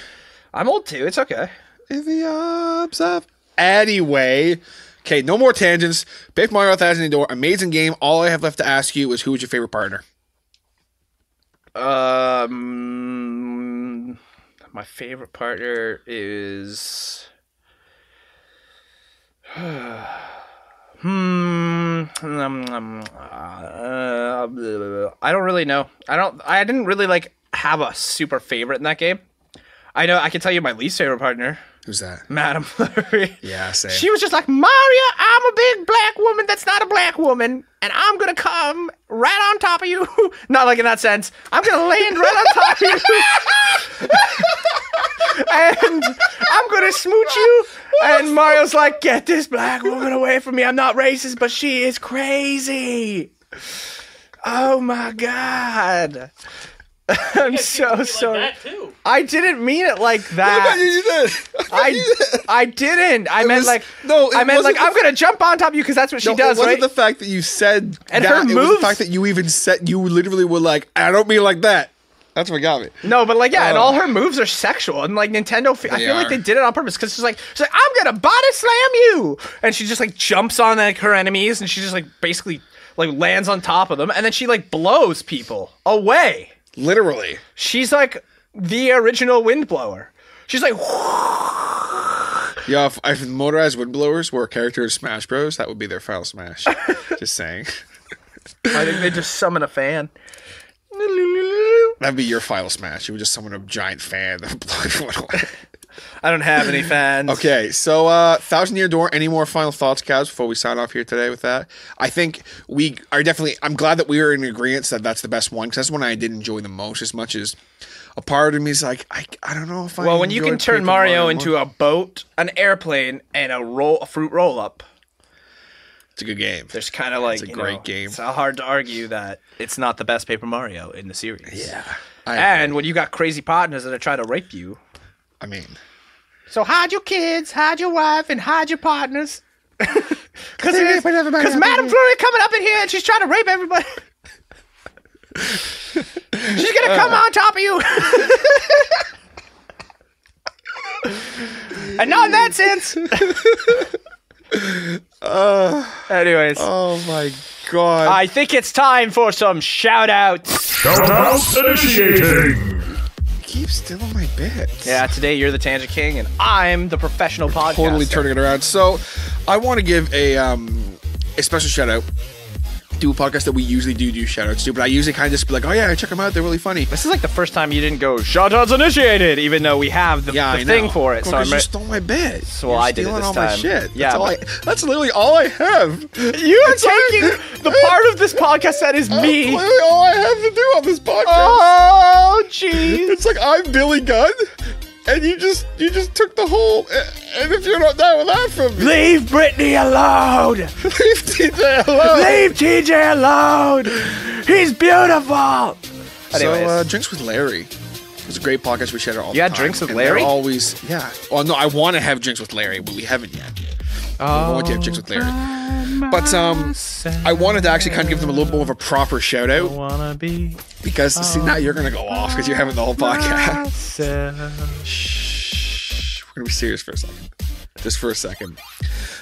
[0.54, 1.06] I'm old too.
[1.06, 1.50] It's okay.
[1.90, 3.28] In the arms of.
[3.58, 4.60] Anyway.
[5.02, 6.06] Okay, no more tangents.
[6.36, 7.94] Paper Mario Thousand Year Door, amazing game.
[8.02, 10.04] All I have left to ask you is who is your favorite partner?
[12.60, 14.18] Um,
[14.74, 17.28] my favorite partner is.
[21.02, 22.04] Hmm.
[22.22, 24.48] um, um, uh,
[25.22, 25.90] I don't really know.
[26.08, 26.42] I don't.
[26.46, 29.20] I didn't really like have a super favorite in that game.
[29.96, 30.18] I know.
[30.18, 32.30] I can tell you my least favorite partner, Who's that?
[32.30, 33.36] Madam Flurrie.
[33.42, 33.92] Yeah, same.
[33.92, 37.64] She was just like, Mario, I'm a big black woman that's not a black woman,
[37.82, 40.06] and I'm gonna come right on top of you.
[40.50, 41.32] not like in that sense.
[41.52, 43.00] I'm gonna land right on top of you.
[45.52, 46.04] and
[46.52, 47.66] I'm gonna smooch you.
[48.04, 50.64] And Mario's like, get this black woman away from me.
[50.64, 53.32] I'm not racist, but she is crazy.
[54.46, 56.32] Oh my god.
[57.34, 58.38] I'm so sorry.
[58.40, 58.94] that too.
[59.04, 60.76] I didn't mean it like that.
[60.78, 61.68] you did.
[61.74, 62.04] I,
[62.48, 63.28] I didn't.
[63.32, 65.76] I meant was- like no, I meant like wasn't I'm gonna jump on top of
[65.76, 66.80] you because that's what she does, it wasn't right?
[66.82, 68.30] the fact that you said And that.
[68.46, 71.28] her it was the fact that you even said you literally were like, I don't
[71.28, 71.90] mean like that.
[72.40, 72.88] That's what got me.
[73.04, 73.82] no, but like yeah, and Oh.
[73.82, 76.56] all uh, her moves are sexual, and like Nintendo, fe- I feel like they did
[76.56, 79.86] it on purpose because she's like, she's like, I'm gonna body slam you, and she
[79.86, 82.62] just like jumps on like her enemies, and she just like basically
[82.96, 86.52] like lands on top of them, and then she like blows people away.
[86.78, 87.38] Literally.
[87.56, 88.24] She's like
[88.56, 90.08] the original windblower.
[90.48, 90.74] She's like,
[92.68, 96.00] Yeah, if, if motorized windblowers were a character in Smash Bros, that would be their
[96.00, 96.66] final smash.
[97.20, 97.66] Just saying.
[98.66, 100.10] I think they just summon a fan.
[102.00, 103.08] That'd be your final smash.
[103.08, 104.40] You would just summon a giant fan.
[104.40, 105.50] that away.
[106.24, 107.30] I don't have any fans.
[107.32, 110.94] Okay, so uh Thousand Year Door, any more final thoughts, Kaz, before we sign off
[110.94, 111.70] here today with that?
[111.98, 115.28] I think we are definitely I'm glad that we are in agreement that that's the
[115.28, 117.56] best one because that's one I did enjoy the most as much as
[118.16, 120.42] a part of me is like I, I don't know if I Well, when you
[120.42, 121.32] can turn Paper Mario more.
[121.32, 124.84] into a boat, an airplane, and a roll, a fruit roll up,
[126.20, 126.66] it's a good game.
[126.72, 128.08] there's kind of like it's a great know, game.
[128.08, 131.66] It's hard to argue that it's not the best Paper Mario in the series.
[131.68, 131.86] Yeah.
[132.28, 134.78] I, And when you got crazy partners that are trying to rape you,
[135.40, 135.66] I mean
[136.50, 139.42] so hide your kids, hide your wife, and hide your partners.
[139.78, 141.96] Because they put everybody up in Madame here.
[141.96, 143.86] Flurrie coming up in here and she's trying to rape everybody.
[145.38, 147.16] she's gonna come uh.
[147.16, 147.82] on top of you.
[152.00, 152.98] and not in that sense.
[156.10, 157.32] Anyways, Oh my
[157.72, 158.08] god.
[158.08, 160.72] I think it's time for some shout outs.
[160.82, 162.80] Shoutouts initiating!
[163.42, 164.86] keep stealing my bits.
[164.86, 167.76] Yeah, today you're the Tangent King and I'm the professional podcaster.
[167.76, 168.62] totally turning it around.
[168.64, 169.00] So,
[169.48, 170.98] I want to give a um
[171.38, 172.04] a special shout out
[173.02, 175.28] to a podcast that we usually do do shout outs to, but I usually kind
[175.28, 176.86] of just be like, oh yeah, check them out, they're really funny.
[176.86, 180.26] This is like the first time you didn't go shoutouts initiated, even though we have
[180.26, 181.26] the, Yeah, the thing for it.
[181.26, 182.44] Well, so you re- stole my bit.
[182.46, 183.58] So I did it this all my time.
[183.58, 183.92] shit.
[183.96, 186.02] Yeah, that's, all I, that's literally all I have.
[186.18, 187.30] you are taking
[187.64, 189.46] the part of this podcast that is That's me.
[189.56, 191.24] literally all I have to do on this podcast.
[191.28, 193.10] Oh, jeez.
[193.10, 194.32] It's like I'm Billy Gunn,
[195.10, 196.88] and you just you just took the whole.
[197.38, 200.58] And if you're not down with that from me, Leave Brittany alone.
[200.58, 202.18] leave TJ alone.
[202.24, 203.86] Leave TJ alone.
[204.46, 205.78] He's beautiful.
[206.32, 206.68] So, Anyways.
[206.70, 207.68] uh, drinks with Larry.
[208.28, 208.94] It's a great podcast.
[208.94, 209.30] We share it all.
[209.30, 210.22] You the had time, Drinks with and Larry?
[210.22, 211.10] Always, yeah.
[211.32, 213.52] Oh no, I want to have drinks with Larry, but we haven't yet.
[214.20, 216.10] Oh, we want to have drinks with Larry.
[216.12, 216.74] But um,
[217.26, 219.50] I wanted to actually kind of give them a little more of a proper shout
[219.50, 219.70] out
[220.20, 223.72] be because see now you're gonna go off because you're having the whole podcast.
[224.86, 227.30] Shh, we're gonna be serious for a second,
[227.78, 228.58] just for a second.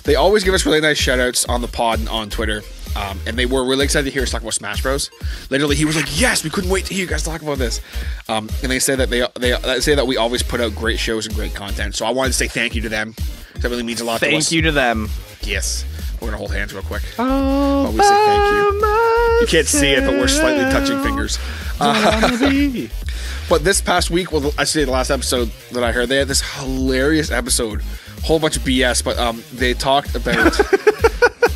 [0.03, 2.61] They always give us really nice shout outs on the pod and on Twitter.
[2.95, 5.11] Um, and they were really excited to hear us talk about Smash Bros.
[5.51, 7.79] Literally, he was like, "Yes, we couldn't wait to hear you guys talk about this."
[8.27, 11.27] Um, and they say that they they say that we always put out great shows
[11.27, 11.95] and great content.
[11.95, 13.13] So I wanted to say thank you to them.
[13.61, 14.31] That really means a lot to us.
[14.31, 15.09] Thank you to them.
[15.41, 15.85] Yes,
[16.21, 17.03] we're gonna hold hands real quick.
[17.15, 18.97] While we say thank you.
[19.41, 21.37] You can't see it, but we're slightly touching fingers.
[21.79, 22.87] Uh,
[23.47, 26.27] but this past week, well, I say the last episode that I heard, they had
[26.27, 27.83] this hilarious episode,
[28.23, 30.59] whole bunch of BS, but um, they talked about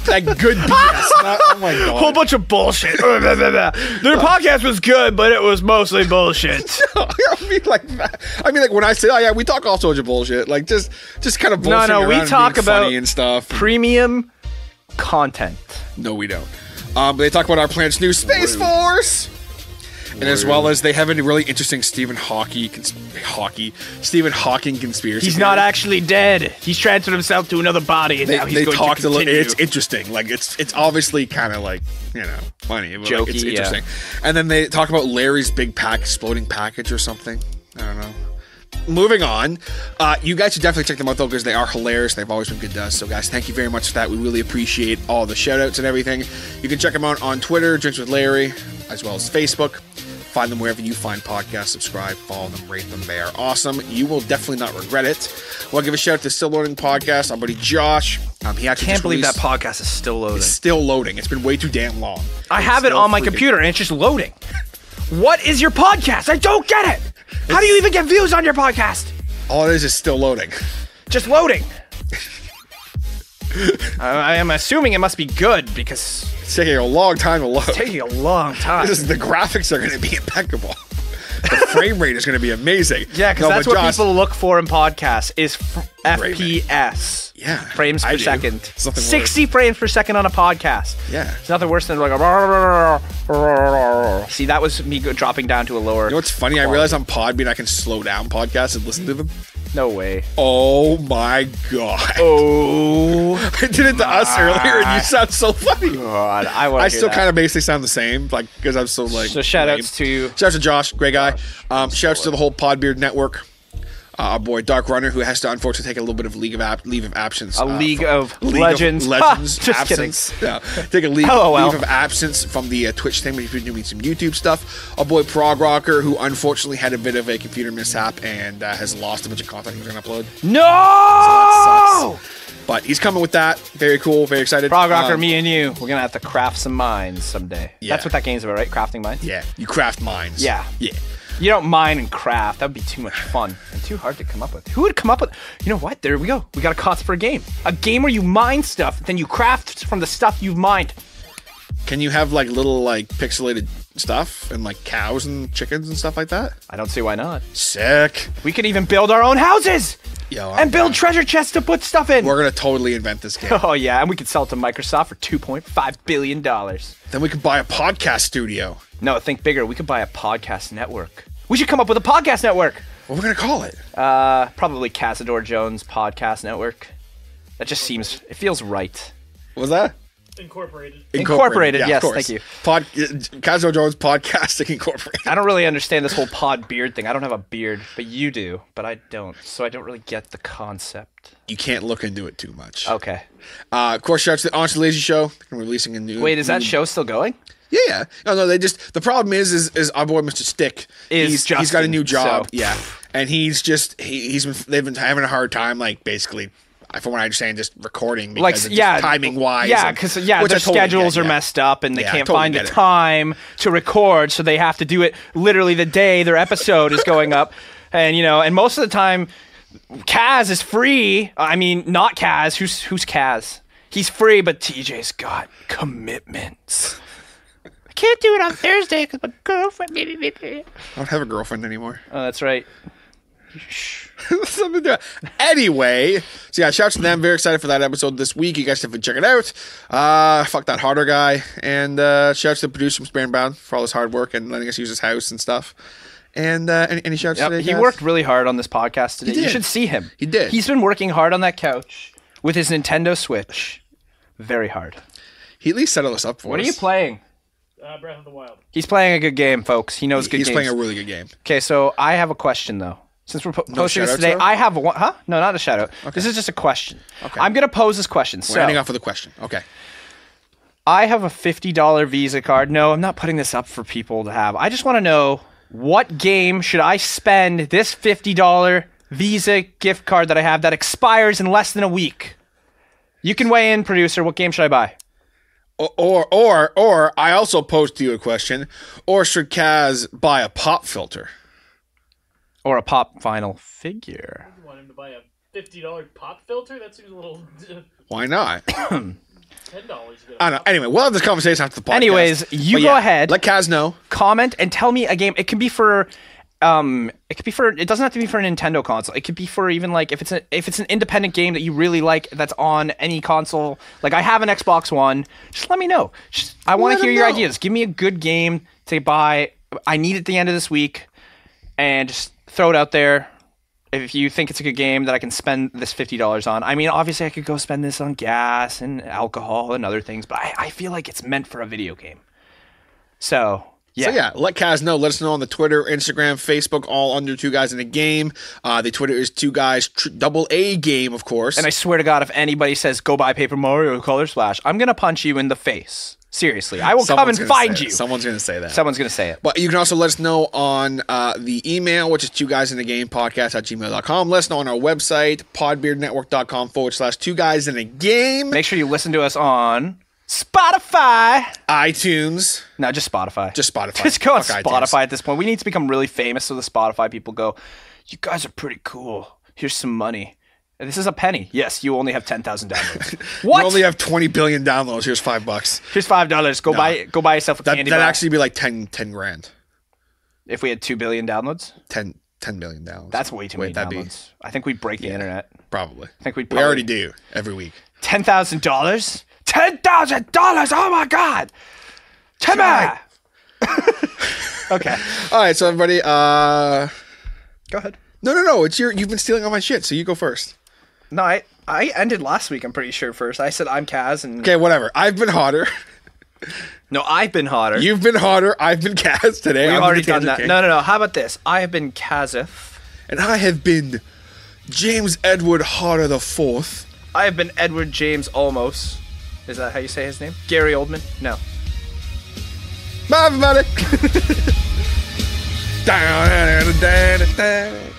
[0.07, 1.23] like good BS.
[1.23, 1.99] Not, oh my god!
[1.99, 2.97] Whole bunch of bullshit.
[3.01, 6.79] Their podcast was good, but it was mostly bullshit.
[6.95, 9.77] I mean, like, that- I mean, like when I say, "Oh yeah, we talk all
[9.77, 10.91] sorts of bullshit," like just,
[11.21, 11.89] just kind of No, bullshit.
[11.89, 13.47] no, we around and talk about and stuff.
[13.49, 14.31] Premium
[14.97, 15.57] content.
[15.97, 16.47] No, we don't.
[16.95, 19.29] Um, they talk about our planet's new space force,
[20.21, 22.93] and as well as they have a really interesting Stephen Hawking, cons-
[23.23, 25.25] hockey, Stephen Hawking conspiracy.
[25.25, 26.43] He's not actually dead.
[26.61, 29.09] He's transferred himself to another body, and They, now he's they going talked to a
[29.09, 29.33] little.
[29.33, 30.11] It's interesting.
[30.11, 31.81] Like it's it's obviously kind of like
[32.13, 33.49] you know funny, but like, it's Jokey, yeah.
[33.49, 33.83] interesting.
[34.23, 37.41] And then they talk about Larry's big pack exploding package or something.
[37.77, 38.13] I don't know.
[38.87, 39.59] Moving on,
[39.99, 42.15] uh, you guys should definitely check them out though because they are hilarious.
[42.15, 42.95] They've always been good to us.
[42.95, 44.09] So guys, thank you very much for that.
[44.09, 46.23] We really appreciate all the shout outs and everything.
[46.63, 48.53] You can check them out on Twitter, Drinks with Larry,
[48.89, 49.81] as well as Facebook.
[50.31, 51.67] Find them wherever you find podcasts.
[51.67, 53.01] Subscribe, follow them, rate them.
[53.01, 53.81] They are awesome.
[53.89, 55.67] You will definitely not regret it.
[55.73, 57.31] Well, give a shout out to Still Loading Podcast.
[57.31, 58.17] Our buddy Josh.
[58.45, 60.37] Um, he actually Can't believe that podcast is still loading.
[60.37, 61.17] It's still loading.
[61.17, 62.21] It's been way too damn long.
[62.49, 64.31] I It's have it on my freaking- computer and it's just loading.
[65.09, 66.29] What is your podcast?
[66.29, 67.13] I don't get it.
[67.49, 69.11] How do you even get views on your podcast?
[69.49, 70.51] All it is is still loading.
[71.09, 71.63] Just loading.
[73.99, 77.47] I, I am assuming it must be good because It's taking a long time to
[77.47, 77.67] load.
[77.67, 78.85] it's taking a long time.
[78.87, 80.75] This is, the graphics are going to be impeccable.
[81.41, 83.05] The frame rate is going to be amazing.
[83.13, 85.57] Yeah, because No, that's what Josh- people look for in podcasts is
[86.05, 87.31] FPS.
[87.35, 88.53] Yeah, frames per second.
[88.61, 89.03] Nothing worse.
[89.05, 90.95] 60 frames per second on a podcast.
[91.11, 91.33] Yeah.
[91.39, 93.01] It's nothing worse than like a.
[94.29, 96.05] See, that was me dropping down to a lower.
[96.05, 96.59] You know what's funny?
[96.59, 99.29] I realize on Podbean I can slow down podcasts and listen to them.
[99.73, 100.23] No way.
[100.37, 102.11] Oh my god!
[102.17, 105.95] Oh I did it to us earlier, and you sound so funny.
[105.95, 106.83] God, I want.
[106.83, 109.29] I still kind of basically sound the same, like because I'm so like.
[109.29, 109.79] So shout lame.
[109.79, 111.37] outs to Shout out to Josh, great guy.
[111.69, 113.45] Um, shouts to the whole Podbeard network.
[114.21, 116.61] Our boy Dark Runner, who has to unfortunately take a little bit of leave of
[116.61, 117.59] ab- leave of absence.
[117.59, 119.05] a uh, league of League legends.
[119.05, 120.13] Of legends just kidding.
[120.47, 120.59] Yeah,
[120.91, 123.35] take a leave, leave of absence from the uh, Twitch thing.
[123.35, 124.95] We've been doing some YouTube stuff.
[124.99, 128.75] Our boy Prog Rocker, who unfortunately had a bit of a computer mishap and uh,
[128.75, 130.43] has lost a bunch of content he was going to upload.
[130.43, 130.59] No.
[130.61, 132.37] That sucks.
[132.67, 133.57] But he's coming with that.
[133.73, 134.27] Very cool.
[134.27, 134.69] Very excited.
[134.69, 137.71] Frog Rocker, Um, me and you, we're gonna have to craft some mines someday.
[137.79, 137.95] Yeah.
[137.95, 138.69] That's what that game's about, right?
[138.69, 139.23] Crafting mines.
[139.23, 140.43] Yeah, you craft mines.
[140.43, 140.63] Yeah.
[140.79, 140.91] yeah.
[141.41, 142.59] You don't mine and craft.
[142.59, 144.67] That would be too much fun and too hard to come up with.
[144.67, 145.31] Who would come up with?
[145.63, 146.03] You know what?
[146.03, 146.45] There we go.
[146.53, 147.41] We got a cost for a game.
[147.65, 150.93] A game where you mine stuff, then you craft from the stuff you've mined.
[151.87, 156.15] Can you have like little like pixelated stuff and like cows and chickens and stuff
[156.15, 156.53] like that?
[156.69, 157.41] I don't see why not.
[157.53, 158.29] Sick.
[158.43, 159.97] We could even build our own houses
[160.29, 160.93] Yo, I'm and build down.
[160.93, 162.23] treasure chests to put stuff in.
[162.23, 163.49] We're gonna totally invent this game.
[163.63, 166.95] Oh yeah, and we could sell it to Microsoft for 2.5 billion dollars.
[167.09, 168.77] then we could buy a podcast studio.
[169.01, 169.65] No, think bigger.
[169.65, 171.25] We could buy a podcast network.
[171.51, 172.81] We should come up with a podcast network.
[173.07, 173.75] What are we gonna call it?
[173.93, 176.87] Uh, probably Casador Jones Podcast Network.
[177.57, 178.21] That just seems.
[178.29, 179.11] It feels right.
[179.55, 179.95] What was that?
[180.39, 181.03] Incorporated.
[181.13, 182.39] Incorporated, Yeah, yes, thank you.
[182.63, 185.27] Pod Kazo Jones Podcasting Incorporated.
[185.27, 187.05] I don't really understand this whole pod beard thing.
[187.05, 189.35] I don't have a beard, but you do, but I don't.
[189.43, 191.35] So I don't really get the concept.
[191.49, 192.87] You can't look into it too much.
[192.87, 193.23] Okay.
[193.73, 195.33] Uh, of course, shout out to the Honest Lazy Show.
[195.49, 196.21] They're releasing a new.
[196.21, 197.33] Wait, is that new- show still going?
[197.71, 198.03] Yeah, yeah.
[198.25, 198.47] No, no.
[198.47, 200.43] They just the problem is, is, is our boy Mr.
[200.43, 200.87] Stick.
[201.09, 202.45] Is he's, he's got a new job.
[202.45, 202.77] so- Yeah,
[203.13, 206.49] and he's just he, he's been they've been having a hard time, like basically,
[206.99, 209.69] from what I understand, just recording because Like, just yeah, timing wise.
[209.69, 212.61] Yeah, because yeah, their schedules are messed up, and they Yeah, can't totally find the
[212.61, 212.67] it.
[212.67, 217.03] time to record, so they have to do it literally the day their episode is
[217.03, 217.53] going up,
[217.93, 219.27] and you know, and most of the time,
[220.05, 221.31] Kaz is free.
[221.37, 222.57] I mean, not Kaz.
[222.57, 223.61] Who's who's Kaz?
[223.89, 226.99] He's free, but TJ's got commitments.
[228.01, 229.91] I can't do it on Thursday because my girlfriend.
[229.95, 230.63] I
[230.95, 232.01] don't have a girlfriend anymore.
[232.11, 232.65] Oh, that's right.
[234.45, 234.99] Something to-
[235.39, 236.19] anyway,
[236.49, 237.21] so yeah, shouts to them.
[237.21, 238.57] Very excited for that episode this week.
[238.57, 239.53] You guys have to check it out.
[239.87, 243.83] Uh, fuck that harder guy, and uh, shouts to the producer from Sparenbound for all
[243.83, 245.75] his hard work and letting us use his house and stuff.
[246.33, 247.61] And uh, any, any shouts Yep, today?
[247.61, 247.81] he guys?
[247.81, 249.33] worked really hard on this podcast today.
[249.33, 249.51] You did.
[249.51, 250.09] should see him.
[250.17, 250.49] He did.
[250.49, 253.83] He's been working hard on that couch with his Nintendo Switch.
[254.39, 254.95] Very hard.
[255.59, 256.49] He at least set us up for us.
[256.49, 257.19] What are you playing?
[257.83, 258.57] Uh, Breath of the Wild.
[258.71, 259.97] He's playing a good game, folks.
[259.97, 260.55] He knows good He's games.
[260.55, 261.27] playing a really good game.
[261.41, 262.97] okay, so I have a question though.
[263.25, 264.39] Since we're po- posting this today, though?
[264.41, 264.95] I have one.
[264.95, 265.13] Huh?
[265.27, 265.91] No, not a shout out.
[266.13, 266.99] This is just a question.
[267.23, 267.39] Okay.
[267.39, 268.39] I'm gonna pose this question.
[268.41, 269.31] We're So ending off with a question.
[269.41, 269.61] Okay.
[270.85, 272.69] I have a fifty dollar Visa card.
[272.69, 274.55] No, I'm not putting this up for people to have.
[274.55, 280.05] I just want to know what game should I spend this fifty dollar Visa gift
[280.05, 282.35] card that I have that expires in less than a week.
[283.21, 284.23] You can weigh in, producer.
[284.23, 284.95] What game should I buy?
[285.81, 288.67] Or, or, or, or, I also posed to you a question.
[289.07, 291.29] Or should Kaz buy a pop filter?
[292.63, 294.47] Or a pop vinyl figure?
[294.59, 295.21] You want him to buy a
[295.51, 296.77] fifty dollar pop filter?
[296.77, 297.41] That seems a little
[298.09, 298.67] Why not?
[298.67, 299.17] ten
[299.87, 300.19] dollars.
[300.39, 300.63] I don't know.
[300.67, 301.95] Anyway, we'll have this conversation after the podcast.
[301.95, 303.31] Anyways, you But go ahead.
[303.31, 303.95] Let Kaz know.
[304.09, 305.33] comment and tell me a game.
[305.37, 306.07] It can be for,
[306.61, 307.69] um, it could be for.
[307.69, 309.15] It doesn't have to be for a Nintendo console.
[309.15, 311.61] It could be for even like if it's a, if it's an independent game that
[311.61, 313.79] you really like that's on any console.
[314.03, 315.25] Like I have an Xbox One.
[315.51, 316.11] Just let me know.
[316.29, 317.33] Just, I want to hear your know.
[317.33, 317.57] ideas.
[317.57, 319.51] Give me a good game to buy.
[319.87, 321.07] I need it at the end of this week,
[321.77, 323.27] and just throw it out there.
[323.91, 326.63] If you think it's a good game that I can spend this fifty dollars on,
[326.63, 330.25] I mean, obviously I could go spend this on gas and alcohol and other things,
[330.25, 332.19] but I, I feel like it's meant for a video game.
[333.19, 334.95] So yeah, So yeah, let Kaz know.
[334.95, 338.31] Let us know on the Twitter, Instagram, Facebook, all under Two Guys in a Game.
[338.63, 341.57] Uh, the Twitter is Two Guys tr- Double A Game, of course.
[341.57, 344.77] And I swear to God, if anybody says go buy Paper Mario Color Splash, I'm
[344.77, 346.17] gonna punch you in the face.
[346.33, 347.87] Seriously, I will come and find you.
[347.87, 347.91] it.
[347.91, 348.71] Someone's going to say that.
[348.71, 349.39] Someone's gonna say it.
[349.43, 352.71] But you can also let us know on uh, the email, which is two guys
[352.71, 354.29] in a game podcast at gmail.com.
[354.29, 358.49] Let us know on our website, podbeardnetwork.com forward slash two guys in a game.
[358.49, 359.97] Make sure you listen to us on
[360.31, 361.43] Spotify.
[361.67, 363.53] iTunes, No, just Spotify.
[363.53, 364.03] just Spotify.
[364.03, 365.03] just go on Fuck Spotify iTunes.
[365.03, 365.37] at this point.
[365.37, 367.55] We need to become really famous so the Spotify people go,
[368.07, 369.37] "You guys are pretty cool.
[369.55, 370.37] Here's some money."
[370.79, 371.49] And this is a penny.
[371.51, 373.21] Yes, you only have ten thousand downloads.
[373.43, 373.59] what?
[373.59, 375.03] You only have 20 billion downloads.
[375.03, 375.79] Here's five bucks.
[375.93, 376.61] Here's five dollars.
[376.61, 377.03] Go buy.
[377.05, 378.07] Go buy yourself a That, candy that'd bar.
[378.09, 379.49] actually be like 10, 10 grand.
[380.47, 383.11] if we had two billion downloads, 10, 10 million downloads.
[383.11, 384.29] that's way too Wait, many downloads.
[384.41, 385.49] I think we'd break the internet.
[385.69, 386.07] probably.
[386.19, 386.43] I think we'd.
[386.43, 387.73] We Probably, already do every week.
[388.01, 389.23] ten thousand dollars.
[389.51, 390.71] Ten thousand dollars!
[390.73, 391.51] Oh my god,
[392.39, 392.63] Timmy.
[394.71, 394.95] okay,
[395.31, 396.87] All right, so everybody, uh,
[397.69, 397.97] go ahead.
[398.21, 400.55] no, no, no, it's your, you've been stealing all my shit, so you go first.
[401.11, 402.63] No, I I ended last week.
[402.63, 403.11] I'm pretty sure.
[403.11, 404.89] First, I said I'm Kaz, and Okay, whatever.
[404.95, 405.67] I've been hotter.
[406.89, 407.77] no, I've been hotter.
[407.77, 408.55] You've been hotter.
[408.57, 409.67] I've been Kaz today.
[409.67, 410.37] We've I'm already done that.
[410.37, 410.47] King.
[410.47, 410.79] No, no, no.
[410.79, 411.37] How about this?
[411.45, 412.79] I have been Kazif.
[413.09, 413.99] And I have been
[414.69, 416.87] James Edward Harder the Fourth.
[417.13, 418.97] I have been Edward James Olmos.
[419.51, 420.33] Is that how you say his name?
[420.47, 421.01] Gary Oldman?
[421.21, 421.35] No.
[423.09, 423.67] Bye, everybody.